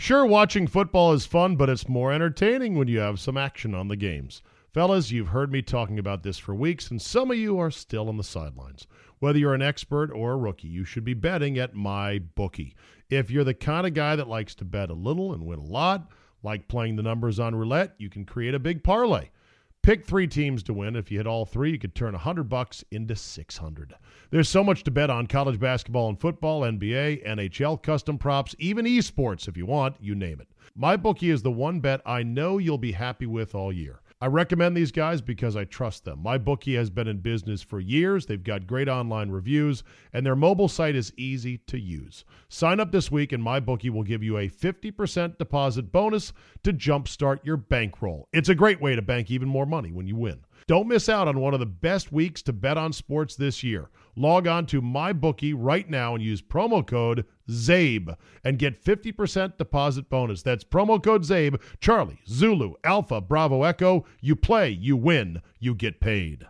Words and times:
Sure, 0.00 0.24
watching 0.24 0.66
football 0.66 1.12
is 1.12 1.26
fun, 1.26 1.56
but 1.56 1.68
it's 1.68 1.86
more 1.86 2.10
entertaining 2.10 2.74
when 2.74 2.88
you 2.88 2.98
have 2.98 3.20
some 3.20 3.36
action 3.36 3.74
on 3.74 3.88
the 3.88 3.96
games. 3.96 4.40
Fellas, 4.72 5.10
you've 5.10 5.28
heard 5.28 5.52
me 5.52 5.60
talking 5.60 5.98
about 5.98 6.22
this 6.22 6.38
for 6.38 6.54
weeks, 6.54 6.90
and 6.90 7.02
some 7.02 7.30
of 7.30 7.36
you 7.36 7.58
are 7.58 7.70
still 7.70 8.08
on 8.08 8.16
the 8.16 8.24
sidelines. 8.24 8.86
Whether 9.18 9.38
you're 9.38 9.52
an 9.52 9.60
expert 9.60 10.10
or 10.10 10.32
a 10.32 10.36
rookie, 10.38 10.68
you 10.68 10.86
should 10.86 11.04
be 11.04 11.12
betting 11.12 11.58
at 11.58 11.74
my 11.74 12.18
bookie. 12.18 12.74
If 13.10 13.30
you're 13.30 13.44
the 13.44 13.52
kind 13.52 13.86
of 13.86 13.92
guy 13.92 14.16
that 14.16 14.26
likes 14.26 14.54
to 14.54 14.64
bet 14.64 14.88
a 14.88 14.94
little 14.94 15.34
and 15.34 15.44
win 15.44 15.58
a 15.58 15.64
lot, 15.66 16.10
like 16.42 16.66
playing 16.66 16.96
the 16.96 17.02
numbers 17.02 17.38
on 17.38 17.54
roulette, 17.54 17.92
you 17.98 18.08
can 18.08 18.24
create 18.24 18.54
a 18.54 18.58
big 18.58 18.82
parlay. 18.82 19.28
Pick 19.82 20.06
three 20.06 20.26
teams 20.26 20.62
to 20.62 20.72
win. 20.72 20.96
If 20.96 21.10
you 21.10 21.18
hit 21.18 21.26
all 21.26 21.44
three, 21.44 21.72
you 21.72 21.78
could 21.78 21.94
turn 21.94 22.12
100 22.12 22.48
bucks 22.48 22.82
into 22.90 23.16
600. 23.16 23.94
There's 24.32 24.48
so 24.48 24.62
much 24.62 24.84
to 24.84 24.92
bet 24.92 25.10
on 25.10 25.26
college 25.26 25.58
basketball 25.58 26.08
and 26.08 26.20
football, 26.20 26.60
NBA, 26.60 27.26
NHL, 27.26 27.82
custom 27.82 28.16
props, 28.16 28.54
even 28.60 28.84
esports 28.84 29.48
if 29.48 29.56
you 29.56 29.66
want, 29.66 29.96
you 29.98 30.14
name 30.14 30.40
it. 30.40 30.46
My 30.76 30.96
bookie 30.96 31.30
is 31.30 31.42
the 31.42 31.50
one 31.50 31.80
bet 31.80 32.00
I 32.06 32.22
know 32.22 32.58
you'll 32.58 32.78
be 32.78 32.92
happy 32.92 33.26
with 33.26 33.56
all 33.56 33.72
year. 33.72 34.02
I 34.20 34.26
recommend 34.26 34.76
these 34.76 34.92
guys 34.92 35.20
because 35.20 35.56
I 35.56 35.64
trust 35.64 36.04
them. 36.04 36.22
My 36.22 36.38
bookie 36.38 36.76
has 36.76 36.90
been 36.90 37.08
in 37.08 37.18
business 37.18 37.60
for 37.60 37.80
years. 37.80 38.26
They've 38.26 38.44
got 38.44 38.68
great 38.68 38.88
online 38.88 39.30
reviews, 39.30 39.82
and 40.12 40.24
their 40.24 40.36
mobile 40.36 40.68
site 40.68 40.94
is 40.94 41.12
easy 41.16 41.58
to 41.66 41.80
use. 41.80 42.24
Sign 42.48 42.78
up 42.78 42.92
this 42.92 43.10
week, 43.10 43.32
and 43.32 43.42
my 43.42 43.58
bookie 43.58 43.90
will 43.90 44.04
give 44.04 44.22
you 44.22 44.38
a 44.38 44.48
50% 44.48 45.38
deposit 45.38 45.90
bonus 45.90 46.32
to 46.62 46.72
jumpstart 46.72 47.44
your 47.44 47.56
bankroll. 47.56 48.28
It's 48.32 48.48
a 48.48 48.54
great 48.54 48.80
way 48.80 48.94
to 48.94 49.02
bank 49.02 49.28
even 49.28 49.48
more 49.48 49.66
money 49.66 49.90
when 49.90 50.06
you 50.06 50.14
win. 50.14 50.44
Don't 50.66 50.86
miss 50.86 51.08
out 51.08 51.26
on 51.26 51.40
one 51.40 51.54
of 51.54 51.58
the 51.58 51.66
best 51.66 52.12
weeks 52.12 52.42
to 52.42 52.52
bet 52.52 52.78
on 52.78 52.92
sports 52.92 53.34
this 53.34 53.64
year. 53.64 53.88
Log 54.20 54.46
on 54.46 54.66
to 54.66 54.82
MyBookie 54.82 55.54
right 55.56 55.88
now 55.88 56.14
and 56.14 56.22
use 56.22 56.42
promo 56.42 56.86
code 56.86 57.24
ZABE 57.48 58.14
and 58.44 58.58
get 58.58 58.84
50% 58.84 59.56
deposit 59.56 60.10
bonus. 60.10 60.42
That's 60.42 60.62
promo 60.62 61.02
code 61.02 61.22
ZABE, 61.22 61.58
Charlie, 61.80 62.20
Zulu, 62.28 62.74
Alpha, 62.84 63.22
Bravo, 63.22 63.62
Echo. 63.62 64.04
You 64.20 64.36
play, 64.36 64.68
you 64.68 64.94
win, 64.94 65.40
you 65.58 65.74
get 65.74 66.00
paid. 66.00 66.46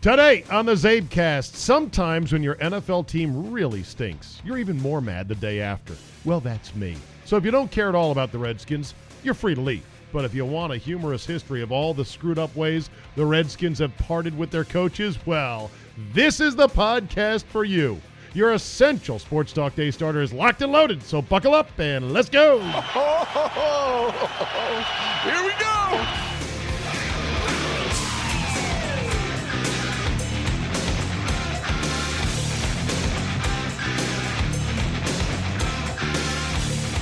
Today 0.00 0.44
on 0.52 0.66
the 0.66 0.74
Zabecast, 0.74 1.56
sometimes 1.56 2.32
when 2.32 2.44
your 2.44 2.54
NFL 2.54 3.08
team 3.08 3.50
really 3.50 3.82
stinks, 3.82 4.40
you're 4.44 4.58
even 4.58 4.80
more 4.80 5.00
mad 5.00 5.26
the 5.26 5.34
day 5.34 5.60
after. 5.60 5.96
Well, 6.24 6.38
that's 6.38 6.76
me. 6.76 6.96
So 7.24 7.36
if 7.36 7.44
you 7.44 7.50
don't 7.50 7.72
care 7.72 7.88
at 7.88 7.96
all 7.96 8.12
about 8.12 8.30
the 8.30 8.38
Redskins, 8.38 8.94
you're 9.24 9.34
free 9.34 9.56
to 9.56 9.60
leave. 9.60 9.84
But 10.12 10.24
if 10.24 10.34
you 10.34 10.44
want 10.44 10.72
a 10.72 10.76
humorous 10.76 11.24
history 11.24 11.62
of 11.62 11.70
all 11.72 11.94
the 11.94 12.04
screwed 12.04 12.38
up 12.38 12.54
ways 12.56 12.90
the 13.16 13.24
Redskins 13.24 13.78
have 13.78 13.96
parted 13.98 14.36
with 14.36 14.50
their 14.50 14.64
coaches, 14.64 15.18
well, 15.26 15.70
this 16.12 16.40
is 16.40 16.56
the 16.56 16.68
podcast 16.68 17.44
for 17.44 17.64
you. 17.64 18.00
Your 18.32 18.52
essential 18.52 19.18
Sports 19.18 19.52
Talk 19.52 19.74
Day 19.74 19.90
starter 19.90 20.22
is 20.22 20.32
locked 20.32 20.62
and 20.62 20.70
loaded, 20.72 21.02
so 21.02 21.20
buckle 21.20 21.54
up 21.54 21.68
and 21.78 22.12
let's 22.12 22.28
go. 22.28 22.60
Here 25.24 25.44
we 25.44 25.52
go. 25.58 26.39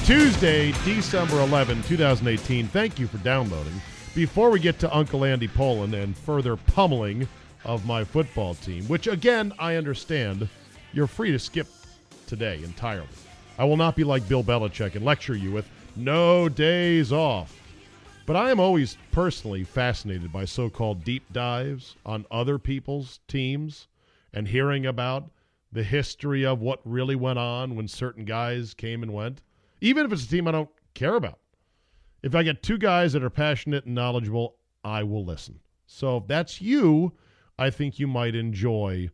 Tuesday, 0.09 0.73
December 0.87 1.39
11, 1.43 1.83
2018. 1.83 2.67
Thank 2.69 2.99
you 2.99 3.07
for 3.07 3.19
downloading. 3.19 3.79
Before 4.15 4.49
we 4.49 4.59
get 4.59 4.79
to 4.79 4.97
Uncle 4.97 5.23
Andy 5.23 5.49
Pollin 5.49 5.93
and 5.93 6.17
further 6.17 6.57
pummeling 6.57 7.29
of 7.67 7.85
my 7.85 8.05
football 8.05 8.55
team, 8.55 8.85
which 8.85 9.07
again, 9.07 9.53
I 9.59 9.75
understand, 9.75 10.49
you're 10.95 11.09
free 11.09 11.31
to 11.33 11.39
skip 11.39 11.67
today 12.27 12.63
entirely. 12.65 13.07
I 13.59 13.67
will 13.67 13.77
not 13.77 13.97
be 13.97 14.03
like 14.03 14.27
Bill 14.27 14.43
Belichick 14.43 14.95
and 14.95 15.05
lecture 15.05 15.37
you 15.37 15.53
with 15.53 15.69
no 15.95 16.49
days 16.49 17.13
off. 17.13 17.61
But 18.25 18.37
I 18.37 18.51
am 18.51 18.61
always 18.61 18.97
personally 19.13 19.63
fascinated 19.63 20.33
by 20.33 20.47
so 20.47 20.71
called 20.71 21.05
deep 21.05 21.31
dives 21.35 21.97
on 22.07 22.25
other 22.31 22.59
people's 22.59 23.21
teams 23.29 23.89
and 24.33 24.49
hearing 24.49 24.87
about 24.87 25.29
the 25.71 25.85
history 25.85 26.47
of 26.47 26.63
what 26.63 26.81
really 26.87 27.15
went 27.15 27.39
on 27.39 27.77
when 27.77 27.89
certain 27.89 28.25
guys 28.25 28.73
came 28.73 29.03
and 29.03 29.13
went 29.13 29.43
even 29.81 30.07
if 30.07 30.13
it's 30.13 30.25
a 30.25 30.29
team 30.29 30.49
I 30.49 30.53
don't 30.53 30.71
care 30.95 31.15
about. 31.15 31.39
If 32.23 32.35
I 32.35 32.43
get 32.43 32.63
two 32.63 32.79
guys 32.79 33.13
that 33.13 33.23
are 33.23 33.31
passionate 33.31 33.85
and 33.85 33.95
knowledgeable, 33.95 34.57
I 34.83 35.03
will 35.03 35.25
listen. 35.25 35.61
So 35.87 36.19
if 36.19 36.27
that's 36.27 36.61
you, 36.61 37.13
I 37.59 37.71
think 37.71 37.99
you 37.99 38.07
might 38.07 38.35
enjoy 38.35 39.11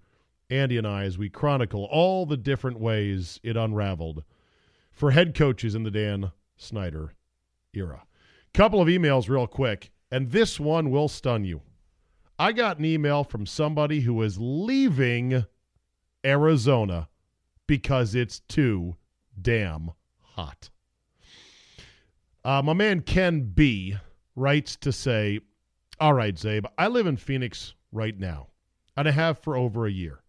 Andy 0.51 0.77
and 0.77 0.87
I 0.87 1.05
as 1.05 1.19
we 1.19 1.29
chronicle 1.29 1.85
all 1.91 2.27
the 2.27 2.37
different 2.37 2.79
ways 2.79 3.41
it 3.43 3.57
unraveled 3.57 4.25
for 4.93 5.11
head 5.11 5.35
coaches 5.35 5.75
in 5.75 5.83
the 5.83 5.91
Dan 5.91 6.33
Snyder 6.57 7.15
era. 7.73 8.05
Couple 8.53 8.81
of 8.81 8.89
emails 8.89 9.29
real 9.29 9.47
quick, 9.47 9.91
and 10.11 10.31
this 10.31 10.61
one 10.61 10.91
will 10.91 11.09
stun 11.09 11.45
you. 11.45 11.63
I 12.39 12.53
got 12.53 12.79
an 12.79 12.85
email 12.85 13.25
from 13.25 13.47
somebody 13.47 14.01
who 14.01 14.21
is 14.23 14.39
leaving 14.39 15.45
Arizona 16.25 17.09
because 17.67 18.15
it's 18.15 18.41
too 18.41 18.97
damn 19.41 19.91
hot. 20.35 20.69
Uh, 22.45 22.61
my 22.63 22.73
man 22.73 23.01
Ken 23.01 23.43
B 23.55 23.97
writes 24.37 24.77
to 24.77 24.93
say, 24.93 25.41
All 26.01 26.13
right, 26.13 26.35
Zabe, 26.35 26.67
I 26.77 26.89
live 26.89 27.07
in 27.07 27.17
Phoenix 27.17 27.75
right 27.93 28.19
now, 28.19 28.49
and 28.97 29.09
I 29.09 29.13
have 29.13 29.39
for 29.39 29.57
over 29.57 29.87
a 29.87 29.93
year. 29.93 30.21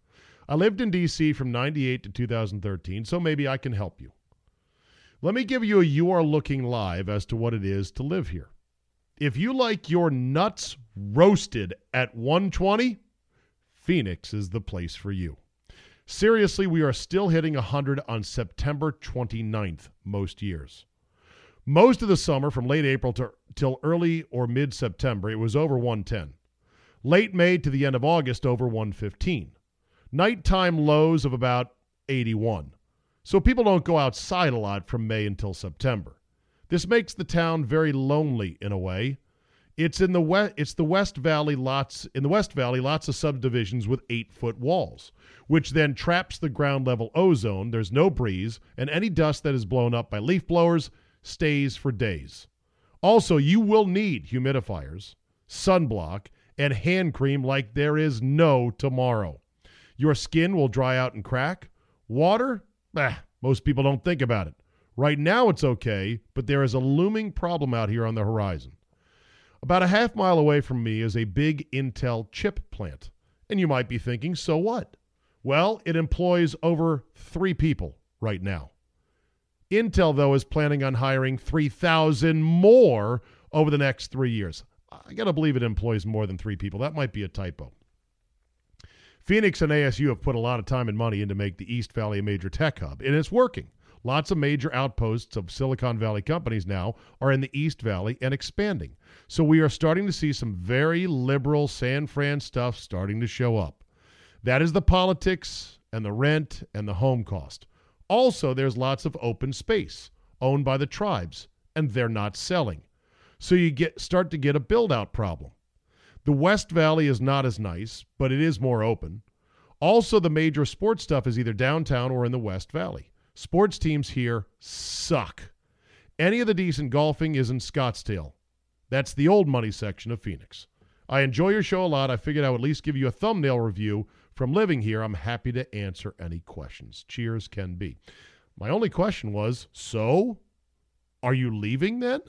I 0.48 0.54
lived 0.54 0.80
in 0.80 0.90
D.C. 0.90 1.32
from 1.32 1.50
98 1.50 2.04
to 2.04 2.08
2013, 2.08 3.04
so 3.04 3.18
maybe 3.18 3.48
I 3.48 3.56
can 3.56 3.72
help 3.72 4.00
you. 4.00 4.12
Let 5.20 5.34
me 5.34 5.44
give 5.44 5.64
you 5.64 5.80
a 5.80 5.84
You 5.84 6.10
Are 6.12 6.22
Looking 6.22 6.62
Live 6.62 7.08
as 7.08 7.26
to 7.26 7.36
what 7.36 7.52
it 7.52 7.64
is 7.64 7.90
to 7.92 8.02
live 8.04 8.28
here. 8.28 8.50
If 9.18 9.36
you 9.36 9.52
like 9.54 9.90
your 9.90 10.10
nuts 10.10 10.76
roasted 10.94 11.74
at 11.92 12.14
120, 12.14 12.98
Phoenix 13.74 14.32
is 14.32 14.50
the 14.50 14.60
place 14.60 14.94
for 14.94 15.10
you. 15.10 15.36
Seriously, 16.08 16.68
we 16.68 16.82
are 16.82 16.92
still 16.92 17.28
hitting 17.28 17.54
100 17.54 18.00
on 18.06 18.22
September 18.22 18.92
29th 18.92 19.88
most 20.04 20.40
years. 20.40 20.86
Most 21.64 22.00
of 22.00 22.06
the 22.06 22.16
summer, 22.16 22.48
from 22.48 22.68
late 22.68 22.84
April 22.84 23.12
to 23.14 23.32
till 23.56 23.80
early 23.82 24.22
or 24.30 24.46
mid 24.46 24.72
September, 24.72 25.28
it 25.28 25.36
was 25.40 25.56
over 25.56 25.76
110. 25.76 26.34
Late 27.02 27.34
May 27.34 27.58
to 27.58 27.70
the 27.70 27.84
end 27.84 27.96
of 27.96 28.04
August, 28.04 28.46
over 28.46 28.68
115. 28.68 29.50
Nighttime 30.12 30.78
lows 30.78 31.24
of 31.24 31.32
about 31.32 31.72
81. 32.08 32.72
So 33.24 33.40
people 33.40 33.64
don't 33.64 33.84
go 33.84 33.98
outside 33.98 34.52
a 34.52 34.58
lot 34.58 34.86
from 34.86 35.08
May 35.08 35.26
until 35.26 35.54
September. 35.54 36.20
This 36.68 36.86
makes 36.86 37.14
the 37.14 37.24
town 37.24 37.64
very 37.64 37.92
lonely 37.92 38.56
in 38.60 38.70
a 38.70 38.78
way. 38.78 39.18
It's 39.76 40.00
in 40.00 40.12
the 40.12 40.22
west. 40.22 40.54
It's 40.56 40.72
the 40.72 40.84
West 40.84 41.18
Valley 41.18 41.54
lots 41.54 42.06
in 42.14 42.22
the 42.22 42.30
West 42.30 42.54
Valley. 42.54 42.80
Lots 42.80 43.08
of 43.08 43.14
subdivisions 43.14 43.86
with 43.86 44.00
eight 44.08 44.32
foot 44.32 44.58
walls, 44.58 45.12
which 45.48 45.72
then 45.72 45.94
traps 45.94 46.38
the 46.38 46.48
ground 46.48 46.86
level 46.86 47.10
ozone. 47.14 47.70
There's 47.70 47.92
no 47.92 48.08
breeze, 48.08 48.58
and 48.78 48.88
any 48.88 49.10
dust 49.10 49.42
that 49.42 49.54
is 49.54 49.66
blown 49.66 49.92
up 49.92 50.10
by 50.10 50.18
leaf 50.18 50.46
blowers 50.46 50.90
stays 51.22 51.76
for 51.76 51.92
days. 51.92 52.46
Also, 53.02 53.36
you 53.36 53.60
will 53.60 53.86
need 53.86 54.28
humidifiers, 54.28 55.14
sunblock, 55.46 56.28
and 56.56 56.72
hand 56.72 57.12
cream 57.12 57.44
like 57.44 57.74
there 57.74 57.98
is 57.98 58.22
no 58.22 58.70
tomorrow. 58.70 59.40
Your 59.98 60.14
skin 60.14 60.56
will 60.56 60.68
dry 60.68 60.96
out 60.96 61.12
and 61.12 61.22
crack. 61.22 61.68
Water, 62.08 62.64
eh, 62.96 63.16
Most 63.42 63.64
people 63.64 63.84
don't 63.84 64.02
think 64.02 64.22
about 64.22 64.46
it. 64.46 64.54
Right 64.96 65.18
now, 65.18 65.50
it's 65.50 65.62
okay, 65.62 66.20
but 66.32 66.46
there 66.46 66.62
is 66.62 66.72
a 66.72 66.78
looming 66.78 67.30
problem 67.30 67.74
out 67.74 67.90
here 67.90 68.06
on 68.06 68.14
the 68.14 68.24
horizon. 68.24 68.72
About 69.66 69.82
a 69.82 69.88
half 69.88 70.14
mile 70.14 70.38
away 70.38 70.60
from 70.60 70.84
me 70.84 71.00
is 71.00 71.16
a 71.16 71.24
big 71.24 71.68
Intel 71.72 72.30
chip 72.30 72.70
plant. 72.70 73.10
And 73.50 73.58
you 73.58 73.66
might 73.66 73.88
be 73.88 73.98
thinking, 73.98 74.36
so 74.36 74.56
what? 74.56 74.96
Well, 75.42 75.82
it 75.84 75.96
employs 75.96 76.54
over 76.62 77.02
three 77.16 77.52
people 77.52 77.96
right 78.20 78.40
now. 78.40 78.70
Intel, 79.68 80.14
though, 80.14 80.34
is 80.34 80.44
planning 80.44 80.84
on 80.84 80.94
hiring 80.94 81.36
3,000 81.36 82.44
more 82.44 83.22
over 83.50 83.68
the 83.68 83.76
next 83.76 84.12
three 84.12 84.30
years. 84.30 84.62
I 84.92 85.14
got 85.14 85.24
to 85.24 85.32
believe 85.32 85.56
it 85.56 85.64
employs 85.64 86.06
more 86.06 86.28
than 86.28 86.38
three 86.38 86.54
people. 86.54 86.78
That 86.78 86.94
might 86.94 87.12
be 87.12 87.24
a 87.24 87.28
typo. 87.28 87.72
Phoenix 89.18 89.62
and 89.62 89.72
ASU 89.72 90.10
have 90.10 90.22
put 90.22 90.36
a 90.36 90.38
lot 90.38 90.60
of 90.60 90.66
time 90.66 90.88
and 90.88 90.96
money 90.96 91.22
in 91.22 91.28
to 91.28 91.34
make 91.34 91.58
the 91.58 91.74
East 91.74 91.92
Valley 91.92 92.20
a 92.20 92.22
major 92.22 92.48
tech 92.48 92.78
hub, 92.78 93.02
and 93.02 93.16
it's 93.16 93.32
working. 93.32 93.66
Lots 94.06 94.30
of 94.30 94.38
major 94.38 94.72
outposts 94.72 95.36
of 95.36 95.50
Silicon 95.50 95.98
Valley 95.98 96.22
companies 96.22 96.64
now 96.64 96.94
are 97.20 97.32
in 97.32 97.40
the 97.40 97.50
East 97.52 97.82
Valley 97.82 98.16
and 98.22 98.32
expanding. 98.32 98.94
So 99.26 99.42
we 99.42 99.58
are 99.58 99.68
starting 99.68 100.06
to 100.06 100.12
see 100.12 100.32
some 100.32 100.54
very 100.54 101.08
liberal 101.08 101.66
San 101.66 102.06
Fran 102.06 102.38
stuff 102.38 102.78
starting 102.78 103.18
to 103.18 103.26
show 103.26 103.56
up. 103.56 103.82
That 104.44 104.62
is 104.62 104.72
the 104.72 104.80
politics 104.80 105.80
and 105.92 106.04
the 106.04 106.12
rent 106.12 106.62
and 106.72 106.86
the 106.86 106.94
home 106.94 107.24
cost. 107.24 107.66
Also, 108.06 108.54
there's 108.54 108.76
lots 108.76 109.06
of 109.06 109.16
open 109.20 109.52
space 109.52 110.12
owned 110.40 110.64
by 110.64 110.76
the 110.76 110.86
tribes, 110.86 111.48
and 111.74 111.90
they're 111.90 112.08
not 112.08 112.36
selling. 112.36 112.82
So 113.40 113.56
you 113.56 113.72
get 113.72 114.00
start 114.00 114.30
to 114.30 114.38
get 114.38 114.54
a 114.54 114.60
build 114.60 114.92
out 114.92 115.12
problem. 115.12 115.50
The 116.24 116.30
West 116.30 116.70
Valley 116.70 117.08
is 117.08 117.20
not 117.20 117.44
as 117.44 117.58
nice, 117.58 118.04
but 118.18 118.30
it 118.30 118.40
is 118.40 118.60
more 118.60 118.84
open. 118.84 119.22
Also, 119.80 120.20
the 120.20 120.30
major 120.30 120.64
sports 120.64 121.02
stuff 121.02 121.26
is 121.26 121.40
either 121.40 121.52
downtown 121.52 122.12
or 122.12 122.24
in 122.24 122.30
the 122.30 122.38
West 122.38 122.70
Valley. 122.70 123.10
Sports 123.36 123.78
teams 123.78 124.08
here 124.08 124.46
suck. 124.60 125.42
Any 126.18 126.40
of 126.40 126.46
the 126.46 126.54
decent 126.54 126.88
golfing 126.88 127.34
is 127.34 127.50
in 127.50 127.58
Scottsdale. 127.58 128.32
That's 128.88 129.12
the 129.12 129.28
old 129.28 129.46
money 129.46 129.70
section 129.70 130.10
of 130.10 130.22
Phoenix. 130.22 130.68
I 131.06 131.20
enjoy 131.20 131.50
your 131.50 131.62
show 131.62 131.84
a 131.84 131.86
lot. 131.86 132.10
I 132.10 132.16
figured 132.16 132.46
I 132.46 132.50
would 132.50 132.62
at 132.62 132.64
least 132.64 132.82
give 132.82 132.96
you 132.96 133.08
a 133.08 133.12
thumbnail 133.12 133.60
review 133.60 134.06
from 134.32 134.54
living 134.54 134.80
here. 134.80 135.02
I'm 135.02 135.12
happy 135.12 135.52
to 135.52 135.74
answer 135.74 136.14
any 136.18 136.38
questions. 136.40 137.04
Cheers, 137.08 137.46
Ken 137.46 137.74
B. 137.74 137.98
My 138.58 138.70
only 138.70 138.88
question 138.88 139.34
was 139.34 139.68
so, 139.74 140.38
are 141.22 141.34
you 141.34 141.54
leaving 141.54 142.00
then? 142.00 142.22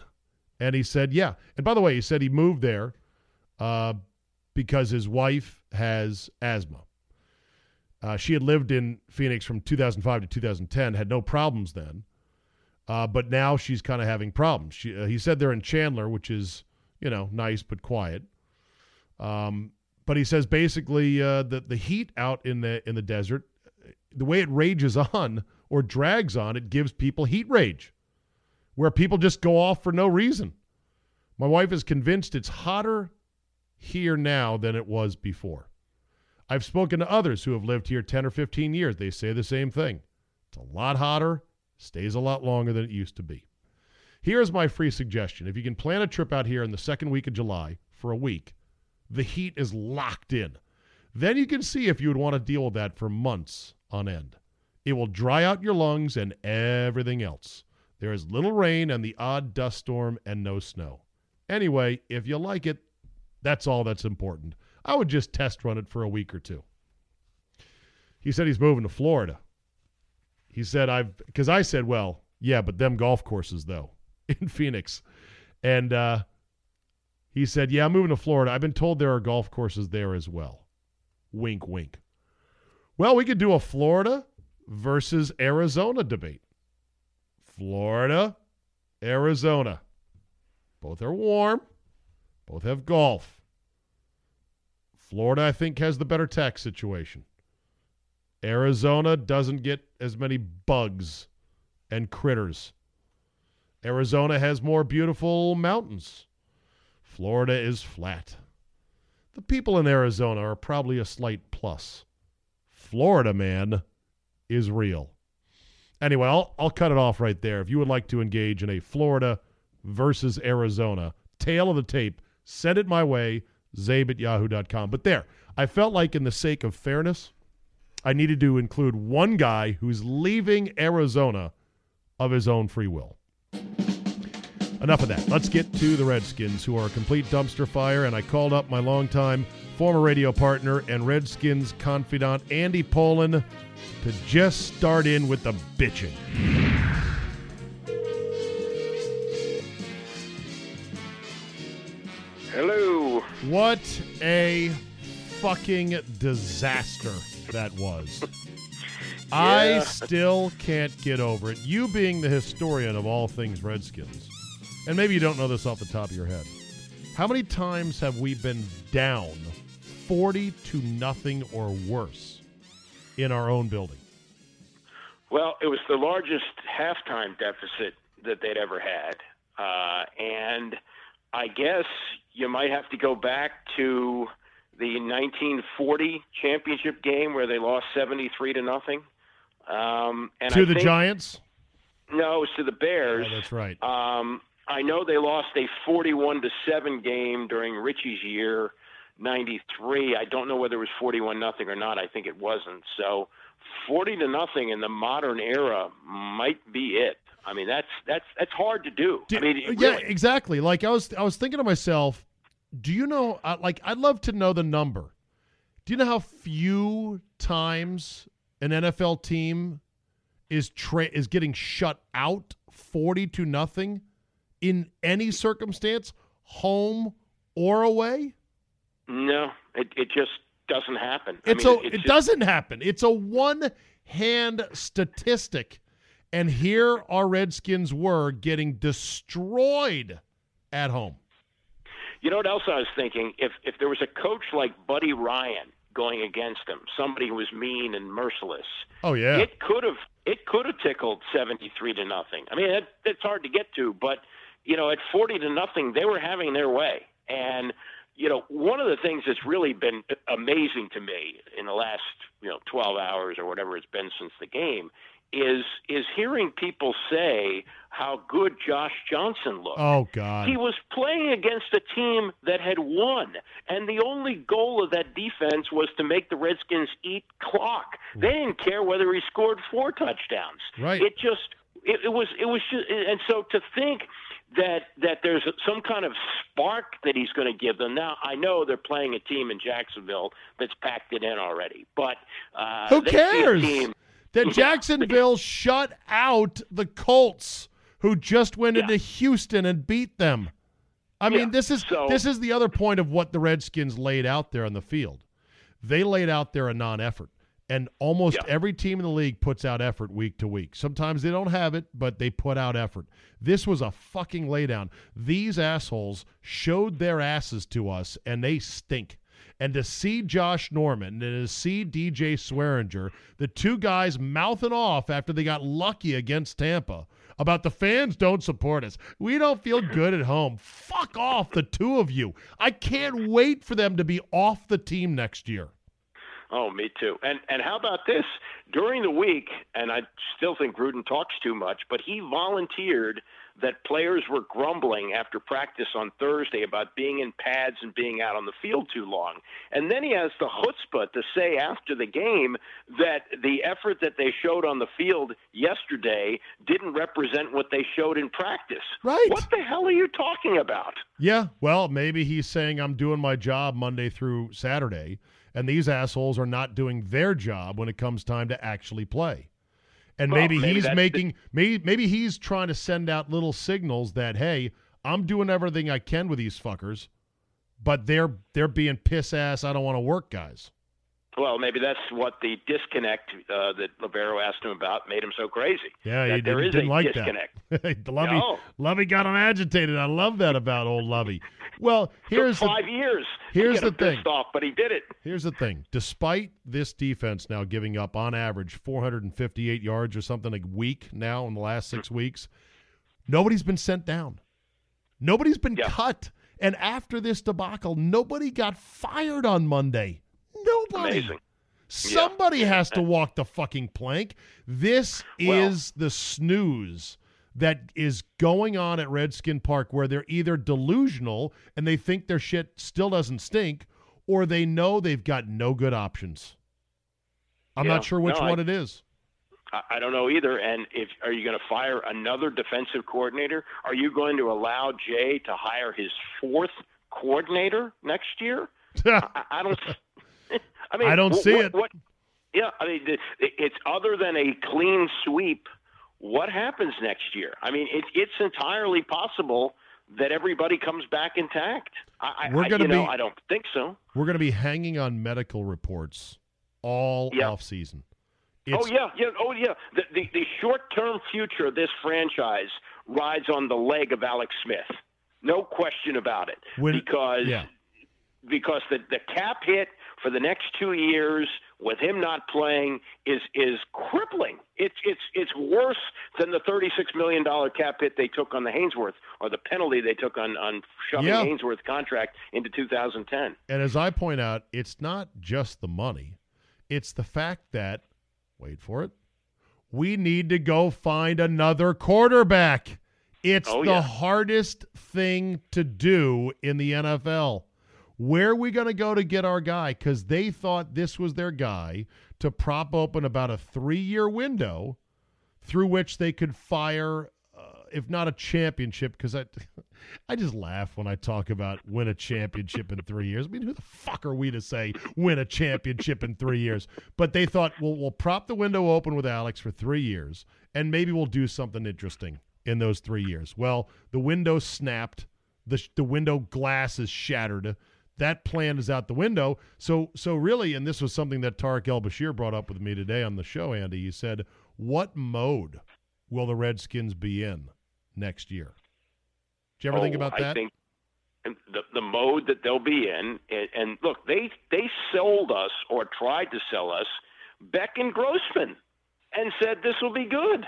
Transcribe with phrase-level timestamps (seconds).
[0.59, 1.35] And he said, yeah.
[1.55, 2.95] And by the way, he said he moved there
[3.59, 3.93] uh,
[4.53, 6.83] because his wife has asthma.
[8.07, 12.05] Uh, she had lived in Phoenix from 2005 to 2010, had no problems then,
[12.87, 14.75] uh, but now she's kind of having problems.
[14.75, 16.63] She, uh, he said they're in Chandler, which is
[17.01, 18.23] you know nice but quiet.
[19.19, 19.73] Um,
[20.05, 23.43] but he says basically uh, that the heat out in the in the desert,
[24.15, 27.93] the way it rages on or drags on, it gives people heat rage,
[28.75, 30.53] where people just go off for no reason.
[31.37, 33.11] My wife is convinced it's hotter
[33.75, 35.67] here now than it was before.
[36.49, 38.95] I've spoken to others who have lived here 10 or 15 years.
[38.95, 40.01] They say the same thing.
[40.49, 41.43] It's a lot hotter,
[41.77, 43.45] stays a lot longer than it used to be.
[44.21, 45.47] Here's my free suggestion.
[45.47, 48.11] If you can plan a trip out here in the second week of July for
[48.11, 48.55] a week,
[49.09, 50.57] the heat is locked in.
[51.13, 54.07] Then you can see if you would want to deal with that for months on
[54.07, 54.35] end.
[54.85, 57.63] It will dry out your lungs and everything else.
[57.99, 61.01] There is little rain and the odd dust storm and no snow.
[61.49, 62.77] Anyway, if you like it,
[63.41, 64.55] that's all that's important.
[64.87, 66.63] I would just test run it for a week or two.
[68.19, 69.39] He said he's moving to Florida.
[70.47, 73.91] He said I've because I said, well, yeah, but them golf courses though
[74.27, 75.03] in Phoenix,
[75.61, 76.23] and uh,
[77.31, 78.51] he said, yeah, I'm moving to Florida.
[78.51, 80.65] I've been told there are golf courses there as well.
[81.31, 81.99] Wink, wink.
[82.97, 84.25] Well, we could do a Florida
[84.67, 86.41] versus Arizona debate.
[87.55, 88.35] Florida,
[89.03, 89.81] Arizona.
[90.81, 91.61] Both are warm.
[92.47, 93.36] Both have golf.
[95.09, 97.23] Florida, I think, has the better tax situation.
[98.43, 101.27] Arizona doesn't get as many bugs
[101.89, 102.73] and critters.
[103.85, 106.27] Arizona has more beautiful mountains.
[107.01, 108.35] Florida is flat.
[109.33, 112.03] The people in Arizona are probably a slight plus.
[112.69, 113.81] Florida, man,
[114.49, 115.11] is real.
[116.01, 117.61] Anyway, I'll, I'll cut it off right there.
[117.61, 119.39] If you would like to engage in a Florida
[119.83, 123.43] versus Arizona tale of the tape, Send it my way,
[123.77, 124.89] zabe at yahoo.com.
[124.89, 125.25] But there,
[125.55, 127.33] I felt like, in the sake of fairness,
[128.03, 131.53] I needed to include one guy who's leaving Arizona
[132.19, 133.17] of his own free will.
[134.81, 135.27] Enough of that.
[135.27, 138.05] Let's get to the Redskins, who are a complete dumpster fire.
[138.05, 143.31] And I called up my longtime former radio partner and Redskins confidant, Andy Pollin,
[144.03, 146.13] to just start in with the bitching.
[153.49, 154.69] What a
[155.39, 157.13] fucking disaster
[157.53, 158.21] that was.
[159.31, 161.59] I still can't get over it.
[161.59, 164.29] You being the historian of all things Redskins,
[164.85, 166.45] and maybe you don't know this off the top of your head.
[167.15, 169.37] How many times have we been down
[170.07, 172.41] 40 to nothing or worse
[173.15, 173.97] in our own building?
[175.29, 176.43] Well, it was the largest
[176.77, 177.93] halftime deficit
[178.25, 179.15] that they'd ever had.
[179.57, 180.75] Uh, and
[181.33, 181.85] I guess
[182.33, 184.27] you might have to go back to
[184.79, 189.01] the 1940 championship game where they lost 73 to nothing.
[189.67, 191.39] Um, and to I the think, Giants?
[192.11, 193.27] No, it was to the Bears.
[193.29, 193.77] Oh, that's right.
[193.83, 198.71] Um, I know they lost a 41 to seven game during Richie's year,
[199.19, 200.15] 93.
[200.15, 201.97] I don't know whether it was 41 nothing or not.
[201.97, 202.83] I think it wasn't.
[202.97, 203.29] So
[203.87, 207.17] 40 to nothing in the modern era might be it.
[207.47, 209.21] I mean, that's that's that's hard to do.
[209.29, 210.59] Do- I mean, yeah, exactly.
[210.59, 212.25] Like I was, I was thinking to myself,
[212.81, 213.39] do you know?
[213.43, 215.13] uh, Like, I'd love to know the number.
[215.85, 218.27] Do you know how few times
[218.61, 219.79] an NFL team
[220.49, 224.01] is tra- is getting shut out 40 to nothing
[224.59, 226.11] in any circumstance,
[226.43, 227.13] home
[227.55, 228.33] or away?
[229.07, 230.31] No, it, it just
[230.67, 231.37] doesn't happen.
[231.45, 232.81] It's I mean, a it's it just- doesn't happen.
[232.81, 233.71] It's a one
[234.03, 235.79] hand statistic.
[236.33, 240.19] And here our Redskins were getting destroyed
[240.73, 241.15] at home.
[242.21, 243.33] You know what else I was thinking?
[243.37, 247.47] If if there was a coach like Buddy Ryan going against him, somebody who was
[247.53, 248.65] mean and merciless,
[249.03, 249.37] Oh yeah.
[249.37, 252.45] it could have it could have tickled seventy three to nothing.
[252.51, 254.19] I mean, that, that's hard to get to, but
[254.65, 257.03] you know, at forty to nothing, they were having their way.
[257.29, 257.71] And
[258.15, 262.01] you know, one of the things that's really been amazing to me in the last
[262.41, 264.89] you know twelve hours or whatever it's been since the game
[265.33, 269.79] is is hearing people say how good Josh Johnson looked.
[269.79, 270.47] oh god.
[270.47, 273.33] He was playing against a team that had won,
[273.67, 277.97] and the only goal of that defense was to make the Redskins eat clock.
[278.15, 280.61] They didn't care whether he scored four touchdowns.
[280.79, 281.01] Right.
[281.01, 284.01] It just it, it was it was just, and so to think
[284.55, 286.13] that that there's some kind of
[286.51, 287.95] spark that he's going to give them.
[287.95, 292.17] Now I know they're playing a team in Jacksonville that's packed it in already, but
[292.57, 293.93] uh, Who they see a cares?
[294.45, 298.83] That Jacksonville shut out the Colts, who just went Yeah.
[298.83, 300.49] into Houston and beat them.
[301.19, 303.97] I mean, Yeah, this is so- this is the other point of what the Redskins
[303.97, 305.23] laid out there on the field.
[305.81, 307.29] They laid out there a non-effort,
[307.69, 308.43] and almost Yeah.
[308.47, 310.75] every team in the league puts out effort week to week.
[310.75, 313.07] Sometimes they don't have it, but they put out effort.
[313.41, 314.89] This was a fucking laydown.
[315.15, 319.17] These assholes showed their asses to us, and they stink.
[319.59, 325.09] And to see Josh Norman and to see DJ Swearinger, the two guys mouthing off
[325.09, 327.07] after they got lucky against Tampa
[327.39, 328.97] about the fans don't support us.
[329.19, 330.57] We don't feel good at home.
[330.59, 332.33] Fuck off, the two of you.
[332.59, 335.69] I can't wait for them to be off the team next year.
[336.49, 337.17] Oh, me too.
[337.23, 338.23] And and how about this?
[338.71, 339.99] During the week, and I
[340.37, 343.21] still think Gruden talks too much, but he volunteered
[343.61, 348.35] that players were grumbling after practice on Thursday about being in pads and being out
[348.35, 349.35] on the field too long.
[349.71, 352.55] And then he has the chutzpah to say after the game
[352.99, 358.17] that the effort that they showed on the field yesterday didn't represent what they showed
[358.17, 358.77] in practice.
[359.03, 359.27] Right.
[359.29, 360.93] What the hell are you talking about?
[361.19, 365.19] Yeah, well, maybe he's saying I'm doing my job Monday through Saturday,
[365.55, 369.49] and these assholes are not doing their job when it comes time to actually play.
[370.19, 374.13] And Well, maybe, maybe he's making maybe maybe he's trying to send out little signals
[374.13, 374.71] that hey,
[375.05, 377.07] I'm doing everything I can with these fuckers,
[377.83, 379.63] but they're they're being piss ass.
[379.63, 380.71] I don't want to work, guys.
[381.37, 385.47] Well, maybe that's what the disconnect uh, that Libero asked him about made him so
[385.47, 385.79] crazy.
[386.03, 387.57] Yeah, he there didn't, is didn't a like disconnect.
[387.69, 388.07] that.
[388.11, 388.57] Lovey, No.
[388.77, 389.95] Lovey got him agitated.
[389.97, 391.41] I love that about old Lovey.
[391.79, 393.25] Well, here's Took the, five years.
[393.53, 394.17] here's the thing.
[394.25, 395.03] Off, but he did it.
[395.23, 395.85] Here's the thing.
[395.91, 401.45] Despite this defense now giving up on average 458 yards or something a week now
[401.45, 402.47] in the last six weeks,
[403.27, 404.39] nobody's been sent down.
[405.19, 405.89] Nobody's been Yeah.
[405.89, 406.31] cut.
[406.59, 410.21] And after this debacle, nobody got fired on Monday.
[410.65, 411.19] Nobody.
[411.19, 411.39] Amazing.
[411.89, 414.35] Somebody has to walk the fucking plank.
[414.67, 417.17] This Well- is the snooze
[417.55, 422.39] that is going on at Redskin Park where they're either delusional and they think their
[422.39, 423.85] shit still doesn't stink
[424.27, 426.57] or they know they've got no good options.
[427.75, 427.93] I'm Yeah.
[427.93, 429.03] not sure which No, I- one it is.
[429.71, 430.57] I, I don't know either.
[430.59, 433.63] And if are you going to fire another defensive coordinator?
[433.85, 436.11] Are you going to allow Jay to hire his
[436.41, 436.71] fourth
[437.11, 438.69] coordinator next year?
[439.05, 439.79] I, I don't.
[440.91, 441.73] I mean, I don't see what, it.
[441.73, 441.91] What?
[442.53, 443.01] Yeah, I mean,
[443.39, 445.67] it's other than a clean sweep.
[446.19, 447.53] What happens next year?
[447.61, 449.75] I mean, it, it's entirely possible
[450.17, 451.91] that everybody comes back intact.
[452.19, 453.97] I, We're gonna you know, be- I don't think so.
[454.15, 456.39] We're going to be hanging on medical reports
[456.81, 457.49] all Yeah.
[457.49, 458.03] off season.
[458.71, 459.73] oh yeah, yeah, oh yeah.
[459.95, 462.69] The the, the short term future of this franchise
[463.05, 464.97] rides on the leg of Alex Smith.
[465.43, 466.57] No question about it.
[466.77, 467.65] When- because yeah.
[468.49, 469.89] because the the cap hit
[470.21, 471.47] for the next two years
[471.79, 474.57] with him not playing is is crippling.
[474.77, 475.97] It's it's it's worse
[476.39, 479.57] than the thirty six million dollar cap hit they took on the Haynesworth or the
[479.59, 480.81] penalty they took on on
[481.11, 481.43] shoving Yeah.
[481.45, 483.55] Haynesworth contract into 2010.
[483.69, 486.33] And as I point out, it's not just the money,
[486.89, 488.05] it's the fact that,
[488.57, 489.11] wait for it,
[489.91, 492.97] we need to go find another quarterback.
[493.43, 494.01] It's Oh, the yeah.
[494.01, 497.63] hardest thing to do in the NFL.
[498.17, 499.93] Where are we going to go to get our guy?
[499.93, 502.07] Because they thought this was their guy
[502.39, 504.97] to prop open about a three year window
[505.61, 509.45] through which they could fire uh, if not a championship, because I,
[510.29, 513.47] I just laugh when I talk about win a championship in three years.
[513.47, 516.87] I mean, who the fuck are we to say win a championship in three years?
[517.17, 520.45] But they thought, well, we'll prop the window open with Alex for three years,
[520.75, 523.55] and maybe we'll do something interesting in those three years.
[523.57, 525.25] Well, the window snapped,
[525.65, 527.75] the the window glass is shattered.
[528.17, 529.57] That plan is out the window.
[529.77, 532.95] So, so really, and this was something that Tarik El Bashir brought up with me
[532.95, 533.73] today on the show.
[533.73, 534.45] Andy, he said,
[534.75, 535.79] "What mode
[536.29, 537.69] will the Redskins be in
[538.15, 538.73] next year?"
[539.79, 540.51] Did you ever oh, think about that?
[540.51, 540.73] I think
[541.45, 546.09] the the mode that they'll be in, and, and look, they they sold us or
[546.17, 547.05] tried to sell us
[547.61, 548.75] Beck and Grossman,
[549.33, 550.65] and said this will be good.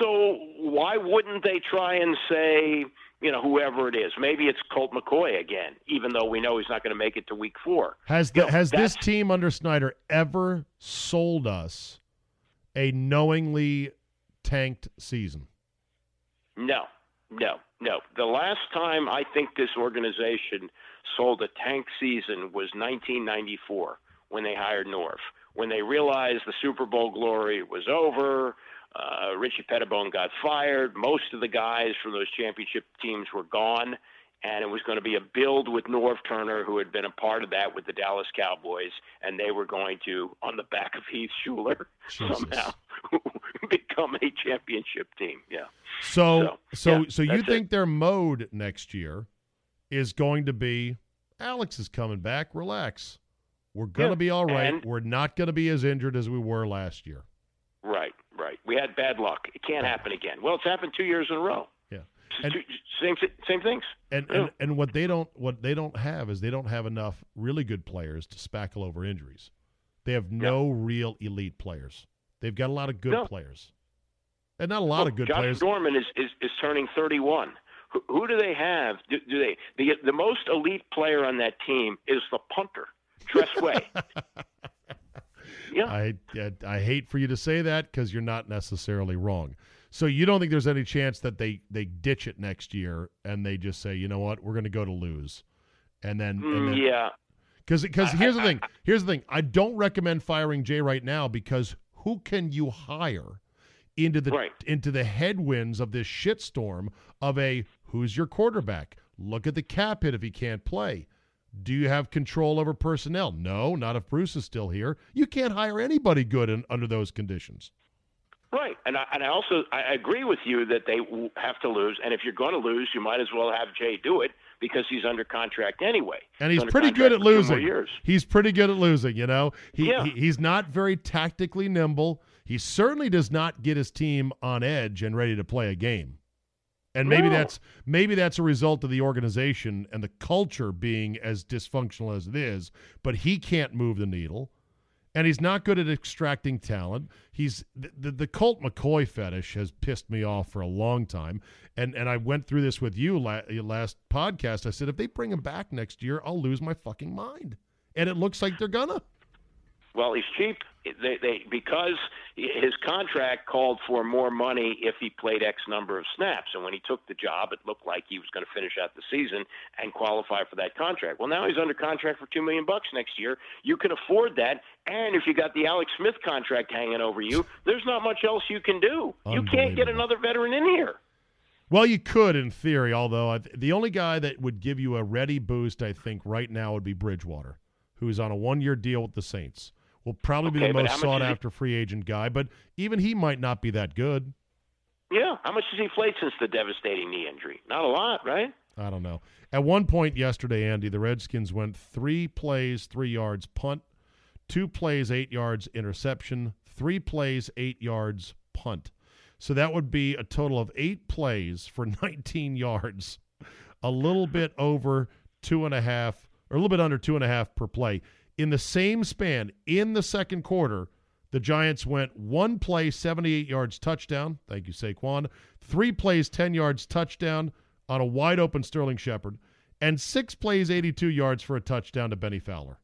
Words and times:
So 0.00 0.38
why 0.58 0.96
wouldn't 0.96 1.42
they 1.44 1.60
try 1.70 1.96
and 1.96 2.16
say, 2.28 2.84
you 3.22 3.30
know, 3.30 3.40
whoever 3.40 3.88
it 3.88 3.94
is? 3.94 4.12
Maybe 4.18 4.44
it's 4.44 4.58
Colt 4.72 4.92
McCoy 4.92 5.40
again, 5.40 5.76
even 5.86 6.12
though 6.12 6.24
we 6.24 6.40
know 6.40 6.58
he's 6.58 6.66
not 6.68 6.82
going 6.82 6.90
to 6.90 6.98
make 6.98 7.16
it 7.16 7.26
to 7.28 7.34
week 7.34 7.54
four. 7.64 7.96
Has 8.06 8.32
the, 8.32 8.40
you 8.40 8.46
know, 8.46 8.52
has 8.52 8.70
this 8.70 8.96
team 8.96 9.30
under 9.30 9.50
Snyder 9.50 9.94
ever 10.10 10.64
sold 10.78 11.46
us 11.46 12.00
a 12.74 12.90
knowingly 12.90 13.92
tanked 14.42 14.88
season? 14.98 15.46
No, 16.56 16.82
no, 17.30 17.56
no. 17.80 18.00
The 18.16 18.24
last 18.24 18.60
time 18.74 19.08
I 19.08 19.22
think 19.32 19.50
this 19.56 19.70
organization 19.78 20.68
sold 21.16 21.42
a 21.42 21.48
tank 21.64 21.86
season 22.00 22.50
was 22.52 22.70
1994 22.74 23.98
when 24.28 24.42
they 24.42 24.54
hired 24.56 24.86
Norv. 24.86 25.16
When 25.54 25.68
they 25.68 25.82
realized 25.82 26.42
the 26.46 26.54
Super 26.60 26.86
Bowl 26.86 27.10
glory 27.10 27.62
was 27.62 27.86
over, 27.88 28.56
uh, 28.94 29.36
Richie 29.36 29.64
Petitbon 29.70 30.12
got 30.12 30.30
fired. 30.42 30.94
Most 30.96 31.32
of 31.32 31.40
the 31.40 31.48
guys 31.48 31.92
from 32.02 32.12
those 32.12 32.30
championship 32.38 32.84
teams 33.00 33.26
were 33.34 33.44
gone, 33.44 33.96
and 34.44 34.62
it 34.62 34.68
was 34.68 34.80
going 34.86 34.96
to 34.96 35.02
be 35.02 35.14
a 35.16 35.20
build 35.34 35.68
with 35.68 35.84
Norv 35.84 36.16
Turner, 36.28 36.64
who 36.64 36.78
had 36.78 36.92
been 36.92 37.04
a 37.04 37.10
part 37.10 37.44
of 37.44 37.50
that 37.50 37.74
with 37.74 37.86
the 37.86 37.92
Dallas 37.92 38.26
Cowboys, 38.36 38.90
and 39.22 39.38
they 39.38 39.50
were 39.50 39.66
going 39.66 39.98
to, 40.04 40.36
on 40.42 40.56
the 40.56 40.64
back 40.64 40.92
of 40.96 41.02
Heath 41.10 41.30
Shuler, 41.46 41.86
Jesus. 42.08 42.38
somehow 42.38 42.72
become 43.70 44.16
a 44.16 44.32
championship 44.44 45.08
team. 45.18 45.40
Yeah. 45.50 45.66
So, 46.00 46.58
so, 46.74 46.74
so, 46.74 46.90
yeah, 46.90 47.04
so 47.08 47.22
you 47.22 47.42
think 47.42 47.66
it. 47.66 47.70
their 47.70 47.86
mode 47.86 48.48
next 48.52 48.94
year 48.94 49.26
is 49.90 50.12
going 50.12 50.46
to 50.46 50.52
be 50.52 50.96
Alex 51.42 51.78
is 51.78 51.88
coming 51.88 52.20
back. 52.20 52.48
Relax. 52.54 53.18
We're 53.74 53.86
going 53.86 54.10
to 54.10 54.14
yeah. 54.14 54.28
be 54.28 54.30
all 54.30 54.46
right. 54.46 54.74
And, 54.74 54.84
We're 54.84 55.00
not 55.00 55.36
going 55.36 55.46
to 55.46 55.52
be 55.52 55.68
as 55.68 55.84
injured 55.84 56.16
as 56.16 56.28
we 56.28 56.38
were 56.38 56.66
last 56.66 57.06
year. 57.06 57.24
Right. 57.82 58.12
We 58.72 58.80
had 58.80 58.96
bad 58.96 59.18
luck. 59.18 59.48
It 59.54 59.60
can't 59.62 59.84
happen 59.84 60.12
again. 60.12 60.38
Well, 60.42 60.54
it's 60.54 60.64
happened 60.64 60.94
two 60.96 61.04
years 61.04 61.26
in 61.28 61.36
a 61.36 61.40
row. 61.40 61.68
Yeah. 61.90 61.98
And, 62.42 62.54
same 63.02 63.16
same 63.46 63.60
things. 63.60 63.82
And, 64.10 64.26
yeah. 64.30 64.36
and 64.36 64.50
and 64.60 64.76
what 64.78 64.94
they 64.94 65.06
don't 65.06 65.28
what 65.34 65.62
they 65.62 65.74
don't 65.74 65.94
have 65.94 66.30
is 66.30 66.40
they 66.40 66.48
don't 66.48 66.68
have 66.68 66.86
enough 66.86 67.22
really 67.36 67.64
good 67.64 67.84
players 67.84 68.26
to 68.28 68.36
spackle 68.36 68.78
over 68.78 69.04
injuries. 69.04 69.50
They 70.04 70.14
have 70.14 70.32
no 70.32 70.68
yeah. 70.68 70.74
real 70.74 71.16
elite 71.20 71.58
players. 71.58 72.06
They've 72.40 72.54
got 72.54 72.70
a 72.70 72.72
lot 72.72 72.88
of 72.88 73.02
good 73.02 73.12
no. 73.12 73.26
players, 73.26 73.72
and 74.58 74.70
not 74.70 74.80
a 74.80 74.84
lot 74.86 75.00
well, 75.00 75.08
of 75.08 75.16
good 75.16 75.28
Josh 75.28 75.36
players. 75.36 75.60
Norman 75.60 75.94
is, 75.94 76.06
is 76.16 76.30
is 76.40 76.50
turning 76.58 76.88
thirty 76.94 77.20
one. 77.20 77.52
Who, 77.92 78.02
who, 78.08 78.26
do 78.26 78.38
they 78.38 78.54
have? 78.54 78.96
Do, 79.10 79.18
do, 79.28 79.38
they 79.38 79.58
the 79.76 79.92
the 80.02 80.12
most 80.12 80.48
elite 80.50 80.84
player 80.94 81.26
on 81.26 81.36
that 81.38 81.56
team 81.66 81.98
is 82.08 82.22
the 82.30 82.38
punter, 82.54 82.86
Tress 83.26 83.54
Way. 83.60 83.86
Yeah. 85.72 85.86
I, 85.86 86.14
I, 86.34 86.52
I 86.66 86.78
hate 86.80 87.08
for 87.08 87.18
you 87.18 87.26
to 87.28 87.36
say 87.36 87.62
that 87.62 87.90
because 87.90 88.12
you're 88.12 88.22
not 88.22 88.48
necessarily 88.48 89.16
wrong. 89.16 89.56
So 89.90 90.06
you 90.06 90.24
don't 90.24 90.40
think 90.40 90.50
there's 90.50 90.66
any 90.66 90.84
chance 90.84 91.20
that 91.20 91.36
they 91.36 91.60
they 91.70 91.84
ditch 91.84 92.26
it 92.26 92.38
next 92.38 92.72
year 92.72 93.10
and 93.24 93.44
they 93.44 93.58
just 93.58 93.82
say, 93.82 93.94
you 93.94 94.08
know 94.08 94.20
what, 94.20 94.42
we're 94.42 94.54
going 94.54 94.64
to 94.64 94.70
go 94.70 94.86
to 94.86 94.92
lose, 94.92 95.44
and 96.02 96.18
then, 96.18 96.40
mm, 96.40 96.56
and 96.56 96.68
then 96.68 96.76
yeah. 96.78 97.10
Because 97.58 97.82
because 97.82 98.10
here's 98.12 98.34
the 98.34 98.42
thing. 98.42 98.60
Here's 98.84 99.04
the 99.04 99.12
thing. 99.12 99.22
I 99.28 99.42
don't 99.42 99.76
recommend 99.76 100.22
firing 100.22 100.64
Jay 100.64 100.80
right 100.80 101.04
now 101.04 101.28
because 101.28 101.76
who 101.96 102.20
can 102.20 102.50
you 102.50 102.70
hire 102.70 103.40
into 103.96 104.20
the 104.20 104.30
right. 104.30 104.50
into 104.66 104.90
the 104.90 105.04
headwinds 105.04 105.78
of 105.78 105.92
this 105.92 106.06
shitstorm 106.06 106.88
of 107.20 107.38
a 107.38 107.64
who's 107.84 108.16
your 108.16 108.26
quarterback? 108.26 108.96
Look 109.18 109.46
at 109.46 109.54
the 109.54 109.62
cap 109.62 110.02
hit 110.02 110.14
if 110.14 110.22
he 110.22 110.30
can't 110.30 110.64
play. 110.64 111.06
Do 111.62 111.72
you 111.72 111.88
have 111.88 112.10
control 112.10 112.58
over 112.58 112.74
personnel? 112.74 113.32
No, 113.32 113.74
not 113.74 113.96
if 113.96 114.08
Bruce 114.08 114.36
is 114.36 114.44
still 114.44 114.70
here. 114.70 114.96
You 115.12 115.26
can't 115.26 115.52
hire 115.52 115.80
anybody 115.80 116.24
good 116.24 116.48
in, 116.48 116.64
under 116.70 116.86
those 116.86 117.10
conditions. 117.10 117.72
Right, 118.52 118.76
and 118.84 118.98
I, 118.98 119.04
and 119.12 119.22
I 119.22 119.28
also 119.28 119.62
I 119.72 119.94
agree 119.94 120.24
with 120.24 120.40
you 120.44 120.66
that 120.66 120.82
they 120.86 120.98
have 121.36 121.58
to 121.60 121.70
lose, 121.70 121.98
and 122.04 122.12
if 122.12 122.20
you're 122.22 122.34
going 122.34 122.52
to 122.52 122.58
lose, 122.58 122.90
you 122.94 123.00
might 123.00 123.18
as 123.18 123.28
well 123.34 123.50
have 123.50 123.74
Jay 123.74 123.98
do 124.02 124.20
it 124.20 124.30
because 124.60 124.84
he's 124.90 125.06
under 125.06 125.24
contract 125.24 125.80
anyway. 125.80 126.18
And 126.38 126.52
he's, 126.52 126.62
he's 126.62 126.70
pretty 126.70 126.90
good 126.90 127.12
at 127.12 127.20
losing. 127.20 127.66
He's 128.02 128.26
pretty 128.26 128.52
good 128.52 128.68
at 128.68 128.76
losing. 128.76 129.16
You 129.16 129.26
know, 129.26 129.52
he, 129.72 129.88
yeah. 129.88 130.04
he 130.04 130.10
he's 130.10 130.38
not 130.38 130.68
very 130.68 130.98
tactically 130.98 131.68
nimble. 131.68 132.22
He 132.44 132.58
certainly 132.58 133.08
does 133.08 133.30
not 133.30 133.62
get 133.62 133.78
his 133.78 133.90
team 133.90 134.32
on 134.42 134.62
edge 134.62 135.02
and 135.02 135.16
ready 135.16 135.34
to 135.34 135.44
play 135.44 135.68
a 135.70 135.74
game. 135.74 136.18
And 136.94 137.08
maybe 137.08 137.28
no. 137.28 137.30
that's 137.30 137.58
maybe 137.86 138.14
that's 138.14 138.38
a 138.38 138.42
result 138.42 138.84
of 138.84 138.90
the 138.90 139.00
organization 139.00 139.86
and 139.92 140.02
the 140.02 140.10
culture 140.20 140.72
being 140.72 141.16
as 141.18 141.42
dysfunctional 141.42 142.14
as 142.14 142.26
it 142.26 142.36
is, 142.36 142.70
but 143.02 143.16
he 143.16 143.38
can't 143.38 143.74
move 143.74 143.98
the 143.98 144.06
needle. 144.06 144.50
And 145.14 145.26
he's 145.26 145.42
not 145.42 145.64
good 145.64 145.78
at 145.78 145.88
extracting 145.88 146.58
talent. 146.58 147.10
He's 147.32 147.64
the, 147.76 147.90
the, 147.98 148.10
the 148.10 148.26
Colt 148.26 148.62
McCoy 148.62 149.06
fetish 149.06 149.54
has 149.54 149.70
pissed 149.70 150.08
me 150.08 150.22
off 150.22 150.50
for 150.50 150.60
a 150.60 150.66
long 150.66 151.06
time. 151.06 151.40
And 151.76 151.94
and 151.94 152.08
I 152.08 152.18
went 152.18 152.46
through 152.46 152.62
this 152.62 152.80
with 152.80 152.96
you 152.96 153.18
la- 153.18 153.42
uh, 153.50 153.62
last 153.62 153.96
podcast. 154.10 154.66
I 154.66 154.70
said 154.70 154.88
if 154.88 154.96
they 154.96 155.06
bring 155.06 155.32
him 155.32 155.40
back 155.40 155.72
next 155.72 156.02
year, 156.02 156.22
I'll 156.24 156.40
lose 156.40 156.60
my 156.60 156.74
fucking 156.74 157.14
mind. 157.14 157.56
And 157.96 158.08
it 158.08 158.16
looks 158.16 158.42
like 158.42 158.58
they're 158.58 158.68
gonna. 158.68 159.02
Well, 159.94 160.12
he's 160.14 160.24
cheap. 160.36 160.56
They, 160.84 161.16
they 161.22 161.42
because 161.48 161.96
his 162.34 162.74
contract 162.84 163.46
called 163.46 163.78
for 163.86 164.02
more 164.02 164.30
money 164.32 164.78
if 164.82 164.96
he 164.98 165.10
played 165.10 165.42
X 165.42 165.62
number 165.68 165.96
of 165.96 166.04
snaps, 166.16 166.48
and 166.54 166.64
when 166.64 166.72
he 166.72 166.82
took 166.86 167.06
the 167.06 167.14
job, 167.14 167.50
it 167.52 167.60
looked 167.66 167.86
like 167.86 168.04
he 168.08 168.18
was 168.18 168.26
going 168.34 168.44
to 168.44 168.50
finish 168.52 168.72
out 168.82 168.90
the 168.96 169.02
season 169.08 169.44
and 169.80 169.92
qualify 169.92 170.42
for 170.50 170.56
that 170.56 170.74
contract. 170.74 171.20
Well, 171.20 171.28
now 171.28 171.46
he's 171.46 171.56
under 171.56 171.74
contract 171.74 172.18
for 172.18 172.26
two 172.32 172.42
million 172.42 172.64
bucks 172.66 172.88
next 172.92 173.18
year. 173.18 173.38
You 173.62 173.76
can 173.76 173.92
afford 173.92 174.34
that, 174.36 174.62
and 174.88 175.14
if 175.14 175.22
you 175.26 175.34
got 175.34 175.54
the 175.54 175.66
Alex 175.66 175.92
Smith 175.96 176.16
contract 176.24 176.72
hanging 176.72 177.00
over 177.00 177.20
you, 177.20 177.46
there's 177.64 177.84
not 177.86 178.02
much 178.02 178.24
else 178.26 178.42
you 178.48 178.60
can 178.60 178.80
do. 178.80 179.14
You 179.26 179.44
can't 179.44 179.76
get 179.76 179.88
another 179.88 180.16
veteran 180.18 180.52
in 180.52 180.64
here. 180.64 180.94
Well, 181.70 181.86
you 181.86 182.00
could 182.00 182.34
in 182.34 182.50
theory, 182.50 182.92
although 182.92 183.38
the 183.38 183.72
only 183.72 183.90
guy 183.90 184.18
that 184.18 184.40
would 184.40 184.58
give 184.58 184.80
you 184.80 184.96
a 184.96 185.04
ready 185.04 185.38
boost, 185.38 185.80
I 185.82 185.92
think, 185.92 186.22
right 186.24 186.50
now 186.50 186.72
would 186.72 186.84
be 186.84 186.92
Bridgewater, 186.92 187.58
who's 187.96 188.18
on 188.18 188.32
a 188.32 188.36
one-year 188.36 188.76
deal 188.76 189.00
with 189.02 189.14
the 189.14 189.22
Saints 189.22 189.72
will 190.04 190.14
probably 190.14 190.60
okay, 190.60 190.72
be 190.72 190.78
the 190.78 190.82
most 190.82 191.00
sought 191.00 191.22
after 191.22 191.50
free 191.50 191.74
agent 191.74 192.04
guy, 192.04 192.28
but 192.28 192.48
even 192.76 192.98
he 192.98 193.14
might 193.14 193.40
not 193.40 193.62
be 193.62 193.70
that 193.70 193.94
good. 193.94 194.32
Yeah. 195.10 195.36
How 195.42 195.52
much 195.52 195.64
has 195.70 195.80
he 195.80 195.88
played 195.94 196.14
since 196.20 196.32
the 196.40 196.48
devastating 196.48 197.10
knee 197.10 197.26
injury? 197.28 197.60
Not 197.68 197.84
a 197.84 197.88
lot, 197.88 198.20
right? 198.24 198.52
I 198.78 198.88
don't 198.88 199.02
know. 199.02 199.20
At 199.52 199.64
one 199.64 199.84
point 199.84 200.16
yesterday, 200.16 200.68
Andy, 200.68 200.88
the 200.88 200.98
Redskins 200.98 201.52
went 201.52 201.76
three 201.76 202.26
plays, 202.26 202.86
three 202.86 203.10
yards, 203.10 203.46
punt, 203.46 203.82
two 204.48 204.66
plays, 204.66 205.10
eight 205.10 205.30
yards, 205.30 205.68
interception, 205.74 206.54
three 206.66 206.98
plays, 206.98 207.50
eight 207.56 207.80
yards, 207.82 208.34
punt. 208.54 208.90
So 209.38 209.52
that 209.54 209.74
would 209.74 209.90
be 209.90 210.14
a 210.14 210.24
total 210.24 210.58
of 210.58 210.70
eight 210.76 211.08
plays 211.08 211.66
for 211.66 211.86
19 212.02 212.56
yards, 212.56 213.18
a 213.82 213.90
little 213.90 214.26
bit 214.26 214.52
over 214.56 215.08
two 215.42 215.66
and 215.66 215.74
a 215.74 215.82
half, 215.82 216.28
or 216.48 216.56
a 216.56 216.58
little 216.58 216.70
bit 216.70 216.80
under 216.80 216.96
two 216.96 217.16
and 217.16 217.24
a 217.24 217.28
half 217.28 217.54
per 217.54 217.66
play 217.66 218.00
in 218.38 218.50
the 218.50 218.58
same 218.58 219.04
span 219.04 219.52
in 219.66 219.92
the 219.92 220.02
second 220.02 220.42
quarter, 220.42 220.88
the 221.30 221.40
Giants 221.40 221.86
went 221.86 222.16
one 222.16 222.58
play, 222.58 222.90
78 222.90 223.48
yards 223.48 223.78
touchdown. 223.78 224.38
Thank 224.48 224.66
you, 224.66 224.72
Saquon. 224.72 225.28
Three 225.60 225.92
plays, 225.92 226.28
10 226.28 226.54
yards 226.54 226.86
touchdown 226.86 227.52
on 227.88 228.00
a 228.00 228.06
wide 228.06 228.38
open 228.38 228.62
Sterling 228.62 228.98
Shepard, 228.98 229.38
and 229.80 230.00
six 230.00 230.34
plays, 230.34 230.70
82 230.70 231.08
yards 231.08 231.42
for 231.42 231.56
a 231.56 231.60
touchdown 231.60 232.10
to 232.10 232.16
Bennie 232.16 232.38
Fowler. 232.38 232.78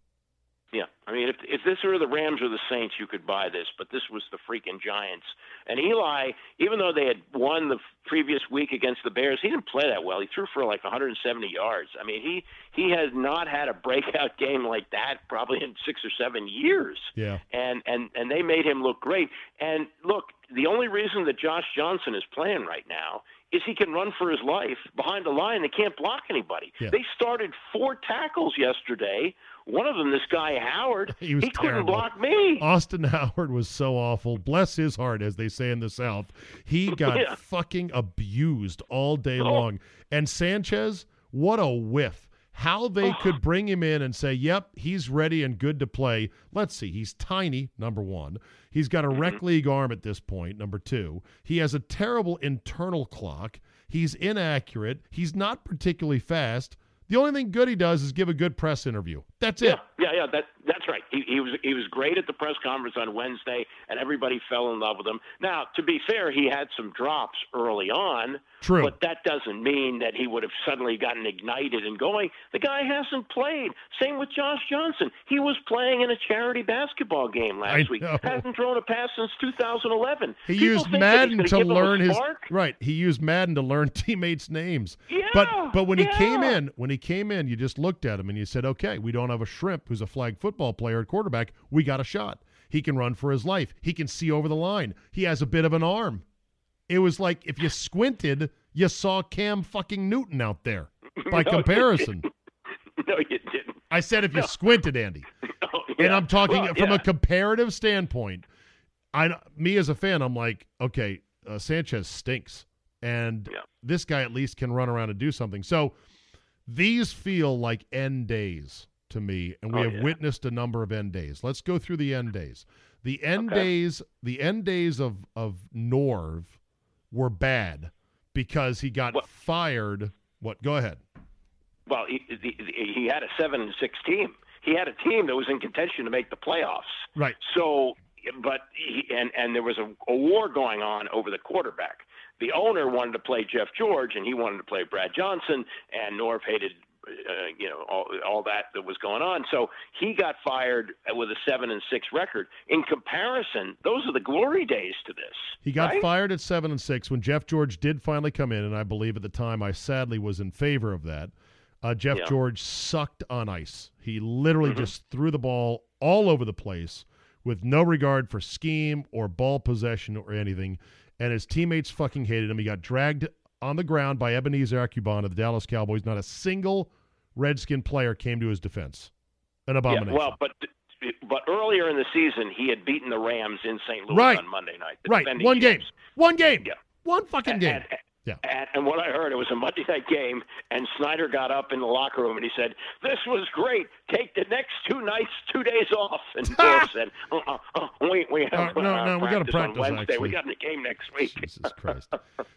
Yeah, 1.28 1.28
I 1.28 1.28
mean 1.28 1.28
mean, 1.28 1.34
if 1.34 1.60
if 1.60 1.60
this 1.64 1.78
were 1.84 1.98
the 1.98 2.06
Rams 2.06 2.40
or 2.42 2.48
the 2.48 2.58
Saints, 2.70 2.94
you 2.98 3.06
could 3.06 3.26
buy 3.26 3.48
this, 3.48 3.66
but 3.76 3.88
this 3.90 4.02
was 4.10 4.22
the 4.30 4.38
freaking 4.48 4.80
Giants. 4.80 5.26
And 5.66 5.78
Eli, 5.78 6.32
even 6.58 6.78
though 6.78 6.92
they 6.94 7.06
had 7.06 7.22
won 7.34 7.68
the 7.68 7.78
previous 8.06 8.40
week 8.50 8.72
against 8.72 9.00
the 9.04 9.10
Bears, 9.10 9.38
he 9.42 9.50
didn't 9.50 9.68
play 9.68 9.84
that 9.88 10.04
well. 10.04 10.20
He 10.20 10.28
threw 10.34 10.46
for 10.54 10.64
like 10.64 10.82
170 10.84 11.48
yards. 11.52 11.90
I 12.00 12.04
mean, 12.04 12.22
he 12.22 12.44
he 12.72 12.90
has 12.90 13.10
not 13.14 13.48
had 13.48 13.68
a 13.68 13.74
breakout 13.74 14.38
game 14.38 14.64
like 14.66 14.90
that 14.90 15.18
probably 15.28 15.62
in 15.62 15.74
six 15.86 16.00
or 16.04 16.10
seven 16.18 16.48
years. 16.48 16.98
Yeah. 17.14 17.38
And 17.52 17.82
and 17.86 18.10
and 18.14 18.30
they 18.30 18.42
made 18.42 18.66
him 18.66 18.82
look 18.82 19.00
great. 19.00 19.28
And 19.60 19.86
look, 20.04 20.24
the 20.54 20.66
only 20.66 20.88
reason 20.88 21.24
that 21.26 21.38
Josh 21.38 21.64
Johnson 21.76 22.14
is 22.14 22.24
playing 22.32 22.64
right 22.64 22.86
now 22.88 23.22
is 23.52 23.62
he 23.64 23.74
can 23.74 23.92
run 23.92 24.12
for 24.18 24.30
his 24.30 24.40
life 24.44 24.76
behind 24.94 25.24
the 25.24 25.30
line. 25.30 25.62
They 25.62 25.68
can't 25.68 25.96
block 25.96 26.22
anybody. 26.28 26.72
Yeah. 26.80 26.90
They 26.90 27.04
started 27.16 27.52
four 27.72 27.96
tackles 28.06 28.54
yesterday. 28.58 29.34
One 29.70 29.86
of 29.86 29.96
them, 29.96 30.10
this 30.10 30.22
guy 30.30 30.58
Howard, 30.58 31.14
He 31.20 31.34
was 31.34 31.44
couldn't 31.54 31.84
block 31.84 32.18
me. 32.18 32.58
Austin 32.62 33.04
Howard 33.04 33.50
was 33.50 33.68
so 33.68 33.96
awful. 33.96 34.38
Bless 34.38 34.76
his 34.76 34.96
heart, 34.96 35.20
as 35.20 35.36
they 35.36 35.48
say 35.50 35.70
in 35.70 35.80
the 35.80 35.90
South. 35.90 36.32
He 36.64 36.90
got 36.96 37.18
Yeah. 37.18 37.34
fucking 37.34 37.90
abused 37.92 38.80
all 38.88 39.16
day 39.18 39.40
Oh. 39.40 39.44
long. 39.44 39.78
And 40.10 40.26
Sanchez, 40.26 41.04
what 41.32 41.60
a 41.60 41.68
whiff. 41.68 42.28
How 42.52 42.88
they 42.88 43.12
could 43.20 43.42
bring 43.42 43.68
him 43.68 43.82
in 43.82 44.00
and 44.00 44.16
say, 44.16 44.32
yep, 44.32 44.70
he's 44.74 45.10
ready 45.10 45.42
and 45.44 45.58
good 45.58 45.78
to 45.80 45.86
play. 45.86 46.30
Let's 46.50 46.74
see. 46.74 46.90
He's 46.90 47.12
tiny, 47.12 47.68
number 47.76 48.02
one. 48.02 48.38
He's 48.70 48.88
got 48.88 49.04
a 49.04 49.08
mm-hmm. 49.08 49.20
rec 49.20 49.42
league 49.42 49.68
arm 49.68 49.92
at 49.92 50.02
this 50.02 50.18
point, 50.18 50.56
number 50.56 50.78
two. 50.78 51.22
He 51.44 51.58
has 51.58 51.74
a 51.74 51.78
terrible 51.78 52.36
internal 52.38 53.04
clock. 53.04 53.60
He's 53.86 54.14
inaccurate. 54.14 55.02
He's 55.10 55.36
not 55.36 55.64
particularly 55.64 56.18
fast. 56.20 56.76
The 57.08 57.16
only 57.16 57.32
thing 57.32 57.50
good 57.50 57.68
he 57.68 57.74
does 57.74 58.02
is 58.02 58.12
give 58.12 58.28
a 58.28 58.34
good 58.34 58.56
press 58.56 58.86
interview. 58.86 59.22
That's 59.40 59.62
Yeah, 59.62 59.72
it. 59.74 59.78
yeah, 59.98 60.08
yeah. 60.14 60.26
That 60.30 60.44
that's 60.66 60.86
right. 60.88 61.02
He, 61.10 61.22
he 61.26 61.40
was 61.40 61.58
he 61.62 61.72
was 61.74 61.86
great 61.90 62.18
at 62.18 62.26
the 62.26 62.32
press 62.34 62.54
conference 62.62 62.96
on 62.98 63.14
Wednesday, 63.14 63.64
and 63.88 63.98
everybody 63.98 64.40
fell 64.48 64.72
in 64.72 64.80
love 64.80 64.96
with 64.98 65.06
him. 65.06 65.18
Now, 65.40 65.64
to 65.76 65.82
be 65.82 65.98
fair, 66.06 66.30
he 66.30 66.48
had 66.50 66.68
some 66.76 66.92
drops 66.96 67.38
early 67.54 67.90
on, 67.90 68.38
True. 68.60 68.82
but 68.82 68.98
that 69.02 69.18
doesn't 69.24 69.62
mean 69.62 70.00
that 70.00 70.14
he 70.14 70.26
would 70.26 70.42
have 70.42 70.52
suddenly 70.66 70.96
gotten 70.96 71.26
ignited 71.26 71.86
and 71.86 71.98
going. 71.98 72.30
The 72.52 72.58
guy 72.58 72.82
hasn't 72.82 73.28
played. 73.30 73.70
Same 74.02 74.18
with 74.18 74.28
Josh 74.34 74.60
Johnson. 74.70 75.10
He 75.28 75.38
was 75.38 75.56
playing 75.66 76.02
in 76.02 76.10
a 76.10 76.16
charity 76.28 76.62
basketball 76.62 77.28
game 77.28 77.60
last 77.60 77.86
I 77.88 77.90
week. 77.90 78.02
know. 78.02 78.18
Hasn't 78.22 78.56
thrown 78.56 78.76
a 78.76 78.82
pass 78.82 79.08
since 79.16 79.30
2011. 79.40 80.34
He 80.46 80.54
People 80.54 80.66
used 80.66 80.90
Madden 80.90 81.38
to 81.38 81.44
gonna 81.44 81.48
give 81.48 81.68
them 81.68 81.70
a 81.70 81.74
learn 81.74 82.00
his 82.00 82.18
right. 82.50 82.76
He 82.80 82.92
used 82.92 83.22
Madden 83.22 83.54
to 83.54 83.62
learn 83.62 83.88
teammates' 83.94 84.50
names. 84.50 84.96
Yeah, 85.08 85.26
but 85.34 85.48
but 85.72 85.84
when 85.84 85.98
he 85.98 86.06
came 86.06 86.42
in, 86.42 86.70
when 86.76 86.90
he 86.90 86.98
came 86.98 87.30
in, 87.30 87.48
you 87.48 87.56
just 87.56 87.78
looked 87.78 88.04
at 88.04 88.18
him 88.20 88.28
and 88.28 88.36
you 88.38 88.44
said, 88.44 88.64
"Okay, 88.64 88.98
we 88.98 89.12
don't 89.12 89.30
have 89.30 89.42
a 89.42 89.46
shrimp 89.46 89.88
who's 89.88 90.00
a 90.00 90.06
flag 90.06 90.38
football 90.38 90.72
player 90.72 91.00
at 91.00 91.08
quarterback. 91.08 91.52
We 91.70 91.84
got 91.84 92.00
a 92.00 92.04
shot. 92.04 92.42
He 92.70 92.82
can 92.82 92.96
run 92.96 93.14
for 93.14 93.30
his 93.30 93.44
life. 93.44 93.72
He 93.80 93.92
can 93.92 94.06
see 94.08 94.30
over 94.30 94.48
the 94.48 94.56
line. 94.56 94.94
He 95.10 95.22
has 95.24 95.40
a 95.42 95.46
bit 95.46 95.64
of 95.64 95.72
an 95.72 95.82
arm." 95.82 96.22
It 96.88 96.98
was 97.00 97.20
like 97.20 97.42
if 97.46 97.58
you 97.60 97.68
squinted, 97.68 98.50
you 98.72 98.88
saw 98.88 99.22
Cam 99.22 99.62
fucking 99.62 100.08
Newton 100.08 100.40
out 100.40 100.64
there. 100.64 100.88
By 101.30 101.42
No, 101.42 101.50
comparison, 101.50 102.22
No, 103.06 103.16
you 103.18 103.38
didn't. 103.52 103.76
I 103.90 104.00
said 104.00 104.24
if 104.24 104.34
you 104.34 104.42
squinted, 104.42 104.96
Andy. 104.96 105.24
Oh, 105.74 105.80
And. 105.98 106.14
I'm 106.14 106.26
talking 106.26 106.62
Well, 106.62 106.74
from 106.74 106.88
yeah. 106.90 106.94
a 106.94 106.98
comparative 106.98 107.74
standpoint. 107.74 108.46
I 109.12 109.38
me 109.56 109.76
as 109.76 109.88
a 109.90 109.94
fan, 109.94 110.22
I'm 110.22 110.34
like, 110.34 110.66
okay, 110.80 111.20
uh, 111.46 111.58
Sanchez 111.58 112.06
stinks, 112.08 112.64
and 113.02 113.48
Yeah. 113.52 113.60
this 113.82 114.04
guy 114.06 114.22
at 114.22 114.32
least 114.32 114.56
can 114.56 114.72
run 114.72 114.88
around 114.88 115.10
and 115.10 115.18
do 115.18 115.30
something. 115.30 115.62
So 115.62 115.92
these 116.66 117.12
feel 117.12 117.58
like 117.58 117.84
end 117.92 118.28
days 118.28 118.86
to 119.10 119.20
me, 119.20 119.56
and 119.62 119.72
we 119.74 119.80
Oh, 119.80 119.84
have 119.84 119.94
yeah. 119.94 120.02
witnessed 120.02 120.44
a 120.46 120.50
number 120.50 120.82
of 120.82 120.90
end 120.92 121.12
days. 121.12 121.42
Let's 121.44 121.60
go 121.60 121.76
through 121.78 121.96
the 121.98 122.14
end 122.14 122.32
days. 122.32 122.64
The 123.02 123.22
end 123.24 123.50
Okay. 123.52 123.62
days, 123.62 124.00
the 124.22 124.40
end 124.40 124.64
days 124.64 125.00
of 125.00 125.16
of 125.36 125.56
Norv 125.74 126.44
were 127.12 127.30
bad 127.30 127.90
because 128.34 128.80
he 128.80 128.90
got 128.90 129.14
What? 129.14 129.26
fired. 129.26 130.12
What? 130.40 130.62
Go 130.62 130.76
ahead. 130.76 130.98
Well, 131.88 132.04
he, 132.08 132.20
he, 132.40 132.56
he 132.94 133.06
had 133.06 133.22
a 133.22 133.28
seven 133.40 133.60
and 133.62 133.74
six 133.80 133.98
team. 134.04 134.34
He 134.62 134.74
had 134.74 134.88
a 134.88 134.92
team 135.08 135.26
that 135.26 135.34
was 135.34 135.46
in 135.48 135.58
contention 135.60 136.04
to 136.04 136.10
make 136.10 136.28
the 136.30 136.36
playoffs. 136.36 136.82
Right. 137.16 137.34
So, 137.56 137.94
but 138.42 138.60
he, 138.76 139.04
and 139.14 139.30
and 139.36 139.54
there 139.54 139.62
was 139.62 139.78
a, 139.78 139.88
a 140.10 140.14
war 140.14 140.48
going 140.48 140.82
on 140.82 141.08
over 141.12 141.30
the 141.30 141.38
quarterback. 141.38 142.00
The 142.40 142.52
owner 142.52 142.88
wanted 142.88 143.12
to 143.12 143.18
play 143.18 143.44
Jeff 143.50 143.68
George, 143.76 144.12
and 144.14 144.24
he 144.26 144.34
wanted 144.34 144.58
to 144.58 144.64
play 144.64 144.84
Brad 144.88 145.12
Johnson, 145.16 145.64
and 145.92 146.20
Norv 146.20 146.40
hated. 146.46 146.72
Uh, 147.28 147.32
you 147.58 147.68
know 147.68 147.84
all, 147.88 148.06
all 148.26 148.42
that 148.44 148.66
that 148.74 148.82
was 148.82 148.96
going 148.98 149.22
on. 149.22 149.44
So 149.50 149.68
he 150.00 150.14
got 150.14 150.36
fired 150.46 150.92
with 151.14 151.30
a 151.30 151.36
seven 151.48 151.70
and 151.70 151.82
six 151.90 152.06
record. 152.12 152.46
In 152.68 152.82
comparison, 152.82 153.76
those 153.84 154.06
are 154.06 154.12
the 154.12 154.20
glory 154.20 154.64
days 154.64 154.94
to 155.06 155.12
this. 155.12 155.34
He 155.62 155.72
got 155.72 155.90
right? 155.92 156.02
fired 156.02 156.32
at 156.32 156.40
seven 156.40 156.70
and 156.70 156.80
six 156.80 157.10
when 157.10 157.20
Jeff 157.20 157.46
George 157.46 157.80
did 157.80 158.02
finally 158.02 158.30
come 158.30 158.52
in, 158.52 158.64
and 158.64 158.76
I 158.76 158.82
believe 158.82 159.16
at 159.16 159.22
the 159.22 159.28
time 159.28 159.62
I 159.62 159.72
sadly 159.72 160.18
was 160.18 160.40
in 160.40 160.50
favor 160.50 160.92
of 160.92 161.02
that. 161.04 161.30
Uh, 161.82 161.94
Jeff 161.94 162.18
Yeah. 162.18 162.24
George 162.26 162.60
sucked 162.62 163.22
on 163.30 163.48
ice. 163.48 163.90
He 164.00 164.18
literally 164.20 164.70
Mm-hmm. 164.70 164.80
just 164.80 165.04
threw 165.10 165.30
the 165.30 165.38
ball 165.38 165.84
all 166.00 166.28
over 166.28 166.44
the 166.44 166.52
place 166.52 167.04
with 167.44 167.64
no 167.64 167.82
regard 167.82 168.28
for 168.28 168.40
scheme 168.40 169.04
or 169.12 169.28
ball 169.28 169.60
possession 169.60 170.16
or 170.16 170.32
anything. 170.32 170.78
And 171.20 171.32
his 171.32 171.46
teammates 171.46 171.88
fucking 171.90 172.24
hated 172.26 172.50
him. 172.50 172.58
He 172.58 172.64
got 172.64 172.80
dragged 172.82 173.26
on 173.62 173.76
the 173.76 173.84
ground 173.84 174.18
by 174.18 174.34
Ebenezer 174.34 174.76
Ekuban 174.86 175.24
of 175.24 175.30
the 175.34 175.40
Dallas 175.40 175.66
Cowboys. 175.66 176.04
Not 176.04 176.16
a 176.18 176.22
single 176.22 176.90
Redskin 177.38 177.82
player 177.82 178.14
came 178.14 178.40
to 178.40 178.48
his 178.48 178.60
defense. 178.60 179.10
An 179.66 179.76
abomination. 179.76 180.08
Yeah, 180.12 180.18
well, 180.18 180.36
but 180.40 180.50
but 181.28 181.42
earlier 181.48 181.88
in 181.88 181.96
the 181.96 182.04
season, 182.12 182.50
he 182.56 182.68
had 182.68 182.84
beaten 182.84 183.08
the 183.10 183.18
Rams 183.18 183.60
in 183.64 183.78
St. 183.88 184.04
Louis 184.06 184.16
Right. 184.16 184.38
on 184.38 184.48
Monday 184.50 184.76
night. 184.78 184.98
right. 185.08 185.24
One 185.44 185.60
game. 185.60 185.80
One 186.16 186.34
game. 186.36 186.64
Yeah. 186.66 186.74
One 187.04 187.24
fucking 187.26 187.60
game. 187.60 187.76
And, 187.76 187.84
Yeah. 188.28 188.36
and, 188.44 188.66
and 188.74 188.86
what 188.86 188.98
I 189.00 189.10
heard, 189.10 189.32
it 189.32 189.36
was 189.36 189.50
a 189.50 189.56
Monday 189.56 189.84
night 189.88 190.06
game, 190.08 190.42
and 190.70 190.86
Snyder 190.98 191.28
got 191.28 191.50
up 191.50 191.72
in 191.72 191.80
the 191.80 191.86
locker 191.86 192.22
room 192.22 192.36
and 192.36 192.44
he 192.44 192.50
said, 192.56 192.74
"This 193.02 193.18
was 193.26 193.46
great. 193.52 193.86
Take 194.14 194.34
the 194.34 194.44
next 194.50 194.72
two 194.88 195.00
nights, 195.00 195.30
two 195.52 195.62
days 195.64 195.90
off." 195.96 196.20
And 196.36 196.46
Bill 196.56 196.80
said, 196.92 197.10
uh, 197.32 197.58
uh, 197.74 197.88
"We 198.02 198.26
we 198.30 198.46
have 198.52 198.76
Uh, 198.76 198.80
no, 198.80 198.94
uh, 198.94 199.04
no, 199.04 199.18
we 199.18 199.28
gotta 199.30 199.44
practice 199.46 199.52
practice, 199.54 199.76
on 199.76 199.80
Wednesday. 199.96 200.00
actually." 200.14 200.18
We 200.18 200.28
got 200.30 200.48
a 200.50 200.54
game 200.54 200.82
next 200.82 201.10
week." 201.18 201.34
Jesus 201.40 201.72
Christ. 201.78 202.12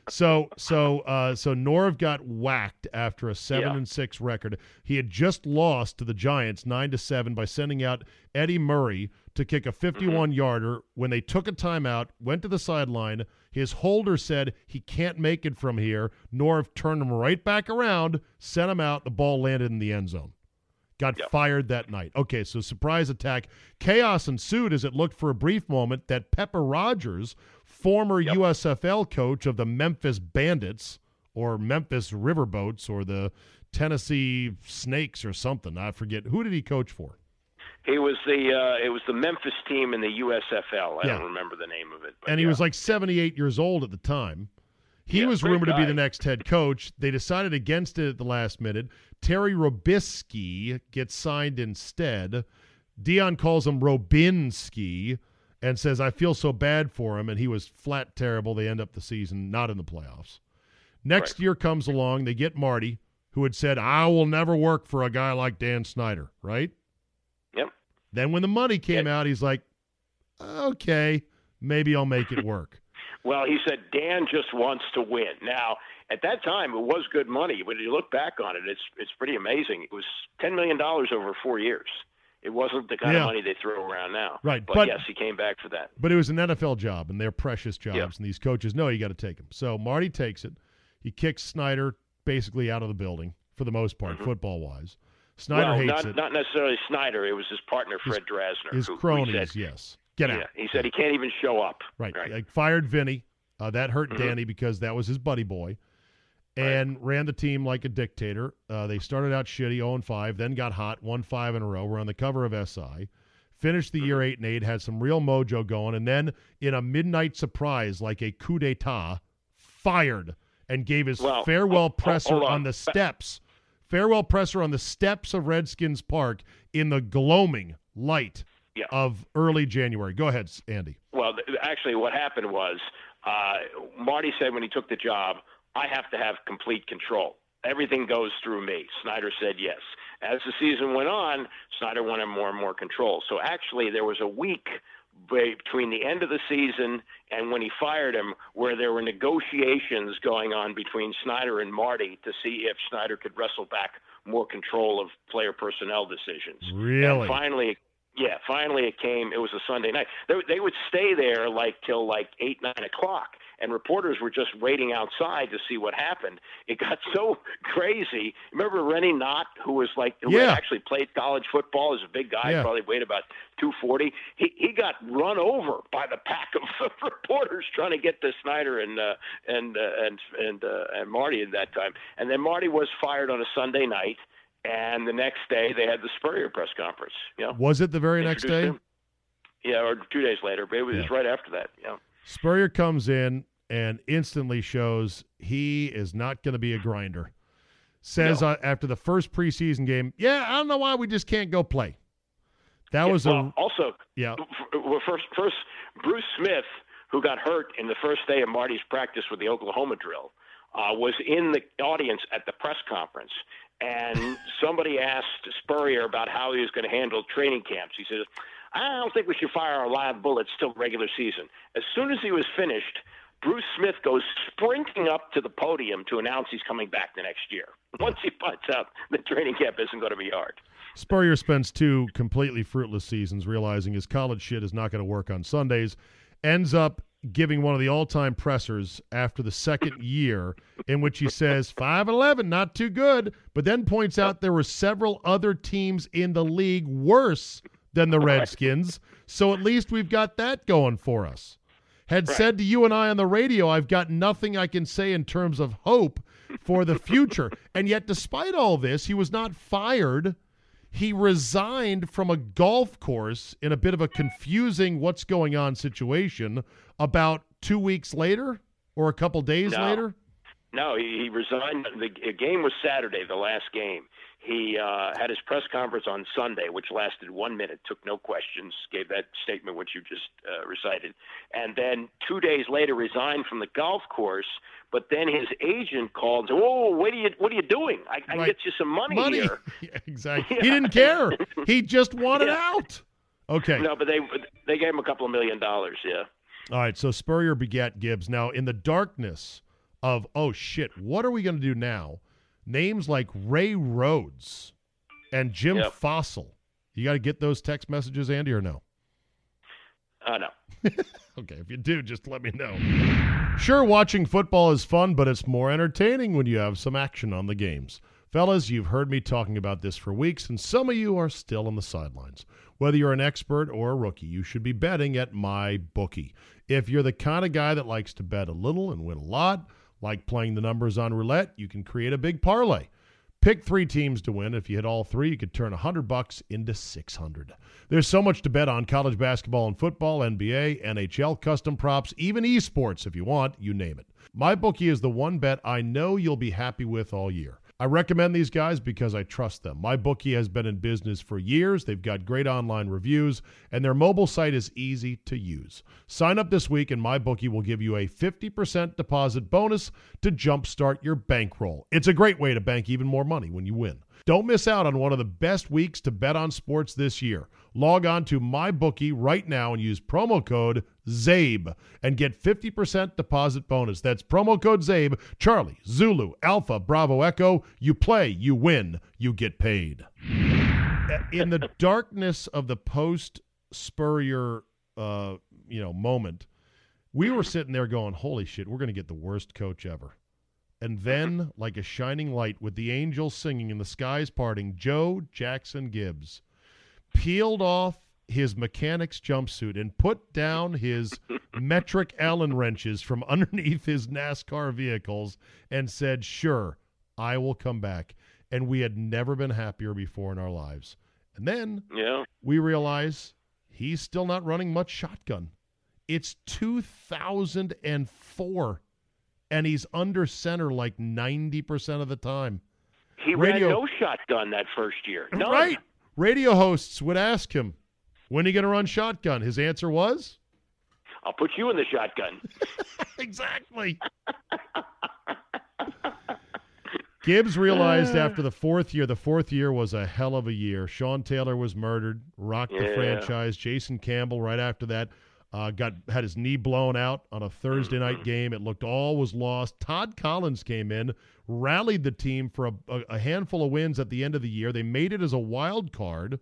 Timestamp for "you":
77.77-77.91, 88.87-88.97, 187.37-187.47, 252.63-252.83, 279.93-280.01, 287.17-287.29, 287.55-287.61, 288.65-288.71, 306.93-307.03, 311.69-311.77, 316.45-316.57, 320.97-321.17, 324.25-324.43, 331.55-331.67, 334.69-334.75, 335.31-335.37, 343.15-343.25, 343.57-343.73, 357.81-357.97, 363.65-363.73, 377.79-377.93, 378.29-378.55, 379.17-379.33, 385.67-385.81, 428.47-428.53, 431.57-431.69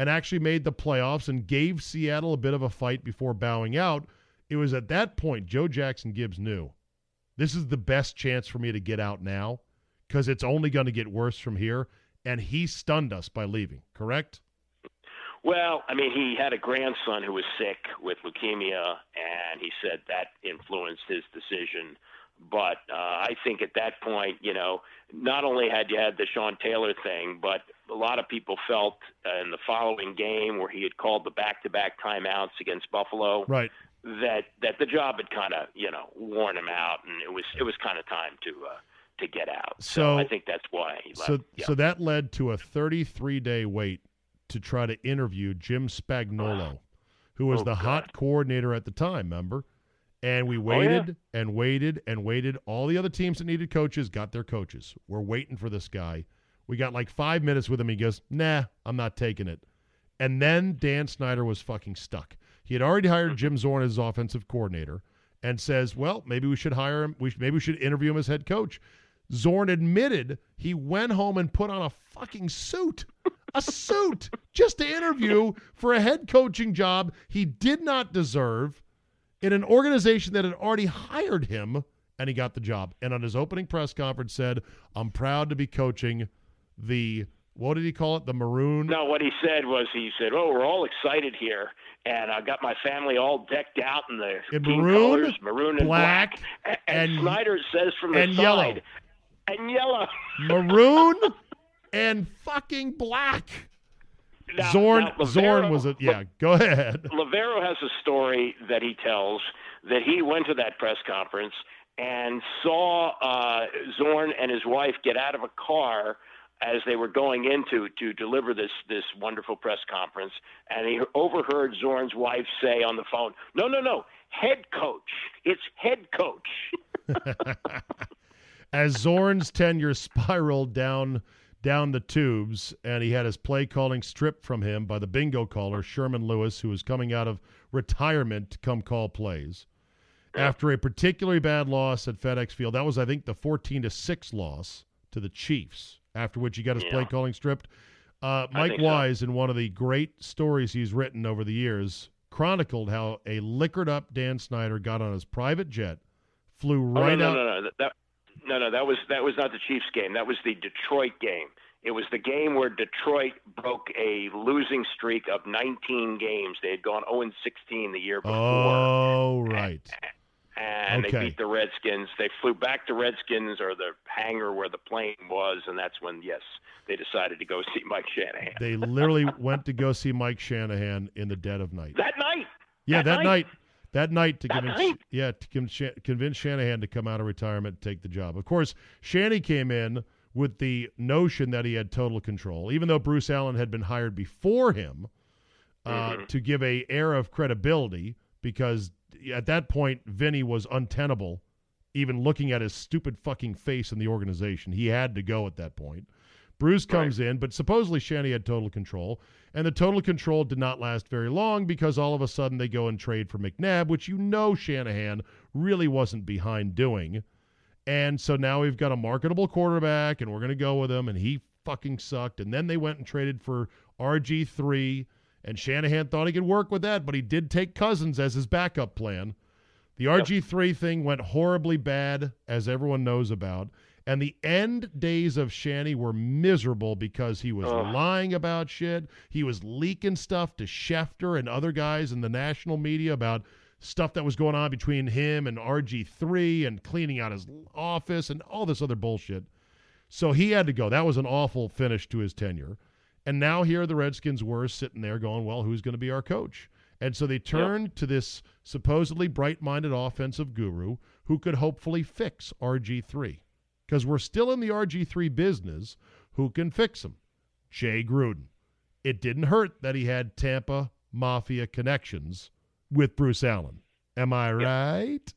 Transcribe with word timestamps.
and 0.00 0.08
actually 0.08 0.38
made 0.38 0.64
the 0.64 0.72
playoffs 0.72 1.28
and 1.28 1.46
gave 1.46 1.82
Seattle 1.82 2.32
a 2.32 2.38
bit 2.38 2.54
of 2.54 2.62
a 2.62 2.70
fight 2.70 3.04
before 3.04 3.34
bowing 3.34 3.76
out. 3.76 4.06
It 4.48 4.56
was 4.56 4.72
at 4.72 4.88
that 4.88 5.18
point 5.18 5.44
Joe 5.44 5.68
Jackson 5.68 6.12
Gibbs 6.14 6.38
knew 6.38 6.70
this 7.36 7.54
is 7.54 7.66
the 7.66 7.76
best 7.76 8.16
chance 8.16 8.46
for 8.46 8.58
me 8.58 8.72
to 8.72 8.80
get 8.80 8.98
out 8.98 9.22
now 9.22 9.60
because 10.08 10.26
it's 10.26 10.42
only 10.42 10.70
going 10.70 10.86
to 10.86 10.92
get 10.92 11.06
worse 11.06 11.38
from 11.38 11.54
here. 11.54 11.86
And 12.24 12.40
he 12.40 12.66
stunned 12.66 13.12
us 13.12 13.28
by 13.28 13.44
leaving, 13.44 13.82
correct? 13.92 14.40
Well, 15.44 15.82
I 15.86 15.92
mean, 15.92 16.12
he 16.12 16.34
had 16.34 16.54
a 16.54 16.58
grandson 16.58 17.22
who 17.22 17.34
was 17.34 17.44
sick 17.58 17.76
with 18.02 18.16
leukemia, 18.24 18.94
and 19.16 19.60
he 19.60 19.70
said 19.82 20.00
that 20.08 20.28
influenced 20.42 21.02
his 21.08 21.24
decision. 21.34 21.98
But 22.50 22.78
uh, 22.90 22.96
I 22.96 23.36
think 23.44 23.60
at 23.60 23.72
that 23.74 24.00
point, 24.00 24.38
you 24.40 24.54
know, 24.54 24.80
not 25.12 25.44
only 25.44 25.68
had 25.68 25.90
you 25.90 25.98
had 25.98 26.16
the 26.16 26.26
Sean 26.32 26.56
Taylor 26.62 26.94
thing, 27.02 27.38
but 27.40 27.60
a 27.90 27.94
lot 27.94 28.18
of 28.18 28.28
people 28.28 28.56
felt 28.68 28.98
uh, 29.26 29.42
in 29.42 29.50
the 29.50 29.58
following 29.66 30.14
game 30.14 30.58
where 30.58 30.68
he 30.68 30.82
had 30.82 30.96
called 30.96 31.24
the 31.24 31.30
back-to-back 31.30 31.92
timeouts 32.04 32.50
against 32.60 32.90
Buffalo 32.90 33.44
Right. 33.46 33.70
that 34.04 34.44
that 34.62 34.76
the 34.78 34.86
job 34.86 35.16
had 35.16 35.28
kind 35.30 35.52
of 35.54 35.68
you 35.74 35.90
know 35.90 36.10
worn 36.16 36.56
him 36.56 36.68
out, 36.68 36.98
and 37.06 37.20
it 37.22 37.32
was 37.32 37.44
it 37.58 37.62
was 37.62 37.74
kind 37.82 37.98
of 37.98 38.06
time 38.08 38.32
to 38.44 38.50
uh, 38.66 38.76
to 39.18 39.26
get 39.28 39.48
out. 39.48 39.74
So- 39.82 40.16
I 40.18 40.26
think 40.26 40.44
that's 40.46 40.64
why 40.70 40.98
he 41.04 41.10
left. 41.10 41.26
So, 41.26 41.38
yeah. 41.56 41.66
so 41.66 41.74
that 41.74 42.00
led 42.00 42.32
to 42.32 42.52
a 42.52 42.56
33 42.56 43.40
day 43.40 43.66
wait 43.66 44.00
to 44.48 44.58
try 44.58 44.86
to 44.86 45.00
interview 45.04 45.52
Jim 45.54 45.86
Spagnuolo, 45.88 46.78
who 47.34 47.46
was 47.46 47.60
Oh, 47.60 47.64
the 47.64 47.74
God. 47.74 47.84
hot 47.84 48.12
coordinator 48.14 48.72
at 48.74 48.84
the 48.84 48.90
time, 48.90 49.26
remember? 49.30 49.64
And 50.22 50.48
we 50.48 50.56
yeah. 50.56 50.62
waited 50.62 51.16
and 51.32 51.54
waited 51.54 52.02
and 52.06 52.24
waited. 52.24 52.58
All 52.66 52.86
the 52.86 52.98
other 52.98 53.08
teams 53.08 53.38
that 53.38 53.44
needed 53.44 53.70
coaches 53.70 54.08
got 54.10 54.32
their 54.32 54.44
coaches. 54.44 54.94
We're 55.08 55.20
waiting 55.20 55.56
for 55.56 55.70
this 55.70 55.88
guy. 55.88 56.24
We 56.70 56.76
got 56.76 56.92
like 56.92 57.10
five 57.10 57.42
minutes 57.42 57.68
with 57.68 57.80
him. 57.80 57.88
He 57.88 57.96
goes, 57.96 58.22
nah, 58.30 58.62
I'm 58.86 58.94
not 58.94 59.16
taking 59.16 59.48
it. 59.48 59.66
And 60.20 60.40
then 60.40 60.76
Dan 60.78 61.08
Snyder 61.08 61.44
was 61.44 61.60
fucking 61.60 61.96
stuck. 61.96 62.36
He 62.62 62.74
had 62.74 62.82
already 62.82 63.08
hired 63.08 63.36
Jim 63.36 63.54
mm-hmm. 63.54 63.56
Zorn 63.56 63.82
as 63.82 63.90
his 63.90 63.98
offensive 63.98 64.46
coordinator 64.46 65.02
and 65.42 65.60
says, 65.60 65.96
well, 65.96 66.22
maybe 66.26 66.46
we 66.46 66.54
should 66.54 66.74
hire 66.74 67.02
him. 67.02 67.16
We, 67.18 67.34
maybe 67.40 67.54
we 67.54 67.60
should 67.60 67.82
interview 67.82 68.12
him 68.12 68.18
as 68.18 68.28
head 68.28 68.46
coach. 68.46 68.80
Zorn 69.32 69.68
admitted 69.68 70.38
he 70.58 70.72
went 70.72 71.10
home 71.10 71.38
and 71.38 71.52
put 71.52 71.70
on 71.70 71.82
a 71.82 71.90
fucking 71.90 72.48
suit, 72.48 73.04
a 73.52 73.60
suit, 73.60 74.30
just 74.52 74.78
to 74.78 74.88
interview 74.88 75.52
for 75.74 75.94
a 75.94 76.00
head 76.00 76.28
coaching 76.28 76.72
job 76.72 77.12
he 77.28 77.44
did 77.44 77.82
not 77.82 78.12
deserve 78.12 78.80
in 79.42 79.52
an 79.52 79.64
organization 79.64 80.34
that 80.34 80.44
had 80.44 80.54
already 80.54 80.86
hired 80.86 81.46
him, 81.46 81.82
and 82.20 82.28
he 82.28 82.34
got 82.34 82.54
the 82.54 82.60
job. 82.60 82.94
And 83.02 83.12
on 83.12 83.22
his 83.22 83.34
opening 83.34 83.66
press 83.66 83.92
conference, 83.92 84.32
said, 84.32 84.62
"I'm 84.94 85.10
proud 85.10 85.48
to 85.48 85.56
be 85.56 85.66
coaching 85.66 86.28
the 86.82 87.26
what 87.54 87.74
did 87.74 87.84
he 87.84 87.92
call 87.92 88.16
it? 88.16 88.26
The 88.26 88.34
maroon." 88.34 88.86
No, 88.86 89.04
what 89.04 89.20
he 89.20 89.30
said 89.44 89.66
was 89.66 89.86
he 89.92 90.10
said, 90.18 90.32
"Oh, 90.32 90.48
we're 90.52 90.64
all 90.64 90.84
excited 90.86 91.34
here, 91.38 91.70
and 92.06 92.30
I 92.30 92.40
got 92.40 92.60
my 92.62 92.74
family 92.84 93.16
all 93.18 93.46
decked 93.50 93.78
out 93.84 94.04
in 94.10 94.18
the 94.18 94.38
In 94.52 94.62
maroon, 94.62 94.94
colors, 95.20 95.38
maroon 95.42 95.78
and 95.78 95.86
black, 95.86 96.38
black, 96.64 96.80
and, 96.86 97.10
and- 97.12 97.20
Snyder 97.20 97.58
says 97.72 97.92
from 98.00 98.12
the 98.14 98.20
and 98.20 98.34
side, 98.34 98.42
yellow. 98.42 98.80
and 99.48 99.70
yellow." 99.70 100.06
maroon 100.40 101.14
and 101.92 102.28
fucking 102.44 102.92
black. 102.92 103.50
Now- 104.56 104.72
Zorn 104.72 105.04
now, 105.18 105.24
Zorn 105.24 105.70
was 105.70 105.86
a 105.86 105.94
yeah. 106.00 106.24
Go 106.38 106.52
ahead. 106.52 107.02
Lavero 107.12 107.62
has 107.64 107.76
a 107.82 107.88
story 108.00 108.54
that 108.68 108.82
he 108.82 108.96
tells 109.04 109.40
that 109.88 110.02
he 110.04 110.22
went 110.22 110.46
to 110.46 110.54
that 110.54 110.76
press 110.78 110.96
conference 111.06 111.54
and 111.98 112.42
saw 112.62 113.10
uh, 113.22 113.66
Zorn 113.98 114.32
and 114.40 114.50
his 114.50 114.62
wife 114.66 114.94
get 115.04 115.16
out 115.16 115.34
of 115.34 115.42
a 115.42 115.50
car 115.56 116.16
as 116.62 116.82
they 116.84 116.96
were 116.96 117.08
going 117.08 117.44
into 117.44 117.88
to 117.98 118.12
deliver 118.12 118.52
this 118.52 118.70
this 118.88 119.04
wonderful 119.18 119.56
press 119.56 119.78
conference, 119.90 120.32
and 120.68 120.86
he 120.86 121.00
overheard 121.14 121.74
Zorn's 121.80 122.14
wife 122.14 122.46
say 122.62 122.82
on 122.82 122.96
the 122.96 123.04
phone, 123.10 123.32
"No, 123.54 123.66
no, 123.66 123.80
no, 123.80 124.04
head 124.28 124.70
coach. 124.70 125.10
It's 125.44 125.60
head 125.76 126.06
coach." 126.12 126.48
As 128.72 128.92
Zorn's 128.98 129.50
tenure 129.50 129.94
spiraled 129.94 130.72
down 130.72 131.22
down 131.62 131.92
the 131.92 132.00
tubes, 132.00 132.74
and 132.84 133.02
he 133.02 133.12
had 133.12 133.26
his 133.26 133.36
play 133.36 133.66
calling 133.66 134.02
stripped 134.02 134.44
from 134.44 134.62
him 134.62 134.86
by 134.86 134.98
the 134.98 135.06
bingo 135.06 135.44
caller 135.46 135.82
Sherman 135.82 136.26
Lewis, 136.26 136.60
who 136.60 136.68
was 136.68 136.82
coming 136.82 137.12
out 137.12 137.28
of 137.28 137.40
retirement 137.72 138.50
to 138.50 138.58
come 138.58 138.82
call 138.82 139.08
plays. 139.08 139.66
After 140.34 140.70
a 140.70 140.78
particularly 140.78 141.40
bad 141.40 141.68
loss 141.68 142.06
at 142.06 142.20
FedEx 142.20 142.52
Field, 142.52 142.74
that 142.74 142.84
was 142.84 142.98
I 142.98 143.04
think 143.04 143.24
the 143.24 143.34
fourteen 143.34 143.82
to 143.82 143.90
six 143.90 144.32
loss 144.32 144.84
to 145.10 145.20
the 145.20 145.28
Chiefs. 145.28 145.99
After 146.14 146.40
which 146.40 146.56
he 146.56 146.62
got 146.62 146.76
his 146.76 146.84
play 146.84 147.04
calling 147.04 147.32
stripped. 147.32 147.68
Uh, 148.22 148.46
Mike 148.52 148.70
think 148.72 148.80
so. 148.80 148.86
Wise, 148.86 149.22
in 149.22 149.32
one 149.32 149.48
of 149.50 149.56
the 149.56 149.68
great 149.68 150.22
stories 150.22 150.72
he's 150.72 150.92
written 150.92 151.24
over 151.24 151.42
the 151.44 151.52
years, 151.52 152.10
chronicled 152.30 152.90
how 152.90 153.20
a 153.26 153.40
liquored 153.40 153.88
up 153.88 154.12
Dan 154.12 154.38
Snyder 154.38 154.78
got 154.78 155.00
on 155.00 155.12
his 155.12 155.24
private 155.24 155.70
jet, 155.70 155.98
flew 156.58 156.80
Oh, 156.82 157.00
right 157.00 157.16
no, 157.18 157.30
out. 157.30 157.34
no, 157.36 157.44
no, 157.44 157.60
no, 157.60 157.70
that, 157.78 157.92
no, 158.44 158.58
no, 158.58 158.70
that 158.70 158.86
was 158.86 158.98
that 159.08 159.22
was 159.22 159.34
not 159.38 159.52
the 159.52 159.58
Chiefs 159.68 159.86
game. 159.94 160.12
That 160.14 160.26
was 160.26 160.36
the 160.44 160.54
Detroit 160.54 161.12
game. 161.20 161.48
It 161.82 161.92
was 161.92 162.04
the 162.12 162.18
game 162.18 162.56
where 162.56 162.68
Detroit 162.68 163.32
broke 163.56 163.86
a 163.98 164.28
losing 164.34 164.84
streak 164.96 165.22
of 165.32 165.46
19 165.46 166.18
games. 166.18 166.58
They 166.62 166.72
had 166.72 166.82
gone 166.82 167.04
0 167.10 167.30
16 167.42 167.92
the 167.92 167.98
year 167.98 168.20
before, 168.20 168.36
Oh, 168.36 169.40
right. 169.48 169.80
and 169.90 170.10
okay. 170.60 171.10
they 171.10 171.24
beat 171.26 171.36
the 171.38 171.46
Redskins. 171.46 172.08
They 172.18 172.28
flew 172.40 172.54
back 172.54 172.86
to 172.88 172.94
Redskins 172.94 173.60
or 173.60 173.74
the 173.74 173.90
hangar 174.06 174.52
where 174.52 174.68
the 174.68 174.78
plane 174.78 175.16
was, 175.28 175.62
and 175.66 175.78
that's 175.78 176.00
when 176.00 176.22
yes, 176.22 176.40
they 176.86 176.96
decided 176.96 177.38
to 177.38 177.44
go 177.44 177.62
see 177.74 177.82
Mike 177.86 178.04
Shanahan 178.14 178.54
They 178.60 178.76
literally 178.76 179.26
went 179.38 179.64
to 179.66 179.72
go 179.72 179.92
see 179.92 180.12
Mike 180.12 180.40
Shanahan 180.40 181.10
in 181.16 181.28
the 181.28 181.36
dead 181.36 181.60
of 181.60 181.72
night. 181.72 181.96
that 181.96 182.14
night. 182.18 182.46
yeah, 182.86 183.02
that 183.02 183.16
that 183.18 183.24
night. 183.24 183.24
night. 183.24 183.46
That 183.92 184.12
night 184.12 184.38
to 184.40 184.48
That 184.48 184.62
convince 184.62 184.78
night. 184.78 184.98
yeah 185.10 185.32
to 185.32 185.92
convince 186.04 186.36
Shanahan 186.36 186.80
to 186.80 186.86
come 186.86 187.08
out 187.08 187.20
of 187.20 187.26
retirement 187.26 187.74
and 187.74 187.80
take 187.82 188.02
the 188.02 188.08
job. 188.08 188.36
Of 188.36 188.44
course, 188.44 188.74
Shanny 189.00 189.40
came 189.40 189.70
in 189.72 190.04
with 190.32 190.58
the 190.58 190.88
notion 190.96 191.50
that 191.50 191.64
he 191.64 191.74
had 191.74 191.90
total 191.90 192.20
control, 192.20 192.70
even 192.70 192.86
though 192.86 193.00
Bruce 193.00 193.28
Allen 193.30 193.56
had 193.56 193.68
been 193.68 193.80
hired 193.82 194.14
before 194.14 194.72
him 194.72 195.08
uh, 195.84 196.12
Mhm. 196.12 196.28
to 196.28 196.40
give 196.40 196.62
a 196.62 196.84
air 196.88 197.14
of 197.14 197.30
credibility 197.32 198.14
because 198.42 198.92
at 199.32 199.46
that 199.46 199.68
point 199.68 200.02
Vinny 200.06 200.42
was 200.42 200.66
untenable. 200.70 201.42
Even 201.92 202.22
looking 202.22 202.52
at 202.52 202.60
his 202.60 202.72
stupid 202.72 203.18
fucking 203.18 203.54
face 203.54 203.90
in 203.90 203.98
the 203.98 204.06
organization, 204.06 204.72
he 204.72 204.86
had 204.86 205.14
to 205.16 205.22
go 205.22 205.46
at 205.46 205.56
that 205.56 205.74
point. 205.74 206.06
Bruce 206.60 206.84
comes 206.84 207.18
in, 207.18 207.38
but 207.38 207.54
supposedly 207.54 207.98
Shanny 207.98 208.32
had 208.32 208.44
total 208.44 208.68
control, 208.68 209.20
and 209.54 209.66
the 209.66 209.70
total 209.70 210.02
control 210.02 210.44
did 210.44 210.58
not 210.58 210.78
last 210.78 211.08
very 211.08 211.30
long 211.30 211.64
because 211.64 211.98
all 211.98 212.14
of 212.14 212.20
a 212.20 212.28
sudden 212.28 212.58
they 212.58 212.68
go 212.68 212.86
and 212.86 213.00
trade 213.00 213.30
for 213.30 213.38
McNabb, 213.38 213.88
which 213.88 214.08
you 214.08 214.18
know 214.18 214.54
Shanahan 214.54 215.22
really 215.54 215.88
wasn't 215.88 216.26
behind 216.26 216.74
doing. 216.74 217.24
And 217.86 218.20
so 218.20 218.36
now 218.36 218.60
we've 218.60 218.76
got 218.76 218.92
a 218.92 218.96
marketable 218.96 219.48
quarterback, 219.48 220.20
and 220.20 220.30
we're 220.30 220.38
going 220.38 220.50
to 220.50 220.54
go 220.54 220.78
with 220.78 220.90
him, 220.90 221.08
and 221.08 221.16
he 221.16 221.40
fucking 221.64 221.98
sucked. 221.98 222.40
And 222.40 222.52
then 222.52 222.66
they 222.66 222.76
went 222.76 222.98
and 222.98 223.06
traded 223.06 223.40
for 223.42 223.70
RG3, 223.98 225.06
and 225.44 225.58
Shanahan 225.58 226.08
thought 226.08 226.26
he 226.26 226.32
could 226.32 226.42
work 226.42 226.70
with 226.70 226.82
that, 226.82 227.06
but 227.06 227.14
he 227.14 227.22
did 227.22 227.50
take 227.50 227.74
Cousins 227.74 228.18
as 228.20 228.34
his 228.34 228.46
backup 228.46 228.94
plan. 228.94 229.34
The 229.96 230.06
RG3 230.06 230.76
thing 230.76 231.04
went 231.04 231.20
horribly 231.20 231.76
bad, 231.76 232.32
as 232.48 232.68
everyone 232.68 233.04
knows 233.04 233.30
about. 233.30 233.68
And 234.06 234.20
the 234.20 234.34
end 234.42 234.90
days 234.98 235.36
of 235.36 235.52
Shanny 235.52 235.94
were 235.94 236.12
miserable 236.12 236.96
because 236.96 237.42
he 237.42 237.52
was 237.52 237.66
Ugh. 237.66 237.94
lying 237.94 238.32
about 238.32 238.70
shit. 238.70 239.08
He 239.28 239.42
was 239.42 239.62
leaking 239.62 240.16
stuff 240.16 240.56
to 240.56 240.64
Schefter 240.64 241.38
and 241.38 241.48
other 241.48 241.70
guys 241.70 242.12
in 242.12 242.22
the 242.22 242.28
national 242.28 242.76
media 242.76 243.12
about 243.12 243.42
stuff 243.78 244.14
that 244.14 244.24
was 244.24 244.36
going 244.36 244.54
on 244.54 244.70
between 244.70 245.06
him 245.06 245.46
and 245.46 245.58
RG3 245.58 246.66
and 246.66 246.82
cleaning 246.82 247.20
out 247.20 247.32
his 247.32 247.46
office 247.74 248.30
and 248.30 248.42
all 248.42 248.66
this 248.66 248.82
other 248.82 248.96
bullshit. 248.96 249.44
So 250.08 250.32
he 250.32 250.50
had 250.50 250.66
to 250.66 250.72
go. 250.72 250.88
That 250.88 251.06
was 251.06 251.16
an 251.16 251.26
awful 251.26 251.68
finish 251.68 252.08
to 252.08 252.18
his 252.18 252.34
tenure. 252.34 252.78
And 253.26 253.38
now 253.38 253.62
here 253.62 253.86
the 253.86 253.96
Redskins 253.96 254.42
were 254.42 254.68
sitting 254.68 255.02
there 255.02 255.18
going, 255.18 255.44
well, 255.44 255.62
who's 255.62 255.82
going 255.82 255.94
to 255.94 255.98
be 255.98 256.10
our 256.10 256.22
coach? 256.22 256.70
And 257.00 257.16
so 257.16 257.26
they 257.26 257.38
turned 257.38 257.96
to 257.96 258.06
this 258.06 258.42
supposedly 258.62 259.28
bright 259.28 259.62
minded 259.62 259.92
offensive 259.92 260.54
guru 260.54 260.96
who 261.24 261.38
could 261.38 261.54
hopefully 261.54 262.02
fix 262.02 262.52
RG3. 262.60 263.38
Because 263.86 264.04
we're 264.06 264.18
still 264.18 264.52
in 264.52 264.60
the 264.60 264.68
RG3 264.68 265.34
business. 265.34 265.96
Who 266.32 266.50
can 266.50 266.70
fix 266.70 267.04
him? 267.04 267.16
Jay 267.70 268.04
Gruden. 268.04 268.44
It 269.02 269.20
didn't 269.20 269.44
hurt 269.44 269.80
that 269.82 269.94
he 269.94 270.04
had 270.04 270.36
Tampa 270.36 270.90
Mafia 271.12 271.66
connections 271.66 272.50
with 272.90 273.16
Bruce 273.16 273.42
Allen. 273.42 273.80
Am 274.16 274.32
I 274.32 274.52
right? 274.52 275.34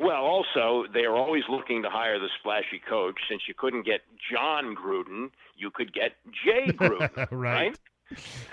Well, 0.00 0.22
also, 0.24 0.86
they 0.92 1.04
are 1.04 1.14
always 1.14 1.42
looking 1.50 1.82
to 1.82 1.90
hire 1.90 2.18
the 2.18 2.30
splashy 2.40 2.80
coach. 2.88 3.16
Since 3.28 3.42
you 3.46 3.54
couldn't 3.54 3.84
get 3.84 4.00
Jon 4.32 4.74
Gruden, 4.74 5.30
you 5.56 5.70
could 5.70 5.92
get 5.92 6.12
Jay 6.44 6.66
Gruden, 6.72 7.28
Right. 7.30 7.76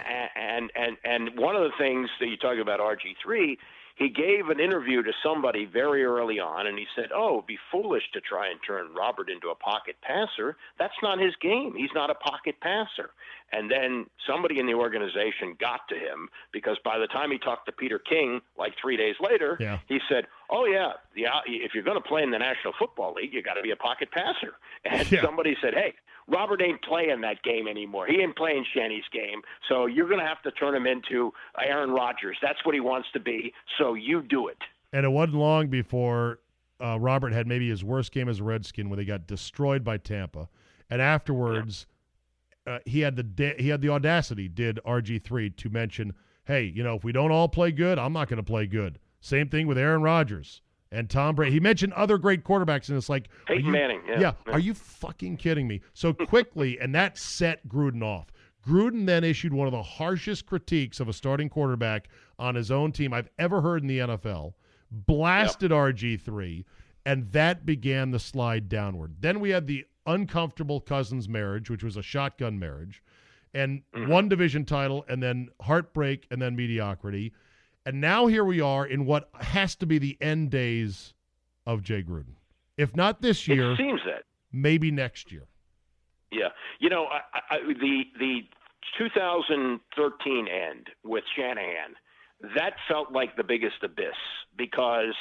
A- 0.05 0.37
And 0.39 0.71
and 0.75 0.97
and 1.03 1.39
one 1.39 1.55
of 1.55 1.63
the 1.63 1.71
things 1.77 2.09
that 2.19 2.27
you 2.27 2.37
talk 2.37 2.57
about 2.59 2.79
RG3, 2.79 3.57
he 3.95 4.09
gave 4.09 4.49
an 4.49 4.59
interview 4.59 5.01
to 5.01 5.11
somebody 5.23 5.65
very 5.65 6.03
early 6.05 6.39
on, 6.39 6.67
and 6.67 6.77
he 6.77 6.85
said, 6.95 7.09
"Oh, 7.15 7.35
it'd 7.37 7.47
be 7.47 7.57
foolish 7.71 8.03
to 8.13 8.21
try 8.21 8.49
and 8.49 8.59
turn 8.67 8.93
Robert 8.93 9.29
into 9.29 9.47
a 9.49 9.55
pocket 9.55 9.95
passer. 10.03 10.57
That's 10.77 10.93
not 11.01 11.17
his 11.19 11.35
game. 11.41 11.73
He's 11.75 11.89
not 11.95 12.11
a 12.11 12.15
pocket 12.15 12.59
passer." 12.61 13.09
And 13.51 13.71
then 13.71 14.05
somebody 14.27 14.59
in 14.59 14.67
the 14.67 14.75
organization 14.75 15.55
got 15.59 15.87
to 15.87 15.95
him 15.95 16.29
because 16.51 16.77
by 16.83 16.99
the 16.99 17.07
time 17.07 17.31
he 17.31 17.39
talked 17.39 17.65
to 17.67 17.71
Peter 17.71 17.97
King, 17.97 18.41
like 18.59 18.73
three 18.79 18.97
days 18.97 19.15
later, 19.21 19.57
Yeah. 19.59 19.79
he 19.87 19.99
said, 20.09 20.27
"Oh 20.49 20.65
yeah, 20.65 20.93
yeah. 21.15 21.39
If 21.45 21.73
you're 21.73 21.83
going 21.83 22.01
to 22.01 22.07
play 22.07 22.23
in 22.23 22.31
the 22.31 22.39
National 22.39 22.73
Football 22.77 23.13
League, 23.15 23.33
you 23.33 23.41
got 23.41 23.55
to 23.55 23.61
be 23.61 23.71
a 23.71 23.75
pocket 23.75 24.09
passer." 24.11 24.53
And 24.85 25.11
Yeah. 25.11 25.21
somebody 25.21 25.55
said, 25.61 25.73
"Hey, 25.73 25.93
Robert 26.27 26.61
ain't 26.61 26.81
playing 26.81 27.21
that 27.21 27.41
game 27.43 27.67
anymore. 27.67 28.05
He 28.07 28.21
ain't 28.21 28.35
playing 28.35 28.65
Shanny's 28.73 29.05
game. 29.11 29.41
So 29.69 29.85
you're 29.85 30.07
going 30.07 30.19
to 30.19 30.25
have 30.25 30.41
to 30.43 30.51
turn 30.51 30.75
him 30.75 30.85
into 30.87 31.33
Aaron 31.61 31.91
Rodgers. 31.91 32.37
That's 32.41 32.63
what 32.65 32.73
he 32.75 32.81
wants 32.81 33.07
to 33.13 33.19
be. 33.19 33.53
So 33.77 33.93
you 33.93 34.21
do 34.21 34.47
it." 34.47 34.57
And 34.93 35.05
it 35.05 35.09
wasn't 35.09 35.35
long 35.37 35.67
before 35.67 36.39
uh, 36.79 36.97
Robert 36.99 37.33
had 37.33 37.47
maybe 37.47 37.67
his 37.69 37.83
worst 37.83 38.11
game 38.11 38.29
as 38.29 38.39
a 38.39 38.43
Redskin 38.43 38.89
when 38.89 38.97
they 38.99 39.05
got 39.05 39.27
destroyed 39.27 39.83
by 39.83 39.97
Tampa, 39.97 40.47
and 40.89 41.01
afterwards 41.01 41.87
uh, 42.65 42.79
he 42.85 42.99
had 43.01 43.15
the 43.15 43.23
da- 43.23 43.55
he 43.57 43.69
had 43.69 43.81
the 43.81 43.89
audacity 43.89 44.47
did 44.47 44.79
RG 44.85 45.23
three 45.23 45.49
to 45.51 45.69
mention, 45.69 46.13
hey, 46.45 46.63
you 46.63 46.83
know, 46.83 46.95
if 46.95 47.03
we 47.03 47.11
don't 47.11 47.31
all 47.31 47.47
play 47.47 47.71
good, 47.71 47.97
I'm 47.97 48.13
not 48.13 48.27
going 48.29 48.37
to 48.37 48.43
play 48.43 48.65
good. 48.67 48.99
Same 49.27 49.49
thing 49.49 49.67
with 49.67 49.77
Aaron 49.77 50.01
Rodgers 50.01 50.61
and 50.89 51.09
Tom 51.09 51.35
Brady. 51.35 51.51
He 51.51 51.59
mentioned 51.59 51.91
other 51.93 52.17
great 52.17 52.45
quarterbacks, 52.45 52.87
and 52.87 52.97
it's 52.97 53.09
like 53.09 53.27
Peyton 53.45 53.65
you- 53.65 53.71
Manning, 53.73 54.01
yeah. 54.07 54.33
Are 54.47 54.59
you 54.59 54.73
fucking 54.73 55.35
kidding 55.35 55.67
me? 55.67 55.81
So 55.93 56.13
quickly, 56.13 56.79
and 56.79 56.95
that 56.95 57.17
set 57.17 57.67
Gruden 57.67 58.01
off. 58.01 58.31
Gruden 58.65 59.05
then 59.05 59.25
issued 59.25 59.51
one 59.51 59.67
of 59.67 59.73
the 59.73 59.83
harshest 59.83 60.45
critiques 60.45 61.01
of 61.01 61.09
a 61.09 61.13
starting 61.13 61.49
quarterback 61.49 62.07
on 62.39 62.55
his 62.55 62.71
own 62.71 62.93
team 62.93 63.13
I've 63.13 63.29
ever 63.37 63.59
heard 63.59 63.81
in 63.81 63.87
the 63.89 63.99
NFL. 63.99 64.53
Blasted 64.89 65.71
RG3, 65.71 66.63
and 67.05 67.29
that 67.33 67.65
began 67.65 68.11
the 68.11 68.19
slide 68.19 68.69
downward. 68.69 69.15
Then 69.19 69.41
we 69.41 69.49
had 69.49 69.67
the 69.67 69.85
uncomfortable 70.05 70.79
Cousins 70.79 71.27
marriage, 71.27 71.69
which 71.69 71.83
was 71.83 71.97
a 71.97 72.01
shotgun 72.01 72.57
marriage, 72.59 73.03
and 73.53 73.81
mm-hmm. 73.93 74.09
one 74.09 74.29
division 74.29 74.63
title, 74.63 75.03
and 75.09 75.21
then 75.21 75.49
heartbreak, 75.61 76.27
and 76.31 76.41
then 76.41 76.55
mediocrity. 76.55 77.33
And 77.87 78.01
now 78.01 78.27
here 78.27 78.43
we 78.43 78.59
are 78.59 78.85
in 78.85 79.05
what 79.05 79.29
has 79.39 79.73
to 79.77 79.85
be 79.85 79.97
the 79.97 80.17
end 80.19 80.49
days 80.49 81.13
of 81.65 81.83
Jay 81.83 82.03
Gruden. 82.03 82.35
If 82.75 82.93
not 82.97 83.21
this 83.21 83.47
year, 83.47 83.71
It 83.71 83.77
seems 83.77 84.01
that. 84.05 84.23
maybe 84.51 84.91
next 84.91 85.31
year. 85.31 85.47
Yeah, 86.29 86.49
you 86.79 86.89
know, 86.89 87.05
I, 87.05 87.21
I, 87.49 87.57
the 87.59 88.03
the 88.19 88.41
2013 88.97 90.47
end 90.49 90.87
with 91.05 91.23
Shanahan, 91.33 91.95
that 92.57 92.73
felt 92.89 93.13
like 93.13 93.37
the 93.37 93.43
biggest 93.45 93.81
abyss 93.81 94.19
because 94.57 95.15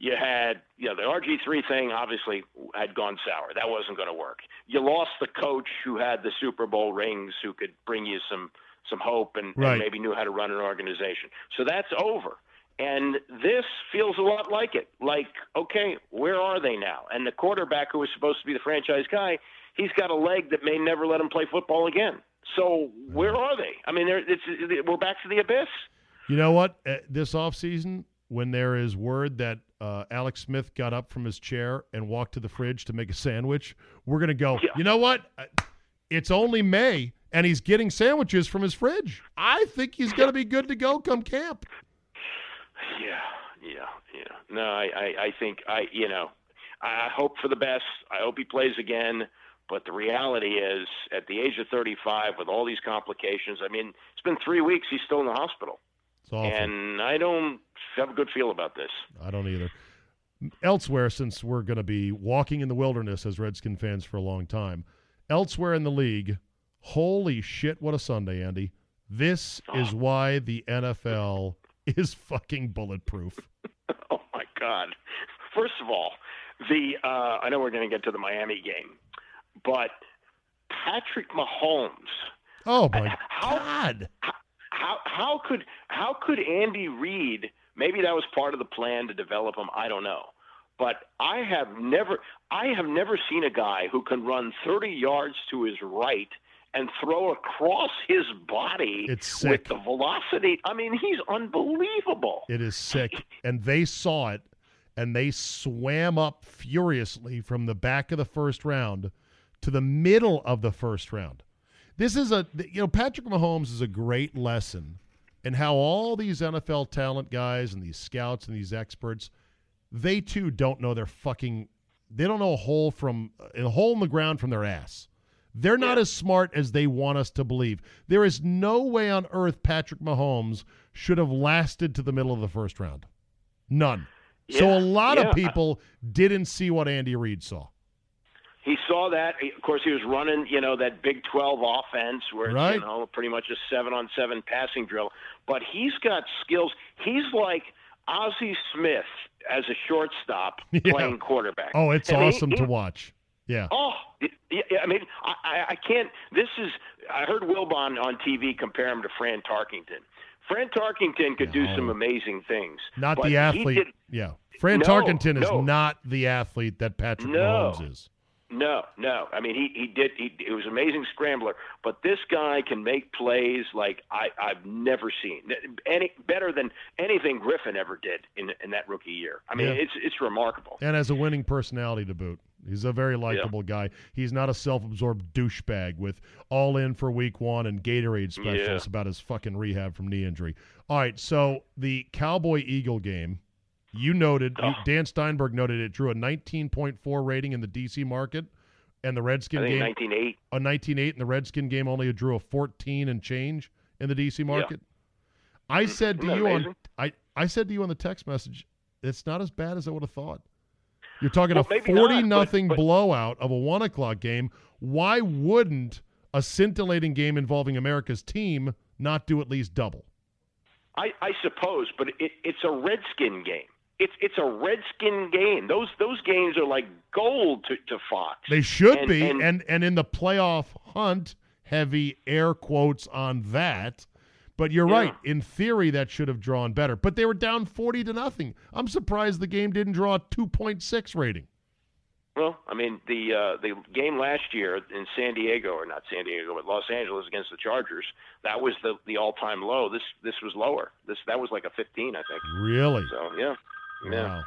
you 0.00 0.14
had, 0.18 0.62
you 0.76 0.88
know, 0.88 0.96
the 0.96 1.02
RG3 1.02 1.68
thing 1.68 1.92
obviously 1.92 2.42
had 2.74 2.96
gone 2.96 3.16
sour. 3.24 3.54
That 3.54 3.68
wasn't 3.68 3.96
going 3.96 4.08
to 4.08 4.12
work. 4.14 4.40
You 4.66 4.80
lost 4.84 5.10
the 5.20 5.28
coach 5.28 5.68
who 5.84 5.98
had 5.98 6.24
the 6.24 6.32
Super 6.40 6.66
Bowl 6.66 6.92
rings, 6.92 7.32
who 7.44 7.54
could 7.54 7.74
bring 7.86 8.06
you 8.06 8.18
some 8.28 8.50
some 8.90 9.00
hope 9.02 9.36
and, 9.36 9.54
Right. 9.56 9.72
and 9.72 9.78
maybe 9.80 9.98
knew 9.98 10.14
how 10.14 10.24
to 10.24 10.30
run 10.30 10.50
an 10.50 10.58
organization. 10.58 11.30
So 11.56 11.64
that's 11.64 11.88
over. 11.98 12.36
And 12.78 13.16
this 13.42 13.64
feels 13.92 14.16
a 14.18 14.22
lot 14.22 14.50
like 14.50 14.74
it. 14.74 14.88
Like, 15.00 15.28
okay, 15.56 15.96
where 16.10 16.40
are 16.40 16.60
they 16.60 16.76
now? 16.76 17.04
And 17.10 17.26
the 17.26 17.32
quarterback 17.32 17.88
who 17.92 17.98
was 17.98 18.08
supposed 18.14 18.40
to 18.40 18.46
be 18.46 18.52
the 18.54 18.58
franchise 18.64 19.04
guy, 19.10 19.38
he's 19.76 19.90
got 19.96 20.10
a 20.10 20.14
leg 20.14 20.50
that 20.50 20.64
may 20.64 20.78
never 20.78 21.06
let 21.06 21.20
him 21.20 21.28
play 21.28 21.44
football 21.50 21.86
again. 21.86 22.14
So 22.56 22.90
where 23.12 23.36
are 23.36 23.56
they? 23.56 23.72
I 23.86 23.92
mean, 23.92 24.08
we're 24.08 24.96
back 24.96 25.16
to 25.22 25.28
the 25.28 25.38
abyss. 25.38 25.68
You 26.28 26.36
know 26.36 26.52
what? 26.52 26.80
Uh, 26.86 26.96
this 27.08 27.34
offseason, 27.34 28.04
when 28.28 28.50
there 28.50 28.76
is 28.76 28.96
word 28.96 29.38
that 29.38 29.58
uh, 29.80 30.04
Alex 30.10 30.40
Smith 30.40 30.74
got 30.74 30.92
up 30.92 31.10
from 31.12 31.24
his 31.24 31.38
chair 31.38 31.84
and 31.92 32.08
walked 32.08 32.32
to 32.34 32.40
the 32.40 32.48
fridge 32.48 32.84
to 32.86 32.92
make 32.92 33.10
a 33.10 33.14
sandwich, 33.14 33.76
we're 34.06 34.18
going 34.18 34.28
to 34.28 34.34
go, 34.34 34.58
Yeah. 34.62 34.70
you 34.76 34.84
know 34.84 34.96
what? 34.96 35.30
Uh, 35.38 35.44
It's 36.10 36.30
only 36.30 36.62
May, 36.62 37.12
and 37.32 37.46
he's 37.46 37.60
getting 37.60 37.90
sandwiches 37.90 38.46
from 38.46 38.62
his 38.62 38.74
fridge. 38.74 39.22
I 39.36 39.64
think 39.70 39.94
he's 39.94 40.12
going 40.12 40.28
to 40.28 40.32
be 40.32 40.44
good 40.44 40.68
to 40.68 40.74
go 40.74 40.98
come 40.98 41.22
camp. 41.22 41.66
Yeah, 43.00 43.18
yeah, 43.62 43.86
yeah. 44.14 44.36
No, 44.54 44.62
I, 44.62 44.84
I, 44.94 45.04
I 45.26 45.34
think 45.38 45.58
I, 45.68 45.82
you 45.92 46.08
know, 46.08 46.30
I 46.82 47.08
hope 47.14 47.32
for 47.40 47.48
the 47.48 47.56
best. 47.56 47.84
I 48.10 48.22
hope 48.22 48.36
he 48.38 48.44
plays 48.44 48.72
again. 48.78 49.22
But 49.68 49.84
the 49.86 49.92
reality 49.92 50.48
is, 50.58 50.86
at 51.16 51.26
the 51.28 51.38
age 51.40 51.58
of 51.58 51.66
35, 51.68 52.34
with 52.38 52.48
all 52.48 52.66
these 52.66 52.80
complications, 52.84 53.60
I 53.64 53.68
mean, 53.72 53.88
it's 54.12 54.22
been 54.22 54.36
three 54.44 54.60
weeks. 54.60 54.86
He's 54.90 55.00
still 55.06 55.20
in 55.20 55.26
the 55.26 55.32
hospital, 55.32 55.78
It's 56.24 56.32
awful. 56.32 56.44
and 56.50 57.00
I 57.00 57.16
don't 57.16 57.60
have 57.96 58.10
a 58.10 58.12
good 58.12 58.28
feel 58.34 58.50
about 58.50 58.74
this. 58.74 58.90
I 59.22 59.30
don't 59.30 59.48
either. 59.48 59.70
Elsewhere, 60.62 61.08
since 61.08 61.42
we're 61.44 61.62
going 61.62 61.76
to 61.76 61.84
be 61.84 62.10
walking 62.12 62.60
in 62.60 62.68
the 62.68 62.74
wilderness 62.74 63.24
as 63.24 63.38
Redskin 63.38 63.76
fans 63.76 64.04
for 64.04 64.16
a 64.16 64.20
long 64.20 64.46
time, 64.46 64.84
elsewhere 65.30 65.72
in 65.72 65.84
the 65.84 65.90
league, 65.90 66.36
holy 66.82 67.40
shit, 67.40 67.80
what 67.82 67.94
a 67.94 67.98
Sunday, 67.98 68.42
Andy. 68.44 68.72
This 69.10 69.60
is 69.74 69.92
why 69.92 70.38
the 70.38 70.64
NFL 70.68 71.56
is 71.86 72.14
fucking 72.14 72.68
bulletproof. 72.68 73.38
Oh 74.10 74.20
my 74.32 74.44
God! 74.58 74.88
First 75.54 75.74
of 75.82 75.88
all, 75.90 76.12
the 76.70 76.92
uh, 77.04 77.38
I 77.42 77.48
know 77.50 77.58
we're 77.60 77.70
going 77.70 77.88
to 77.88 77.94
get 77.94 78.04
to 78.04 78.10
the 78.10 78.18
Miami 78.18 78.62
game, 78.64 78.96
but 79.64 79.90
Patrick 80.84 81.26
Mahomes. 81.30 81.90
Oh, 82.64 82.88
my 82.92 83.14
How- 83.28 83.58
God. 83.58 84.08
how 84.70 84.96
how 85.04 85.40
could 85.46 85.64
how 85.88 86.16
could 86.24 86.38
Andy 86.38 86.88
Reid? 86.88 87.50
Maybe 87.76 88.00
that 88.02 88.12
was 88.14 88.24
part 88.34 88.54
of 88.54 88.58
the 88.58 88.64
plan 88.66 89.08
to 89.08 89.14
develop 89.14 89.56
him. 89.56 89.68
I 89.74 89.88
don't 89.88 90.04
know, 90.04 90.22
but 90.78 90.96
I 91.20 91.38
have 91.38 91.76
never 91.78 92.18
I 92.50 92.68
have 92.76 92.86
never 92.86 93.18
seen 93.30 93.44
a 93.44 93.50
guy 93.50 93.88
who 93.90 94.02
can 94.02 94.24
run 94.24 94.52
30 94.64 94.88
yards 94.88 95.34
to 95.50 95.64
his 95.64 95.76
right 95.82 96.28
and 96.74 96.88
throw 97.02 97.32
across 97.32 97.90
his 98.08 98.24
body 98.48 99.06
with 99.08 99.64
the 99.64 99.80
velocity. 99.84 100.58
I 100.64 100.72
mean, 100.74 100.92
he's 100.92 101.18
unbelievable. 101.28 102.44
It 102.48 102.60
is 102.60 102.76
sick. 102.76 103.12
And 103.44 103.62
they 103.62 103.84
saw 103.84 104.30
it 104.30 104.40
and 104.96 105.14
they 105.14 105.30
swam 105.30 106.18
up 106.18 106.44
furiously 106.44 107.40
from 107.40 107.66
the 107.66 107.74
back 107.74 108.12
of 108.12 108.18
the 108.18 108.24
first 108.24 108.64
round 108.64 109.10
to 109.60 109.70
the 109.70 109.80
middle 109.80 110.42
of 110.44 110.62
the 110.62 110.72
first 110.72 111.12
round. 111.12 111.42
This 111.96 112.16
is 112.16 112.32
a, 112.32 112.46
you 112.56 112.80
know, 112.80 112.88
Patrick 112.88 113.26
Mahomes 113.26 113.72
is 113.72 113.80
a 113.80 113.86
great 113.86 114.36
lesson 114.36 114.98
in 115.44 115.54
how 115.54 115.74
all 115.74 116.16
these 116.16 116.40
NFL 116.40 116.90
talent 116.90 117.30
guys 117.30 117.74
and 117.74 117.82
these 117.82 117.96
scouts 117.96 118.46
and 118.46 118.56
these 118.56 118.72
experts, 118.72 119.30
they 119.90 120.20
too 120.20 120.50
don't 120.50 120.80
know 120.80 120.94
their 120.94 121.06
fucking, 121.06 121.68
they 122.10 122.24
don't 122.24 122.38
know 122.38 122.54
a 122.54 122.56
hole 122.56 122.90
from, 122.90 123.30
a 123.54 123.68
hole 123.68 123.92
in 123.92 124.00
the 124.00 124.06
ground 124.08 124.40
from 124.40 124.50
their 124.50 124.64
ass. 124.64 125.08
They're 125.54 125.76
not 125.78 125.98
as 125.98 126.10
smart 126.10 126.50
as 126.54 126.72
they 126.72 126.86
want 126.86 127.18
us 127.18 127.30
to 127.32 127.44
believe. 127.44 127.80
There 128.08 128.24
is 128.24 128.40
no 128.42 128.82
way 128.82 129.10
on 129.10 129.26
earth 129.32 129.62
Patrick 129.62 130.00
Mahomes 130.00 130.64
should 130.92 131.18
have 131.18 131.30
lasted 131.30 131.94
to 131.96 132.02
the 132.02 132.12
middle 132.12 132.32
of 132.32 132.40
the 132.40 132.48
first 132.48 132.80
round. 132.80 133.06
None. 133.68 134.06
so 134.50 134.76
a 134.76 134.80
lot 134.80 135.18
yeah. 135.18 135.28
of 135.28 135.34
people 135.34 135.80
didn't 136.12 136.46
see 136.46 136.70
what 136.70 136.88
Andy 136.88 137.16
Reid 137.16 137.42
saw. 137.42 137.68
He 138.64 138.76
saw 138.86 139.10
that. 139.10 139.34
Of 139.56 139.62
course, 139.62 139.80
he 139.84 139.90
was 139.90 140.02
running, 140.06 140.46
you 140.48 140.60
know, 140.60 140.76
that 140.76 141.02
Big 141.02 141.22
12 141.32 141.58
offense 141.60 142.22
where 142.32 142.46
it's, 142.46 142.54
Right. 142.54 142.74
you 142.74 142.80
know, 142.80 143.06
pretty 143.12 143.28
much 143.28 143.44
a 143.50 143.56
seven 143.74 143.92
on 143.92 144.08
seven 144.16 144.40
passing 144.46 144.86
drill. 144.86 145.10
But 145.48 145.62
he's 145.72 145.92
got 146.04 146.22
skills. 146.44 146.72
He's 147.04 147.24
like 147.34 147.64
Ozzie 148.06 148.56
Smith 148.74 149.04
as 149.50 149.64
a 149.68 149.74
shortstop 149.88 150.60
Yeah. 150.70 150.80
playing 150.92 151.18
quarterback. 151.18 151.72
Oh, 151.74 151.90
it's 151.90 152.10
mean, 152.10 152.20
awesome 152.22 152.50
he- 152.50 152.56
to 152.56 152.64
watch. 152.64 153.12
Yeah. 153.46 153.68
Oh, 153.70 153.90
yeah, 154.50 154.60
I 154.82 154.86
mean, 154.86 155.00
I, 155.24 155.64
I- 155.70 155.76
can't. 155.76 156.08
This 156.32 156.48
is. 156.58 156.70
I 157.12 157.24
heard 157.24 157.42
Wilbon 157.42 158.00
on 158.02 158.16
TV 158.26 158.56
compare 158.56 158.88
him 158.88 159.02
to 159.02 159.08
Fran 159.18 159.42
Tarkenton. 159.42 160.00
Fran 160.48 160.68
Tarkenton 160.68 161.36
could 161.36 161.52
do 161.52 161.66
some 161.74 161.88
amazing 161.88 162.42
things. 162.46 162.78
Not 162.96 163.20
the 163.20 163.28
he 163.30 163.36
athlete. 163.36 163.76
did- 163.78 163.86
yeah. 164.10 164.32
Fran 164.60 164.78
No, 164.80 164.84
Tarkenton 164.86 165.36
is 165.42 165.50
no. 165.50 165.60
not 165.60 165.98
the 166.04 166.28
athlete 166.28 166.78
that 166.78 166.96
Patrick 166.96 167.32
No. 167.32 167.72
Mahomes 167.76 167.90
is. 167.90 168.10
No, 168.52 168.82
no. 168.98 169.28
I 169.32 169.40
mean, 169.40 169.54
he 169.54 169.72
he 169.74 169.86
did. 169.86 170.10
He, 170.16 170.34
he 170.38 170.52
was 170.52 170.64
an 170.66 170.70
amazing 170.72 171.06
scrambler, 171.12 171.54
but 171.82 172.02
this 172.02 172.18
guy 172.30 172.60
can 172.66 172.84
make 172.84 173.12
plays 173.12 173.64
like 173.74 174.02
I 174.10 174.28
I've 174.40 174.64
never 174.66 175.12
seen 175.22 175.42
any 175.86 176.12
better 176.26 176.52
than 176.52 176.70
anything 176.98 177.38
Griffin 177.38 177.76
ever 177.76 177.98
did 178.02 178.26
in 178.36 178.50
in 178.62 178.70
that 178.70 178.88
rookie 178.88 179.10
year. 179.12 179.40
I 179.48 179.54
mean, 179.54 179.68
Yeah. 179.68 179.72
it's 179.74 179.92
it's 179.96 180.20
remarkable. 180.20 180.78
And 180.82 180.94
has 180.94 181.10
a 181.10 181.14
winning 181.14 181.44
personality 181.44 182.04
to 182.06 182.14
boot. 182.14 182.38
He's 182.68 182.84
a 182.84 182.92
very 182.92 183.16
likable 183.16 183.62
guy. 183.62 183.90
He's 184.14 184.32
not 184.32 184.48
a 184.48 184.54
self-absorbed 184.54 185.34
douchebag 185.34 185.98
with 185.98 186.20
all 186.48 186.76
in 186.76 186.94
for 186.94 187.10
week 187.10 187.40
one 187.40 187.66
and 187.66 187.82
Gatorade 187.82 188.32
specials 188.32 188.84
Yeah. 188.84 188.88
about 188.88 189.06
his 189.06 189.18
fucking 189.18 189.56
rehab 189.56 189.96
from 189.96 190.06
knee 190.06 190.24
injury. 190.24 190.54
All 190.88 190.98
right, 190.98 191.18
so 191.18 191.64
the 191.76 192.06
Cowboy 192.12 192.58
Eagle 192.64 193.00
game, 193.00 193.40
you 193.92 194.14
noted, 194.14 194.56
you- 194.58 194.64
Oh. 194.64 194.74
Dan 194.84 195.06
Steinberg 195.06 195.54
noted 195.54 195.80
it 195.80 195.92
drew 195.92 196.10
a 196.10 196.14
19.4 196.14 197.22
rating 197.22 197.52
in 197.52 197.60
the 197.60 197.68
DC 197.68 198.04
market, 198.04 198.46
and 199.04 199.16
the 199.16 199.22
Redskin 199.22 199.62
game 199.64 199.80
1908. 199.80 200.38
a 200.52 200.60
19.8 200.60 201.12
and 201.12 201.20
the 201.20 201.26
Redskin 201.26 201.68
game 201.68 201.88
only 201.88 202.12
drew 202.12 202.36
a 202.36 202.40
14 202.40 203.08
and 203.08 203.22
change 203.22 203.70
in 204.00 204.08
the 204.08 204.14
DC 204.14 204.44
market. 204.44 204.80
I 205.68 205.84
mm-hmm. 205.84 205.92
said 205.92 206.20
to 206.20 206.26
Isn't 206.26 206.38
you 206.38 206.48
on? 206.48 206.76
I, 206.98 207.12
I 207.36 207.46
said 207.46 207.68
to 207.68 207.74
you 207.74 207.82
on 207.82 207.88
the 207.88 207.94
text 207.94 208.26
message, 208.26 208.66
it's 209.02 209.26
not 209.26 209.40
as 209.40 209.50
bad 209.50 209.76
as 209.76 209.88
I 209.88 209.90
would 209.90 210.02
have 210.02 210.10
thought. 210.10 210.40
You're 211.20 211.30
talking 211.30 211.54
Well, 211.56 211.66
a 211.70 211.80
40 211.80 211.94
not, 211.94 212.08
but- 212.08 212.26
nothing 212.26 212.68
but- 212.68 212.76
blowout 212.76 213.38
of 213.40 213.50
a 213.50 213.56
one 213.56 213.82
o'clock 213.82 214.20
game. 214.20 214.50
Why 214.80 215.20
wouldn't 215.20 216.00
a 216.34 216.42
scintillating 216.42 217.14
game 217.14 217.36
involving 217.36 217.76
America's 217.76 218.22
team 218.22 218.74
not 218.98 219.26
do 219.26 219.40
at 219.40 219.48
least 219.48 219.74
double? 219.74 220.04
I, 220.96 221.08
I 221.22 221.30
suppose, 221.42 221.88
but 221.96 222.08
it, 222.18 222.32
it's 222.44 222.58
a 222.64 222.70
Redskin 222.70 223.44
game. 223.44 223.68
It's 223.98 224.12
it's 224.20 224.34
a 224.38 224.44
Redskin 224.44 225.30
game. 225.30 225.68
Those 225.68 225.88
those 225.98 226.20
games 226.22 226.56
are 226.56 226.66
like 226.66 226.86
gold 227.14 227.64
to, 227.68 227.76
to 227.88 227.98
Fox. 228.10 228.38
They 228.50 228.60
should 228.62 228.98
And- 228.98 229.08
be, 229.08 229.22
and- 229.28 229.42
and, 229.42 229.64
and 229.68 229.84
in 229.84 229.94
the 229.94 230.04
playoff 230.04 230.66
hunt, 230.94 231.34
heavy 231.64 232.16
air 232.26 232.54
quotes 232.54 233.06
on 233.08 233.42
that. 233.52 234.06
But 234.56 234.70
you're 234.72 234.88
Yeah. 234.88 234.94
right. 234.94 235.14
In 235.24 235.40
theory, 235.40 235.90
that 235.90 236.10
should 236.10 236.28
have 236.28 236.38
drawn 236.40 236.72
better. 236.72 236.94
But 236.96 237.16
they 237.16 237.24
were 237.26 237.34
down 237.34 237.64
forty 237.64 238.02
to 238.04 238.12
nothing. 238.12 238.54
I'm 238.72 238.88
surprised 238.88 239.40
the 239.40 239.46
game 239.46 239.72
didn't 239.72 239.94
draw 239.94 240.16
a 240.16 240.20
two 240.30 240.46
point 240.46 240.82
six 240.82 241.14
rating. 241.14 241.46
Well, 242.34 242.58
I 242.66 242.72
mean 242.74 243.00
the 243.06 243.34
uh, 243.34 243.56
the 243.60 243.74
game 243.92 244.18
last 244.18 244.54
year 244.54 244.76
in 244.76 245.06
San 245.16 245.34
Diego, 245.34 245.70
or 245.72 245.84
not 245.84 246.02
San 246.10 246.24
Diego, 246.24 246.54
but 246.54 246.64
Los 246.64 246.84
Angeles 246.90 247.26
against 247.26 247.50
the 247.50 247.58
Chargers, 247.58 248.06
that 248.42 248.60
was 248.60 248.72
the 248.82 248.94
the 249.06 249.16
all 249.18 249.34
time 249.34 249.62
low. 249.62 249.88
This 249.90 250.02
this 250.22 250.34
was 250.42 250.54
lower. 250.56 250.92
This 251.06 251.18
that 251.26 251.38
was 251.38 251.50
like 251.50 251.64
a 251.64 251.70
15, 251.76 252.16
I 252.16 252.22
think. 252.22 252.42
Really? 252.62 253.04
So 253.10 253.32
yeah, 253.38 253.54
yeah. 254.10 254.24
Wow. 254.24 254.42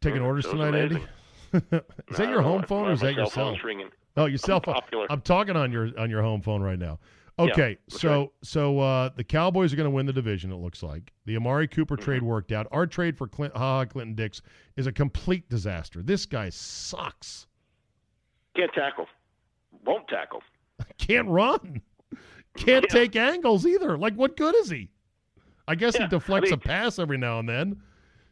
Taking 0.00 0.20
orders 0.22 0.44
tonight, 0.46 0.74
Andy? 0.74 0.96
amazing. 0.96 1.08
is 1.52 2.20
I 2.20 2.24
that 2.24 2.28
your 2.28 2.42
home 2.42 2.62
phone 2.62 2.88
or 2.88 2.92
is 2.92 3.00
that 3.00 3.14
your 3.14 3.26
cell 3.26 3.46
phone's 3.52 3.64
ringing. 3.64 3.88
Oh, 4.16 4.26
your 4.26 4.38
cell 4.38 4.60
phone. 4.60 4.74
popular. 4.74 5.06
I'm 5.10 5.20
talking 5.22 5.56
on 5.56 5.72
your 5.72 5.90
on 5.98 6.10
your 6.10 6.22
home 6.22 6.42
phone 6.42 6.62
right 6.62 6.78
now. 6.78 6.98
Okay, 7.38 7.78
that's 7.88 8.00
so 8.00 8.18
right. 8.20 8.28
so 8.42 8.80
uh, 8.80 9.10
the 9.16 9.22
Cowboys 9.24 9.72
are 9.72 9.76
going 9.76 9.84
to 9.86 9.90
win 9.90 10.06
the 10.06 10.12
division. 10.12 10.50
It 10.52 10.56
looks 10.56 10.82
like 10.82 11.12
the 11.24 11.36
Amari 11.36 11.68
Cooper 11.68 11.96
Mm-hmm. 11.96 12.04
trade 12.04 12.22
worked 12.22 12.52
out. 12.52 12.66
Our 12.72 12.86
trade 12.86 13.16
for 13.16 13.26
Clint, 13.28 13.56
Ha 13.56 13.84
Clinton 13.86 14.14
Dix 14.14 14.42
is 14.76 14.86
a 14.88 14.92
complete 14.92 15.48
disaster. 15.48 16.02
This 16.02 16.26
guy 16.26 16.48
sucks. 16.50 17.46
Can't 18.56 18.72
tackle. 18.72 19.06
Won't 19.86 20.08
tackle. 20.08 20.42
Can't 20.98 21.28
run. 21.28 21.80
Can't 22.56 22.84
Yeah. 22.88 22.92
take 23.00 23.14
angles 23.16 23.64
either. 23.66 23.96
Like, 23.96 24.14
what 24.14 24.36
good 24.36 24.54
is 24.56 24.68
he? 24.68 24.90
I 25.68 25.76
guess 25.76 25.94
Yeah, 25.94 26.00
he 26.00 26.04
I 26.06 26.08
deflects 26.08 26.50
mean- 26.50 26.54
a 26.54 26.58
pass 26.58 26.98
every 26.98 27.18
now 27.18 27.38
and 27.38 27.48
then. 27.48 27.80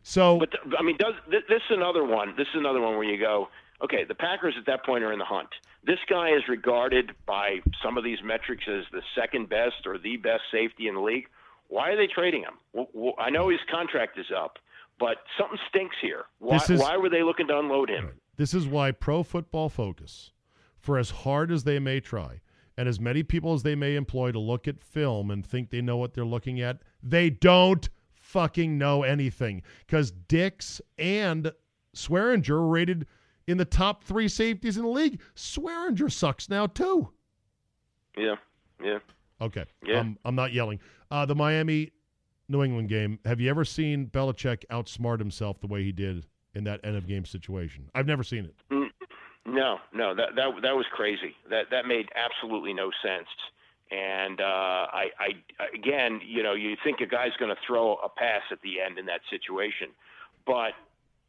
So 0.08 0.38
But 0.38 0.50
I 0.78 0.82
mean, 0.84 0.96
does 0.98 1.14
this, 1.28 1.42
this 1.48 1.62
is 1.68 1.76
another 1.76 2.04
one? 2.04 2.34
This 2.36 2.46
is 2.54 2.60
another 2.60 2.80
one 2.80 2.94
where 2.96 3.02
you 3.02 3.18
go, 3.18 3.48
okay, 3.82 4.04
the 4.04 4.14
Packers 4.14 4.54
at 4.56 4.64
that 4.66 4.84
point 4.86 5.02
are 5.02 5.12
in 5.12 5.18
the 5.18 5.24
hunt. 5.24 5.48
This 5.84 5.98
guy 6.08 6.28
is 6.30 6.42
regarded 6.48 7.10
by 7.26 7.58
some 7.82 7.98
of 7.98 8.04
these 8.04 8.18
metrics 8.22 8.62
as 8.68 8.84
the 8.92 9.02
second 9.16 9.48
best 9.48 9.84
or 9.84 9.98
the 9.98 10.16
best 10.16 10.42
safety 10.52 10.86
in 10.86 10.94
the 10.94 11.00
league. 11.00 11.26
Why 11.66 11.90
are 11.90 11.96
they 11.96 12.06
trading 12.06 12.44
him? 12.44 12.86
I 13.18 13.30
know 13.30 13.48
his 13.48 13.58
contract 13.68 14.16
is 14.16 14.26
up, 14.30 14.60
but 15.00 15.16
something 15.36 15.58
stinks 15.68 15.96
here. 16.00 16.26
Why, 16.38 16.54
is- 16.56 16.80
why 16.80 16.96
were 16.96 17.10
they 17.10 17.24
looking 17.24 17.48
to 17.48 17.58
unload 17.58 17.90
him? 17.90 18.12
This 18.36 18.54
is 18.54 18.68
why 18.68 18.92
Pro 18.92 19.24
Football 19.24 19.68
Focus, 19.68 20.30
for 20.78 20.98
as 20.98 21.10
hard 21.10 21.50
as 21.50 21.64
they 21.64 21.80
may 21.80 21.98
try, 21.98 22.42
and 22.76 22.88
as 22.88 23.00
many 23.00 23.24
people 23.24 23.54
as 23.54 23.64
they 23.64 23.74
may 23.74 23.96
employ 23.96 24.30
to 24.30 24.38
look 24.38 24.68
at 24.68 24.80
film 24.80 25.32
and 25.32 25.44
think 25.44 25.70
they 25.70 25.80
know 25.80 25.96
what 25.96 26.14
they're 26.14 26.24
looking 26.24 26.60
at, 26.60 26.78
they 27.02 27.28
don't 27.28 27.88
fucking 28.36 28.76
know 28.76 29.02
anything. 29.02 29.62
Because 29.86 30.10
Dix 30.10 30.82
and 30.98 31.50
Swearinger 31.94 32.50
were 32.50 32.68
rated 32.68 33.06
in 33.46 33.56
the 33.56 33.64
top 33.64 34.04
three 34.04 34.28
safeties 34.28 34.76
in 34.76 34.82
the 34.82 34.90
league. 34.90 35.22
Swearinger 35.34 36.12
sucks 36.12 36.50
now, 36.50 36.66
too. 36.66 37.08
Yeah, 38.14 38.36
yeah. 38.84 38.98
Okay. 39.40 39.64
Yeah. 39.82 40.00
Um, 40.00 40.18
I'm 40.26 40.34
not 40.34 40.52
yelling. 40.52 40.80
Uh, 41.10 41.24
the 41.24 41.34
Miami 41.34 41.92
New 42.48 42.62
England 42.62 42.90
game, 42.90 43.18
have 43.24 43.40
you 43.40 43.48
ever 43.48 43.64
seen 43.64 44.06
Belichick 44.08 44.66
outsmart 44.70 45.18
himself 45.18 45.60
the 45.60 45.66
way 45.66 45.82
he 45.82 45.92
did 45.92 46.26
in 46.54 46.64
that 46.64 46.80
end 46.84 46.96
of 46.96 47.06
game 47.06 47.24
situation? 47.24 47.88
I've 47.94 48.06
never 48.06 48.22
seen 48.22 48.44
it. 48.44 48.54
No, 49.46 49.78
no, 49.94 50.14
that 50.14 50.34
that 50.34 50.50
that 50.62 50.76
was 50.76 50.86
crazy. 50.92 51.36
That 51.48 51.66
that 51.70 51.86
made 51.86 52.08
absolutely 52.14 52.74
no 52.74 52.90
sense. 53.02 53.28
And 53.90 54.40
uh, 54.40 54.44
I, 54.44 55.06
I 55.18 55.28
again, 55.74 56.20
you 56.26 56.42
know, 56.42 56.54
you 56.54 56.76
think 56.82 57.00
a 57.00 57.06
guy's 57.06 57.32
going 57.38 57.54
to 57.54 57.60
throw 57.66 57.94
a 57.96 58.08
pass 58.08 58.42
at 58.50 58.60
the 58.62 58.80
end 58.80 58.98
in 58.98 59.06
that 59.06 59.20
situation, 59.30 59.88
but 60.44 60.72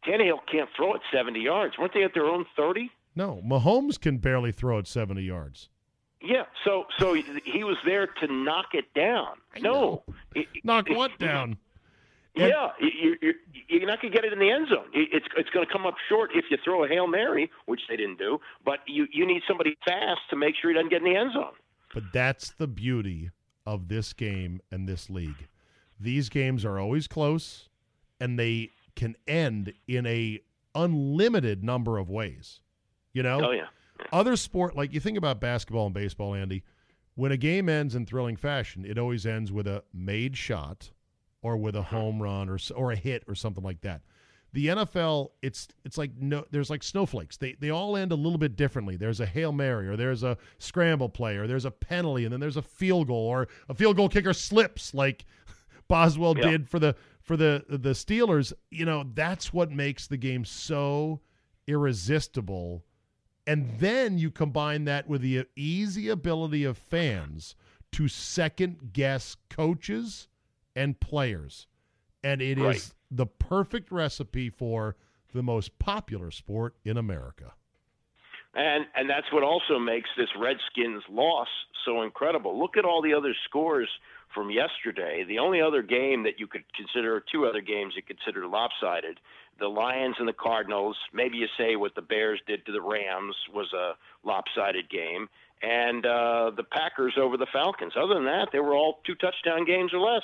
Tannehill 0.08 0.40
can't 0.52 0.70
throw 0.76 0.94
it 0.96 1.02
70 1.14 1.40
yards. 1.40 1.78
Weren't 1.78 1.94
they 1.94 2.04
at 2.04 2.14
their 2.14 2.26
own 2.26 2.46
30? 2.56 2.90
No, 3.16 3.42
Mahomes 3.46 4.00
can 4.00 4.18
barely 4.18 4.52
throw 4.52 4.78
it 4.80 4.88
70 4.88 5.22
yards. 5.22 5.70
Yeah. 6.22 6.44
So 6.66 6.86
so 6.98 7.14
he 7.14 7.64
was 7.64 7.78
there 7.86 8.08
to 8.08 8.28
knock 8.34 8.68
it 8.74 8.92
down. 8.96 9.36
No. 9.60 10.04
It- 10.34 10.48
Knock 10.64 10.90
it- 10.90 10.98
what 10.98 11.18
down? 11.20 11.58
And- 12.36 12.50
Yeah, 12.50 12.70
you, 12.80 13.18
you, 13.22 13.34
you're 13.68 13.88
not 13.88 14.00
going 14.02 14.12
to 14.14 14.16
get 14.16 14.24
it 14.26 14.32
in 14.34 14.38
the 14.40 14.50
end 14.52 14.68
zone. 14.70 14.86
It's 14.94 15.26
it's 15.36 15.50
going 15.52 15.66
to 15.66 15.72
come 15.72 15.86
up 15.88 15.96
short 16.10 16.32
if 16.36 16.46
you 16.52 16.58
throw 16.64 16.84
a 16.84 16.88
hail 16.88 17.08
mary, 17.08 17.50
which 17.66 17.82
they 17.90 17.96
didn't 17.98 18.18
do. 18.20 18.40
But 18.66 18.80
you 18.88 19.08
you 19.12 19.26
need 19.28 19.42
somebody 19.48 19.76
fast 19.86 20.22
to 20.32 20.36
make 20.36 20.54
sure 20.60 20.70
he 20.72 20.76
doesn't 20.76 20.90
get 20.90 21.02
in 21.04 21.12
the 21.12 21.20
end 21.20 21.34
zone. 21.34 21.54
But 21.94 22.12
that's 22.14 22.52
the 22.52 22.68
beauty 22.68 23.32
of 23.66 23.88
this 23.88 24.14
game 24.14 24.62
and 24.72 24.88
this 24.88 25.10
league. 25.10 25.48
These 26.00 26.30
games 26.30 26.64
are 26.64 26.80
always 26.80 27.08
close 27.08 27.70
and 28.20 28.38
they 28.38 28.72
can 28.96 29.16
end 29.28 29.74
in 29.88 30.06
a 30.06 30.40
unlimited 30.76 31.64
number 31.64 31.98
of 31.98 32.10
ways. 32.10 32.62
You 33.14 33.24
know? 33.24 33.50
Oh 33.50 33.52
yeah. 33.52 33.68
other 34.12 34.36
sport 34.36 34.76
like 34.76 34.94
you 34.94 35.00
think 35.00 35.18
about 35.18 35.42
basketball 35.42 35.88
and 35.88 35.94
baseball 35.94 36.36
andy 36.36 36.64
when 37.16 37.32
a 37.32 37.38
game 37.38 37.68
ends 37.68 37.96
in 37.96 38.06
thrilling 38.06 38.36
fashion 38.36 38.86
it 38.86 39.00
always 39.00 39.26
ends 39.26 39.52
with 39.52 39.66
a 39.66 39.84
made 39.92 40.38
shot 40.38 40.92
or 41.42 41.58
with 41.58 41.76
a 41.76 41.80
uh-huh. 41.80 41.98
home 41.98 42.22
run 42.22 42.48
or 42.48 42.60
or 42.76 42.92
a 42.92 42.96
hit 42.96 43.24
or 43.28 43.34
something 43.34 43.64
like 43.64 43.82
that 43.82 44.02
the 44.54 44.68
NFL 44.68 45.30
it's 45.42 45.68
it's 45.86 45.98
like 45.98 46.12
no 46.20 46.46
there's 46.52 46.70
like 46.70 46.82
snowflakes 46.84 47.38
they 47.38 47.56
they 47.60 47.70
all 47.70 47.98
end 47.98 48.12
a 48.12 48.16
little 48.16 48.38
bit 48.38 48.56
differently 48.56 48.96
there's 48.96 49.20
a 49.20 49.26
hail 49.26 49.52
mary 49.52 49.88
or 49.88 49.96
there's 49.96 50.24
a 50.24 50.38
scramble 50.58 51.10
play 51.10 51.36
or 51.36 51.48
there's 51.48 51.66
a 51.66 51.72
penalty 51.72 52.24
and 52.24 52.32
then 52.34 52.40
there's 52.40 52.58
a 52.58 52.62
field 52.62 53.08
goal 53.08 53.28
or 53.28 53.48
a 53.70 53.74
field 53.74 53.98
goal 53.98 54.10
kicker 54.10 54.34
slips 54.34 54.94
like 54.94 55.26
Boswell 55.88 56.36
Yeah. 56.38 56.52
did 56.52 56.70
for 56.70 56.80
the 56.80 56.96
for 57.22 57.36
the 57.38 57.66
the 57.68 57.90
Steelers 57.92 58.54
you 58.72 58.86
know 58.86 59.04
that's 59.14 59.52
what 59.54 59.72
makes 59.72 60.08
the 60.08 60.18
game 60.18 60.46
so 60.46 61.20
irresistible 61.68 62.84
and 63.46 63.80
then 63.80 64.18
you 64.18 64.30
combine 64.30 64.84
that 64.86 65.08
with 65.08 65.22
the 65.22 65.46
easy 65.56 66.10
ability 66.10 66.64
of 66.66 66.78
fans 66.78 67.56
to 67.94 68.08
second 68.10 68.92
guess 68.92 69.38
coaches 69.50 70.28
and 70.76 71.00
players. 71.00 71.66
And 72.24 72.42
it 72.42 72.58
is 72.58 72.64
Right. 72.64 72.94
the 73.12 73.26
perfect 73.26 73.92
recipe 73.92 74.50
for 74.50 74.96
the 75.34 75.44
most 75.44 75.78
popular 75.80 76.32
sport 76.32 76.76
in 76.84 76.98
America. 76.98 77.54
And 78.54 78.88
and 78.96 79.10
that's 79.10 79.32
what 79.32 79.44
also 79.44 79.78
makes 79.78 80.10
this 80.18 80.30
Redskins 80.36 81.04
loss 81.10 81.48
so 81.86 82.02
incredible. 82.02 82.58
Look 82.58 82.76
at 82.76 82.86
all 82.86 83.02
the 83.02 83.14
other 83.14 83.36
scores 83.46 83.90
from 84.34 84.50
yesterday. 84.50 85.24
The 85.24 85.40
only 85.40 85.62
other 85.62 85.84
game 85.84 86.24
that 86.24 86.40
you 86.40 86.48
could 86.48 86.64
consider, 86.74 87.24
two 87.32 87.46
other 87.46 87.62
games 87.62 87.94
you 87.96 88.02
consider 88.02 88.48
lopsided, 88.48 89.20
the 89.60 89.68
Lions 89.68 90.16
and 90.20 90.28
the 90.28 90.34
Cardinals. 90.34 90.98
Maybe 91.14 91.38
you 91.38 91.48
say 91.58 91.76
what 91.76 91.94
the 91.94 92.02
Bears 92.02 92.42
did 92.48 92.66
to 92.66 92.72
the 92.72 92.82
Rams 92.82 93.36
was 93.54 93.72
a 93.74 93.94
lopsided 94.24 94.90
game, 94.90 95.30
and 95.62 96.06
uh, 96.06 96.52
the 96.56 96.64
Packers 96.64 97.14
over 97.18 97.38
the 97.38 97.48
Falcons. 97.54 97.94
Other 97.96 98.16
than 98.16 98.26
that, 98.26 98.50
they 98.52 98.60
were 98.60 98.76
all 98.76 99.00
two 99.06 99.16
touchdown 99.16 99.66
games 99.66 99.94
or 99.94 100.00
less. 100.00 100.24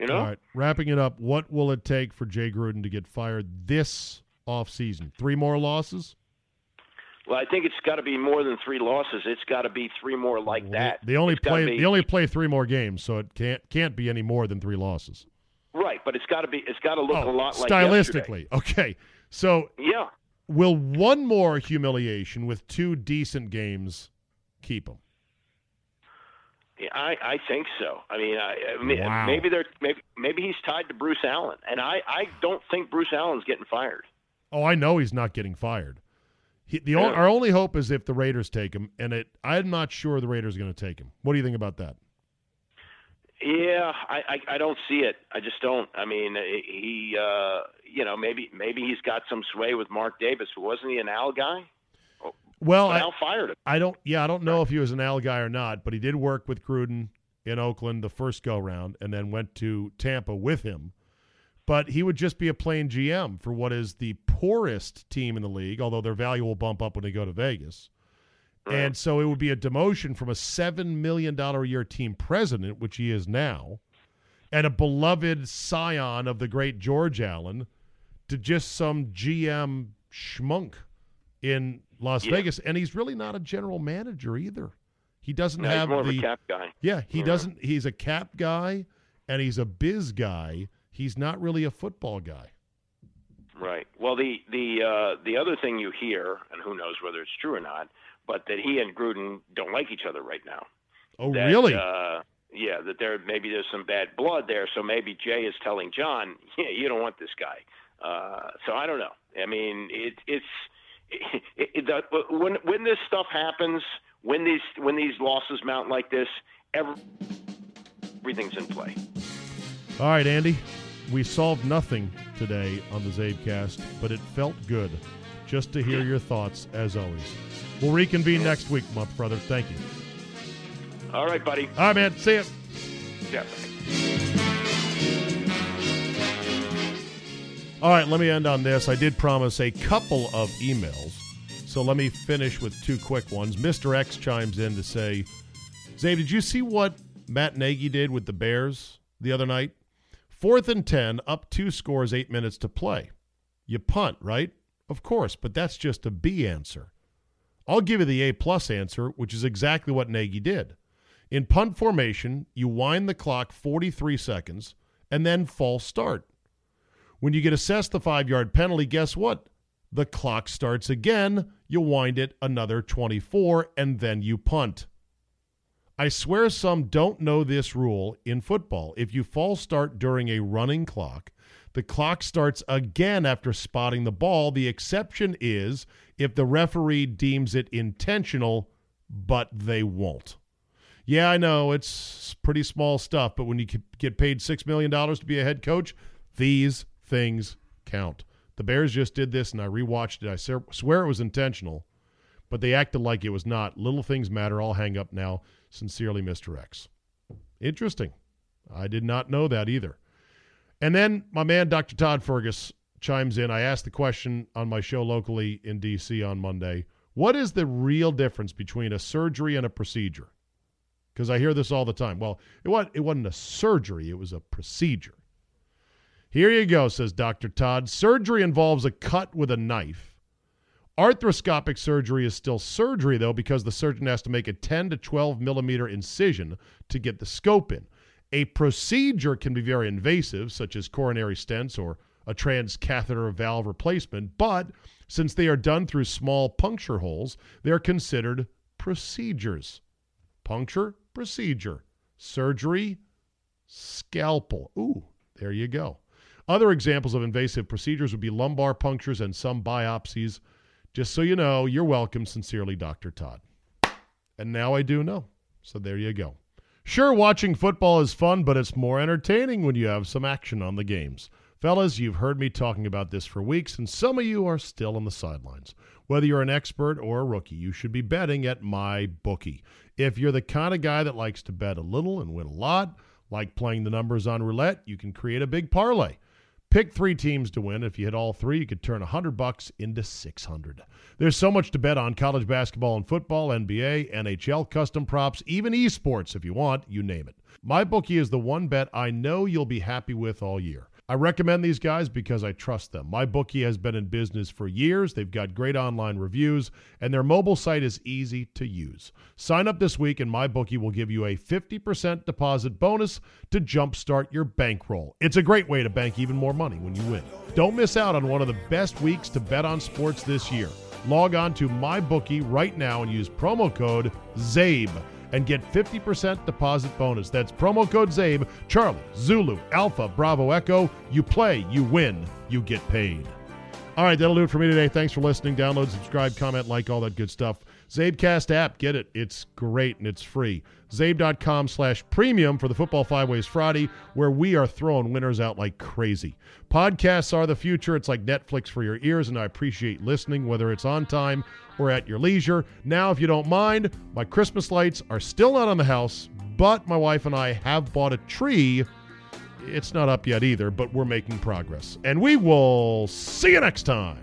You 0.00 0.06
know? 0.06 0.16
All 0.18 0.24
right, 0.24 0.38
wrapping 0.54 0.88
it 0.88 0.98
up, 0.98 1.20
what 1.20 1.52
will 1.52 1.70
it 1.70 1.84
take 1.84 2.12
for 2.12 2.26
Jay 2.26 2.50
Gruden 2.50 2.82
to 2.82 2.88
get 2.88 3.06
fired 3.06 3.66
this 3.68 4.22
offseason? 4.46 5.12
Three 5.14 5.36
more 5.36 5.56
losses? 5.58 6.16
Well, 7.26 7.38
I 7.38 7.44
think 7.50 7.64
it's 7.64 7.74
got 7.86 7.94
to 7.94 8.02
be 8.02 8.18
more 8.18 8.42
than 8.44 8.58
three 8.64 8.78
losses. 8.78 9.22
It's 9.24 9.40
got 9.48 9.62
to 9.62 9.70
be 9.70 9.88
three 10.00 10.14
more 10.16 10.40
like 10.42 10.70
that. 10.72 10.98
They 11.06 11.16
only 11.16 11.34
It's 11.34 11.42
play 11.46 11.64
be- 11.64 11.78
they 11.78 11.84
only 11.86 12.02
play 12.02 12.26
three 12.26 12.48
more 12.48 12.66
games, 12.66 13.02
so 13.02 13.18
it 13.18 13.32
can't 13.34 13.62
can't 13.70 13.96
be 13.96 14.10
any 14.10 14.20
more 14.22 14.46
than 14.46 14.60
three 14.60 14.76
losses. 14.76 15.26
right, 15.72 16.00
but 16.04 16.14
it's 16.14 16.26
got 16.26 16.42
to 16.42 16.48
be. 16.48 16.62
It's 16.66 16.78
got 16.80 16.96
to 16.96 17.00
look 17.00 17.16
Oh, 17.16 17.30
a 17.30 17.32
lot 17.32 17.58
like 17.58 17.70
yesterday. 17.70 18.20
stylistically. 18.20 18.46
Okay. 18.52 18.96
So 19.30 19.70
Yeah, 19.78 20.08
will 20.48 20.76
one 20.76 21.24
more 21.24 21.58
humiliation 21.58 22.44
with 22.46 22.66
two 22.68 22.94
decent 22.94 23.48
games 23.50 24.10
keep 24.60 24.86
him? 24.88 24.98
Yeah, 26.78 26.88
I, 26.92 27.14
I 27.22 27.36
think 27.46 27.66
so. 27.78 27.98
I 28.10 28.16
mean, 28.18 28.36
I, 28.36 28.54
I 28.80 28.84
mean 28.84 28.98
Wow. 29.00 29.26
maybe 29.26 29.48
they're 29.48 29.64
maybe 29.80 30.00
maybe 30.16 30.42
he's 30.42 30.56
tied 30.66 30.88
to 30.88 30.94
Bruce 30.94 31.18
Allen, 31.24 31.58
and 31.70 31.80
I, 31.80 31.98
I 32.06 32.24
don't 32.42 32.62
think 32.70 32.90
Bruce 32.90 33.12
Allen's 33.12 33.44
getting 33.44 33.64
fired. 33.70 34.04
Oh, 34.50 34.64
I 34.64 34.74
know 34.74 34.98
he's 34.98 35.12
not 35.12 35.34
getting 35.34 35.54
fired. 35.54 36.00
He, 36.66 36.78
the 36.80 36.92
Yeah. 36.92 36.98
only, 36.98 37.14
our 37.14 37.28
only 37.28 37.50
hope 37.50 37.76
is 37.76 37.90
if 37.90 38.04
the 38.06 38.14
Raiders 38.14 38.50
take 38.50 38.74
him, 38.74 38.90
and 38.98 39.12
it 39.12 39.28
I'm 39.44 39.70
not 39.70 39.92
sure 39.92 40.20
the 40.20 40.26
Raiders 40.28 40.56
are 40.56 40.58
going 40.58 40.72
to 40.74 40.86
take 40.86 40.98
him. 40.98 41.12
What 41.22 41.34
do 41.34 41.38
you 41.38 41.44
think 41.44 41.56
about 41.56 41.76
that? 41.76 41.96
Yeah, 43.42 43.92
I, 44.08 44.20
I 44.48 44.54
I 44.54 44.58
don't 44.58 44.78
see 44.88 45.00
it. 45.00 45.16
I 45.32 45.40
just 45.40 45.60
don't. 45.60 45.88
I 45.94 46.04
mean, 46.06 46.34
he 46.34 47.16
uh, 47.20 47.60
you 47.84 48.04
know 48.04 48.16
maybe 48.16 48.48
maybe 48.56 48.80
he's 48.82 49.00
got 49.04 49.22
some 49.28 49.42
sway 49.52 49.74
with 49.74 49.90
Mark 49.90 50.18
Davis. 50.18 50.48
Wasn't 50.56 50.90
he 50.90 50.98
an 50.98 51.08
Al 51.08 51.32
guy? 51.32 51.60
Well, 52.60 52.88
But 52.88 52.96
I, 52.96 53.00
Al 53.00 53.14
fired 53.18 53.50
him. 53.50 53.56
I 53.66 53.78
don't. 53.78 53.96
Yeah, 54.04 54.24
I 54.24 54.26
don't 54.26 54.42
know 54.42 54.62
if 54.62 54.68
he 54.68 54.78
was 54.78 54.92
an 54.92 55.00
Al 55.00 55.20
guy 55.20 55.38
or 55.38 55.48
not, 55.48 55.84
but 55.84 55.92
he 55.92 55.98
did 55.98 56.16
work 56.16 56.48
with 56.48 56.64
Gruden 56.64 57.08
in 57.44 57.58
Oakland 57.58 58.02
the 58.02 58.08
first 58.08 58.42
go 58.42 58.58
round, 58.58 58.96
and 59.00 59.12
then 59.12 59.30
went 59.30 59.54
to 59.56 59.92
Tampa 59.98 60.34
with 60.34 60.62
him. 60.62 60.92
But 61.66 61.90
he 61.90 62.02
would 62.02 62.16
just 62.16 62.38
be 62.38 62.48
a 62.48 62.54
plain 62.54 62.88
GM 62.88 63.40
for 63.40 63.52
what 63.52 63.72
is 63.72 63.94
the 63.94 64.14
poorest 64.26 65.08
team 65.08 65.36
in 65.36 65.42
the 65.42 65.48
league, 65.48 65.80
although 65.80 66.00
their 66.02 66.14
value 66.14 66.44
will 66.44 66.54
bump 66.54 66.82
up 66.82 66.94
when 66.94 67.02
they 67.02 67.10
go 67.10 67.24
to 67.24 67.32
Vegas. 67.32 67.90
And 68.66 68.96
so 68.96 69.20
it 69.20 69.26
would 69.26 69.38
be 69.38 69.50
a 69.50 69.56
demotion 69.56 70.16
from 70.16 70.30
a 70.30 70.34
seven 70.34 71.02
million 71.02 71.34
dollar 71.34 71.64
a 71.64 71.68
year 71.68 71.84
team 71.84 72.14
president, 72.14 72.78
which 72.80 72.96
he 72.96 73.10
is 73.10 73.28
now, 73.28 73.80
and 74.50 74.66
a 74.66 74.70
beloved 74.70 75.48
scion 75.48 76.26
of 76.26 76.38
the 76.38 76.48
great 76.48 76.78
George 76.78 77.20
Allen, 77.20 77.66
to 78.28 78.38
just 78.38 78.72
some 78.72 79.06
GM 79.06 79.88
schmunk 80.10 80.74
in 81.44 81.80
Las 82.00 82.24
Yeah. 82.24 82.32
Vegas. 82.32 82.58
And 82.60 82.76
he's 82.76 82.94
really 82.94 83.14
not 83.14 83.34
a 83.34 83.38
general 83.40 83.78
manager 83.78 84.36
either. 84.36 84.72
He 85.20 85.32
doesn't 85.32 85.60
No, 85.62 85.68
have 85.68 85.88
more 85.88 86.02
the 86.02 86.10
of 86.10 86.18
a 86.18 86.20
cap 86.20 86.40
guy. 86.48 86.72
yeah, 86.80 87.02
he 87.08 87.18
Yeah. 87.18 87.24
doesn't. 87.24 87.58
He's 87.62 87.84
a 87.86 87.92
cap 87.92 88.30
guy 88.36 88.86
and 89.28 89.40
he's 89.42 89.58
a 89.58 89.64
biz 89.66 90.12
guy. 90.12 90.68
He's 90.90 91.18
not 91.18 91.40
really 91.40 91.64
a 91.64 91.70
football 91.70 92.20
guy. 92.20 92.50
Right. 93.58 93.86
Well, 93.98 94.16
the 94.16 94.42
the 94.50 94.82
uh, 94.82 95.22
the 95.24 95.36
other 95.36 95.56
thing 95.56 95.78
you 95.78 95.90
hear, 95.98 96.38
and 96.50 96.60
who 96.62 96.76
knows 96.76 96.96
whether 97.02 97.20
it's 97.22 97.30
true 97.40 97.54
or 97.54 97.60
not, 97.60 97.88
but 98.26 98.44
that 98.48 98.58
he 98.58 98.78
and 98.80 98.94
Gruden 98.94 99.40
don't 99.54 99.72
like 99.72 99.90
each 99.92 100.02
other 100.08 100.22
right 100.22 100.44
now. 100.44 100.66
Oh, 101.18 101.32
that, 101.32 101.46
really? 101.46 101.74
Uh, 101.74 102.22
yeah, 102.52 102.80
that 102.84 102.98
there 102.98 103.18
maybe 103.18 103.50
there's 103.50 103.66
some 103.70 103.84
bad 103.84 104.16
blood 104.16 104.44
there. 104.48 104.68
So 104.74 104.82
maybe 104.82 105.14
Jay 105.24 105.42
is 105.42 105.54
telling 105.62 105.92
Jon, 105.92 106.34
yeah, 106.58 106.68
you 106.76 106.88
don't 106.88 107.00
want 107.00 107.18
this 107.18 107.30
guy. 107.38 107.58
Uh, 108.06 108.50
so 108.66 108.72
I 108.74 108.86
don't 108.86 108.98
know. 108.98 109.14
I 109.40 109.46
mean, 109.46 109.88
it, 109.90 110.14
it's 110.26 110.44
it, 111.56 111.70
it, 111.74 111.86
the, 111.86 112.02
when 112.30 112.56
when 112.64 112.84
this 112.84 112.98
stuff 113.06 113.26
happens, 113.30 113.82
when 114.22 114.44
these 114.44 114.60
when 114.78 114.96
these 114.96 115.14
losses 115.20 115.60
mount 115.64 115.88
like 115.88 116.10
this, 116.10 116.28
every, 116.74 116.94
everything's 118.20 118.56
in 118.56 118.66
play. 118.66 118.94
All 120.00 120.08
right, 120.08 120.26
Andy. 120.26 120.56
We 121.12 121.22
solved 121.22 121.64
nothing 121.66 122.10
today 122.38 122.82
on 122.90 123.04
the 123.04 123.10
Zabecast, 123.10 123.82
but 124.00 124.10
it 124.10 124.20
felt 124.34 124.54
good 124.66 124.90
just 125.46 125.72
to 125.74 125.82
hear 125.82 126.02
your 126.02 126.18
thoughts, 126.18 126.66
as 126.72 126.96
always. 126.96 127.20
We'll 127.82 127.92
reconvene 127.92 128.42
next 128.42 128.70
week, 128.70 128.84
my 128.94 129.04
brother. 129.16 129.36
Thank 129.36 129.70
you. 129.70 129.76
All 131.12 131.26
right, 131.26 131.44
buddy. 131.44 131.68
All 131.76 131.88
right, 131.88 131.96
man. 131.96 132.16
See 132.16 132.36
ya. 132.36 132.42
Yeah. 133.30 134.23
All 137.84 137.90
right, 137.90 138.08
let 138.08 138.18
me 138.18 138.30
end 138.30 138.46
on 138.46 138.62
this. 138.62 138.88
I 138.88 138.94
did 138.94 139.18
promise 139.18 139.60
a 139.60 139.70
couple 139.70 140.28
of 140.32 140.48
emails, 140.52 141.12
so 141.66 141.82
let 141.82 141.98
me 141.98 142.08
finish 142.08 142.58
with 142.58 142.74
two 142.82 142.96
quick 142.96 143.30
ones. 143.30 143.56
Mr. 143.56 143.94
X 143.94 144.16
chimes 144.16 144.58
in 144.58 144.74
to 144.76 144.82
say, 144.82 145.26
Zabe, 145.98 146.16
did 146.16 146.30
you 146.30 146.40
see 146.40 146.62
what 146.62 146.96
Matt 147.28 147.58
Nagy 147.58 147.90
did 147.90 148.10
with 148.10 148.24
the 148.24 148.32
Bears 148.32 149.00
the 149.20 149.32
other 149.32 149.44
night? 149.44 149.72
Fourth 150.30 150.70
and 150.70 150.86
10, 150.86 151.20
up 151.26 151.50
two 151.50 151.70
scores, 151.70 152.14
eight 152.14 152.30
minutes 152.30 152.56
to 152.56 152.70
play. 152.70 153.10
You 153.66 153.80
punt, 153.80 154.16
right? 154.22 154.50
Of 154.88 155.02
course, 155.02 155.36
but 155.36 155.52
that's 155.52 155.76
just 155.76 156.06
a 156.06 156.10
B 156.10 156.48
answer. 156.48 156.90
I'll 157.68 157.82
give 157.82 158.00
you 158.00 158.06
the 158.06 158.22
A 158.22 158.32
plus 158.32 158.70
answer, 158.70 159.08
which 159.08 159.34
is 159.34 159.44
exactly 159.44 159.92
what 159.92 160.08
Nagy 160.08 160.40
did. 160.40 160.74
In 161.30 161.44
punt 161.44 161.76
formation, 161.76 162.46
you 162.54 162.66
wind 162.66 163.10
the 163.10 163.14
clock 163.14 163.52
43 163.52 164.16
seconds 164.16 164.74
and 165.10 165.26
then 165.26 165.44
false 165.44 165.84
start. 165.84 166.26
When 167.24 167.32
you 167.32 167.40
get 167.40 167.54
assessed 167.54 167.92
the 167.92 168.00
five 168.00 168.28
yard 168.28 168.52
penalty, 168.52 168.84
guess 168.84 169.16
what? 169.16 169.46
The 169.90 170.04
clock 170.04 170.46
starts 170.46 170.90
again. 170.90 171.50
You 171.68 171.80
wind 171.80 172.18
it 172.18 172.36
another 172.42 172.82
24, 172.82 173.70
and 173.78 173.98
then 173.98 174.20
you 174.20 174.36
punt. 174.36 174.84
I 175.98 176.10
swear 176.10 176.50
some 176.50 176.82
don't 176.88 177.22
know 177.22 177.42
this 177.42 177.74
rule 177.74 178.14
in 178.26 178.42
football. 178.42 178.92
If 178.98 179.14
you 179.14 179.24
false 179.24 179.62
start 179.62 179.98
during 179.98 180.28
a 180.28 180.40
running 180.40 180.84
clock, 180.84 181.30
the 181.72 181.82
clock 181.82 182.22
starts 182.22 182.62
again 182.68 183.24
after 183.24 183.54
spotting 183.54 184.04
the 184.04 184.12
ball. 184.12 184.50
The 184.50 184.68
exception 184.68 185.34
is 185.40 185.86
if 186.18 186.34
the 186.34 186.44
referee 186.44 187.06
deems 187.06 187.54
it 187.54 187.70
intentional, 187.70 188.68
but 189.08 189.48
they 189.50 189.82
won't. 189.82 190.36
Yeah, 191.06 191.30
I 191.30 191.38
know 191.38 191.72
it's 191.72 192.34
pretty 192.42 192.64
small 192.64 192.98
stuff, 192.98 193.34
but 193.34 193.44
when 193.44 193.58
you 193.58 193.64
get 193.96 194.18
paid 194.18 194.40
$6 194.40 194.66
million 194.66 194.90
to 194.90 195.24
be 195.24 195.40
a 195.40 195.44
head 195.44 195.62
coach, 195.62 195.96
these 196.36 196.84
things 197.04 197.56
count. 197.84 198.24
The 198.56 198.64
Bears 198.64 198.92
just 198.92 199.14
did 199.14 199.32
this, 199.32 199.52
and 199.52 199.60
I 199.60 199.66
rewatched 199.66 200.22
it. 200.22 200.28
I 200.28 200.36
swear 200.36 201.04
it 201.04 201.08
was 201.08 201.20
intentional, 201.20 201.86
but 202.50 202.60
they 202.60 202.72
acted 202.72 203.00
like 203.00 203.24
it 203.24 203.30
was 203.30 203.46
not. 203.46 203.76
Little 203.76 204.02
things 204.02 204.30
matter. 204.30 204.62
I'll 204.62 204.74
hang 204.74 204.96
up 204.96 205.12
now. 205.12 205.42
Sincerely, 205.70 206.22
Mr. 206.22 206.60
X. 206.60 206.88
Interesting. 207.60 208.12
I 208.72 208.86
did 208.88 209.04
not 209.04 209.30
know 209.30 209.48
that 209.48 209.68
either. 209.68 209.98
And 210.80 210.94
then 210.94 211.24
my 211.32 211.44
man, 211.44 211.68
Dr. 211.68 211.96
Todd 211.96 212.22
Fergus, 212.22 212.72
chimes 213.00 213.38
in. 213.38 213.50
I 213.50 213.60
asked 213.60 213.84
the 213.84 213.90
question 213.90 214.46
on 214.54 214.68
my 214.68 214.80
show 214.80 215.02
locally 215.02 215.60
in 215.64 215.78
D.C. 215.80 216.22
on 216.22 216.38
Monday 216.38 216.86
What 217.14 217.36
is 217.36 217.52
the 217.52 217.66
real 217.66 218.12
difference 218.12 218.52
between 218.52 218.92
a 218.92 218.98
surgery 218.98 219.56
and 219.56 219.66
a 219.66 219.70
procedure? 219.70 220.28
Because 221.12 221.30
I 221.30 221.38
hear 221.38 221.54
this 221.54 221.70
all 221.70 221.84
the 221.84 221.92
time. 221.92 222.18
Well, 222.18 222.40
it 222.64 223.00
wasn't 223.00 223.26
a 223.26 223.32
surgery, 223.32 224.10
it 224.10 224.18
was 224.18 224.32
a 224.32 224.40
procedure. 224.40 225.14
Here 226.34 226.50
you 226.50 226.66
go, 226.66 226.88
says 226.88 227.12
Dr. 227.12 227.48
Todd. 227.48 227.88
Surgery 227.88 228.42
involves 228.42 228.84
a 228.84 228.90
cut 228.90 229.36
with 229.36 229.52
a 229.52 229.56
knife. 229.56 230.16
Arthroscopic 230.98 231.78
surgery 231.78 232.26
is 232.26 232.34
still 232.34 232.58
surgery, 232.58 233.18
though, 233.18 233.32
because 233.32 233.62
the 233.62 233.70
surgeon 233.70 234.06
has 234.06 234.20
to 234.22 234.30
make 234.30 234.48
a 234.48 234.52
10 234.52 234.90
to 234.90 234.96
12 234.96 235.40
millimeter 235.40 235.86
incision 235.86 236.58
to 236.88 236.98
get 236.98 237.20
the 237.20 237.24
scope 237.24 237.70
in. 237.70 237.86
A 238.32 238.46
procedure 238.46 239.36
can 239.36 239.54
be 239.54 239.60
very 239.60 239.86
invasive, 239.86 240.50
such 240.50 240.74
as 240.74 240.88
coronary 240.88 241.36
stents 241.36 241.78
or 241.78 241.98
a 242.26 242.34
transcatheter 242.34 243.32
valve 243.32 243.68
replacement, 243.68 244.36
but 244.36 244.72
since 245.06 245.34
they 245.34 245.46
are 245.46 245.56
done 245.56 245.86
through 245.86 246.02
small 246.02 246.48
puncture 246.48 246.98
holes, 246.98 247.36
they 247.62 247.70
are 247.70 247.78
considered 247.78 248.48
procedures. 248.76 249.82
Puncture, 250.42 250.96
procedure. 251.14 251.84
Surgery, 252.16 252.98
scalpel. 253.68 254.72
Ooh, 254.76 255.04
there 255.36 255.52
you 255.52 255.68
go. 255.68 255.98
Other 256.46 256.72
examples 256.72 257.14
of 257.14 257.22
invasive 257.22 257.68
procedures 257.68 258.12
would 258.12 258.20
be 258.20 258.30
lumbar 258.30 258.74
punctures 258.74 259.20
and 259.20 259.34
some 259.34 259.62
biopsies. 259.62 260.40
Just 260.92 261.14
so 261.14 261.22
you 261.22 261.36
know, 261.36 261.66
you're 261.66 261.84
welcome. 261.84 262.26
Sincerely, 262.26 262.76
Dr. 262.76 263.10
Todd. 263.10 263.40
And 264.38 264.52
now 264.52 264.74
I 264.74 264.82
do 264.82 265.02
know. 265.02 265.24
So 265.62 265.78
there 265.78 265.96
you 265.96 266.12
go. 266.12 266.34
Sure, 266.84 267.14
watching 267.14 267.54
football 267.54 268.00
is 268.00 268.12
fun, 268.12 268.44
but 268.44 268.58
it's 268.58 268.76
more 268.76 269.00
entertaining 269.00 269.64
when 269.64 269.74
you 269.74 269.86
have 269.86 270.06
some 270.06 270.24
action 270.24 270.60
on 270.60 270.76
the 270.76 270.84
games. 270.84 271.30
Fellas, 271.58 271.98
you've 271.98 272.16
heard 272.16 272.38
me 272.38 272.50
talking 272.50 272.86
about 272.86 273.10
this 273.10 273.24
for 273.24 273.42
weeks, 273.42 273.78
and 273.78 273.88
some 273.88 274.18
of 274.18 274.26
you 274.26 274.46
are 274.46 274.58
still 274.58 274.96
on 274.96 275.06
the 275.06 275.10
sidelines. 275.10 275.74
Whether 276.08 276.26
you're 276.26 276.42
an 276.42 276.50
expert 276.50 276.98
or 276.98 277.20
a 277.20 277.24
rookie, 277.24 277.54
you 277.54 277.72
should 277.72 277.90
be 277.90 278.02
betting 278.02 278.44
at 278.44 278.62
my 278.62 279.06
bookie. 279.06 279.62
If 279.96 280.18
you're 280.18 280.30
the 280.30 280.42
kind 280.42 280.74
of 280.74 280.82
guy 280.82 281.02
that 281.04 281.16
likes 281.16 281.42
to 281.44 281.52
bet 281.52 281.78
a 281.78 281.80
little 281.80 282.20
and 282.20 282.34
win 282.34 282.48
a 282.48 282.52
lot, 282.52 282.98
like 283.30 283.56
playing 283.56 283.84
the 283.84 283.90
numbers 283.90 284.26
on 284.26 284.42
roulette, 284.42 284.82
you 284.84 284.98
can 284.98 285.14
create 285.14 285.40
a 285.40 285.46
big 285.46 285.70
parlay. 285.70 286.18
Pick 286.74 286.92
three 286.92 287.14
teams 287.14 287.52
to 287.52 287.60
win. 287.60 287.84
If 287.84 288.00
you 288.00 288.06
hit 288.06 288.16
all 288.16 288.32
three, 288.32 288.58
you 288.58 288.66
could 288.66 288.82
turn 288.82 288.98
100 288.98 289.36
bucks 289.36 289.70
into 289.78 290.02
600. 290.02 290.82
There's 291.18 291.36
so 291.36 291.48
much 291.48 291.70
to 291.70 291.78
bet 291.78 291.96
on 291.96 292.14
college 292.14 292.48
basketball 292.48 292.96
and 292.96 293.06
football, 293.06 293.50
NBA, 293.50 294.12
NHL, 294.12 294.68
custom 294.68 295.06
props, 295.06 295.40
even 295.46 295.72
esports 295.72 296.34
if 296.34 296.44
you 296.44 296.52
want, 296.52 296.82
you 296.88 297.04
name 297.04 297.28
it. 297.28 297.36
MyBookie 297.64 298.18
is 298.18 298.28
the 298.28 298.40
one 298.40 298.66
bet 298.66 298.88
I 298.92 299.12
know 299.12 299.46
you'll 299.46 299.64
be 299.64 299.78
happy 299.78 300.14
with 300.14 300.42
all 300.42 300.58
year. 300.58 300.88
I 301.06 301.14
recommend 301.14 301.62
these 301.62 301.78
guys 301.78 302.08
because 302.08 302.42
I 302.42 302.52
trust 302.52 302.92
them. 302.92 303.10
My 303.10 303.26
bookie 303.26 303.62
has 303.62 303.76
been 303.76 303.94
in 303.94 304.06
business 304.06 304.48
for 304.48 304.66
years. 304.66 305.12
They've 305.12 305.30
got 305.30 305.54
great 305.54 305.76
online 305.76 306.16
reviews, 306.16 306.70
and 306.98 307.12
their 307.12 307.22
mobile 307.22 307.56
site 307.56 307.82
is 307.82 308.00
easy 308.06 308.46
to 308.54 308.66
use. 308.66 309.12
Sign 309.36 309.68
up 309.68 309.78
this 309.78 309.98
week, 309.98 310.20
and 310.20 310.30
my 310.30 310.46
bookie 310.46 310.78
will 310.78 310.90
give 310.90 311.10
you 311.10 311.26
a 311.26 311.36
50% 311.36 312.24
deposit 312.24 312.80
bonus 312.80 313.20
to 313.50 313.60
jumpstart 313.60 314.32
your 314.32 314.44
bankroll. 314.44 315.14
It's 315.20 315.36
a 315.36 315.42
great 315.42 315.68
way 315.68 315.82
to 315.82 315.90
bank 315.90 316.18
even 316.18 316.36
more 316.36 316.54
money 316.54 316.78
when 316.78 316.94
you 316.94 317.02
win. 317.02 317.22
Don't 317.54 317.76
miss 317.76 317.98
out 317.98 318.14
on 318.14 318.26
one 318.26 318.40
of 318.40 318.48
the 318.48 318.56
best 318.70 318.98
weeks 319.02 319.28
to 319.30 319.40
bet 319.40 319.66
on 319.66 319.82
sports 319.82 320.22
this 320.22 320.50
year. 320.50 320.70
Log 321.06 321.34
on 321.34 321.52
to 321.54 321.68
my 321.68 322.00
bookie 322.00 322.40
right 322.40 322.78
now 322.78 323.02
and 323.02 323.12
use 323.12 323.28
promo 323.28 323.72
code 323.74 324.10
ZABE 324.38 324.88
and 325.34 325.46
get 325.46 325.60
50% 325.72 326.46
deposit 326.46 326.96
bonus. 326.96 327.28
That's 327.28 327.50
promo 327.50 327.90
code 327.90 328.10
ZABE, 328.10 328.46
Charlie, 328.68 329.00
Zulu, 329.16 329.58
Alpha, 329.72 330.06
Bravo, 330.06 330.52
Echo. 330.52 330.88
You 331.10 331.24
play, 331.24 331.66
you 331.68 331.82
win, 331.82 332.24
you 332.48 332.60
get 332.62 332.86
paid. 332.88 333.26
All 333.96 334.04
right, 334.04 334.16
that'll 334.16 334.36
do 334.36 334.44
it 334.44 334.50
for 334.50 334.60
me 334.60 334.68
today. 334.68 334.86
Thanks 334.86 335.12
for 335.12 335.20
listening. 335.20 335.56
Download, 335.56 335.88
subscribe, 335.88 336.36
comment, 336.36 336.68
like, 336.68 336.88
all 336.88 337.00
that 337.00 337.16
good 337.16 337.30
stuff. 337.30 337.58
Zabecast 337.90 338.50
app, 338.54 338.78
get 338.78 338.96
it. 338.96 339.08
It's 339.14 339.46
great 339.56 339.98
and 339.98 340.06
it's 340.06 340.22
free. 340.22 340.62
Zabe.com 340.90 341.68
slash 341.68 342.04
premium 342.10 342.58
for 342.58 342.68
the 342.68 342.74
Football 342.74 343.04
Five 343.04 343.28
Ways 343.28 343.46
Friday, 343.46 343.88
where 344.14 344.30
we 344.30 344.54
are 344.54 344.66
throwing 344.66 345.12
winners 345.12 345.40
out 345.40 345.58
like 345.58 345.78
crazy. 345.78 346.36
Podcasts 346.70 347.32
are 347.32 347.46
the 347.46 347.56
future. 347.56 347.96
It's 347.96 348.08
like 348.08 348.24
Netflix 348.24 348.68
for 348.68 348.82
your 348.82 348.98
ears, 349.02 349.28
and 349.28 349.38
I 349.38 349.44
appreciate 349.44 350.02
listening, 350.02 350.46
whether 350.46 350.70
it's 350.72 350.84
on 350.84 351.06
time 351.06 351.44
or 351.78 351.90
at 351.90 352.08
your 352.08 352.18
leisure. 352.18 352.64
Now, 352.84 353.10
if 353.10 353.20
you 353.20 353.26
don't 353.26 353.48
mind, 353.48 353.90
my 354.14 354.24
Christmas 354.24 354.70
lights 354.70 355.02
are 355.10 355.20
still 355.20 355.52
not 355.54 355.68
on 355.68 355.76
the 355.76 355.84
house, 355.84 356.28
but 356.56 356.86
my 356.86 356.96
wife 356.96 357.26
and 357.26 357.34
I 357.34 357.52
have 357.52 357.92
bought 357.92 358.12
a 358.12 358.18
tree. 358.28 358.84
It's 359.66 359.94
not 359.94 360.08
up 360.08 360.26
yet 360.26 360.44
either, 360.44 360.70
but 360.70 360.92
we're 360.92 361.04
making 361.04 361.38
progress. 361.38 361.98
And 362.04 362.20
we 362.20 362.36
will 362.36 363.06
see 363.08 363.52
you 363.52 363.60
next 363.60 363.84
time. 363.84 364.22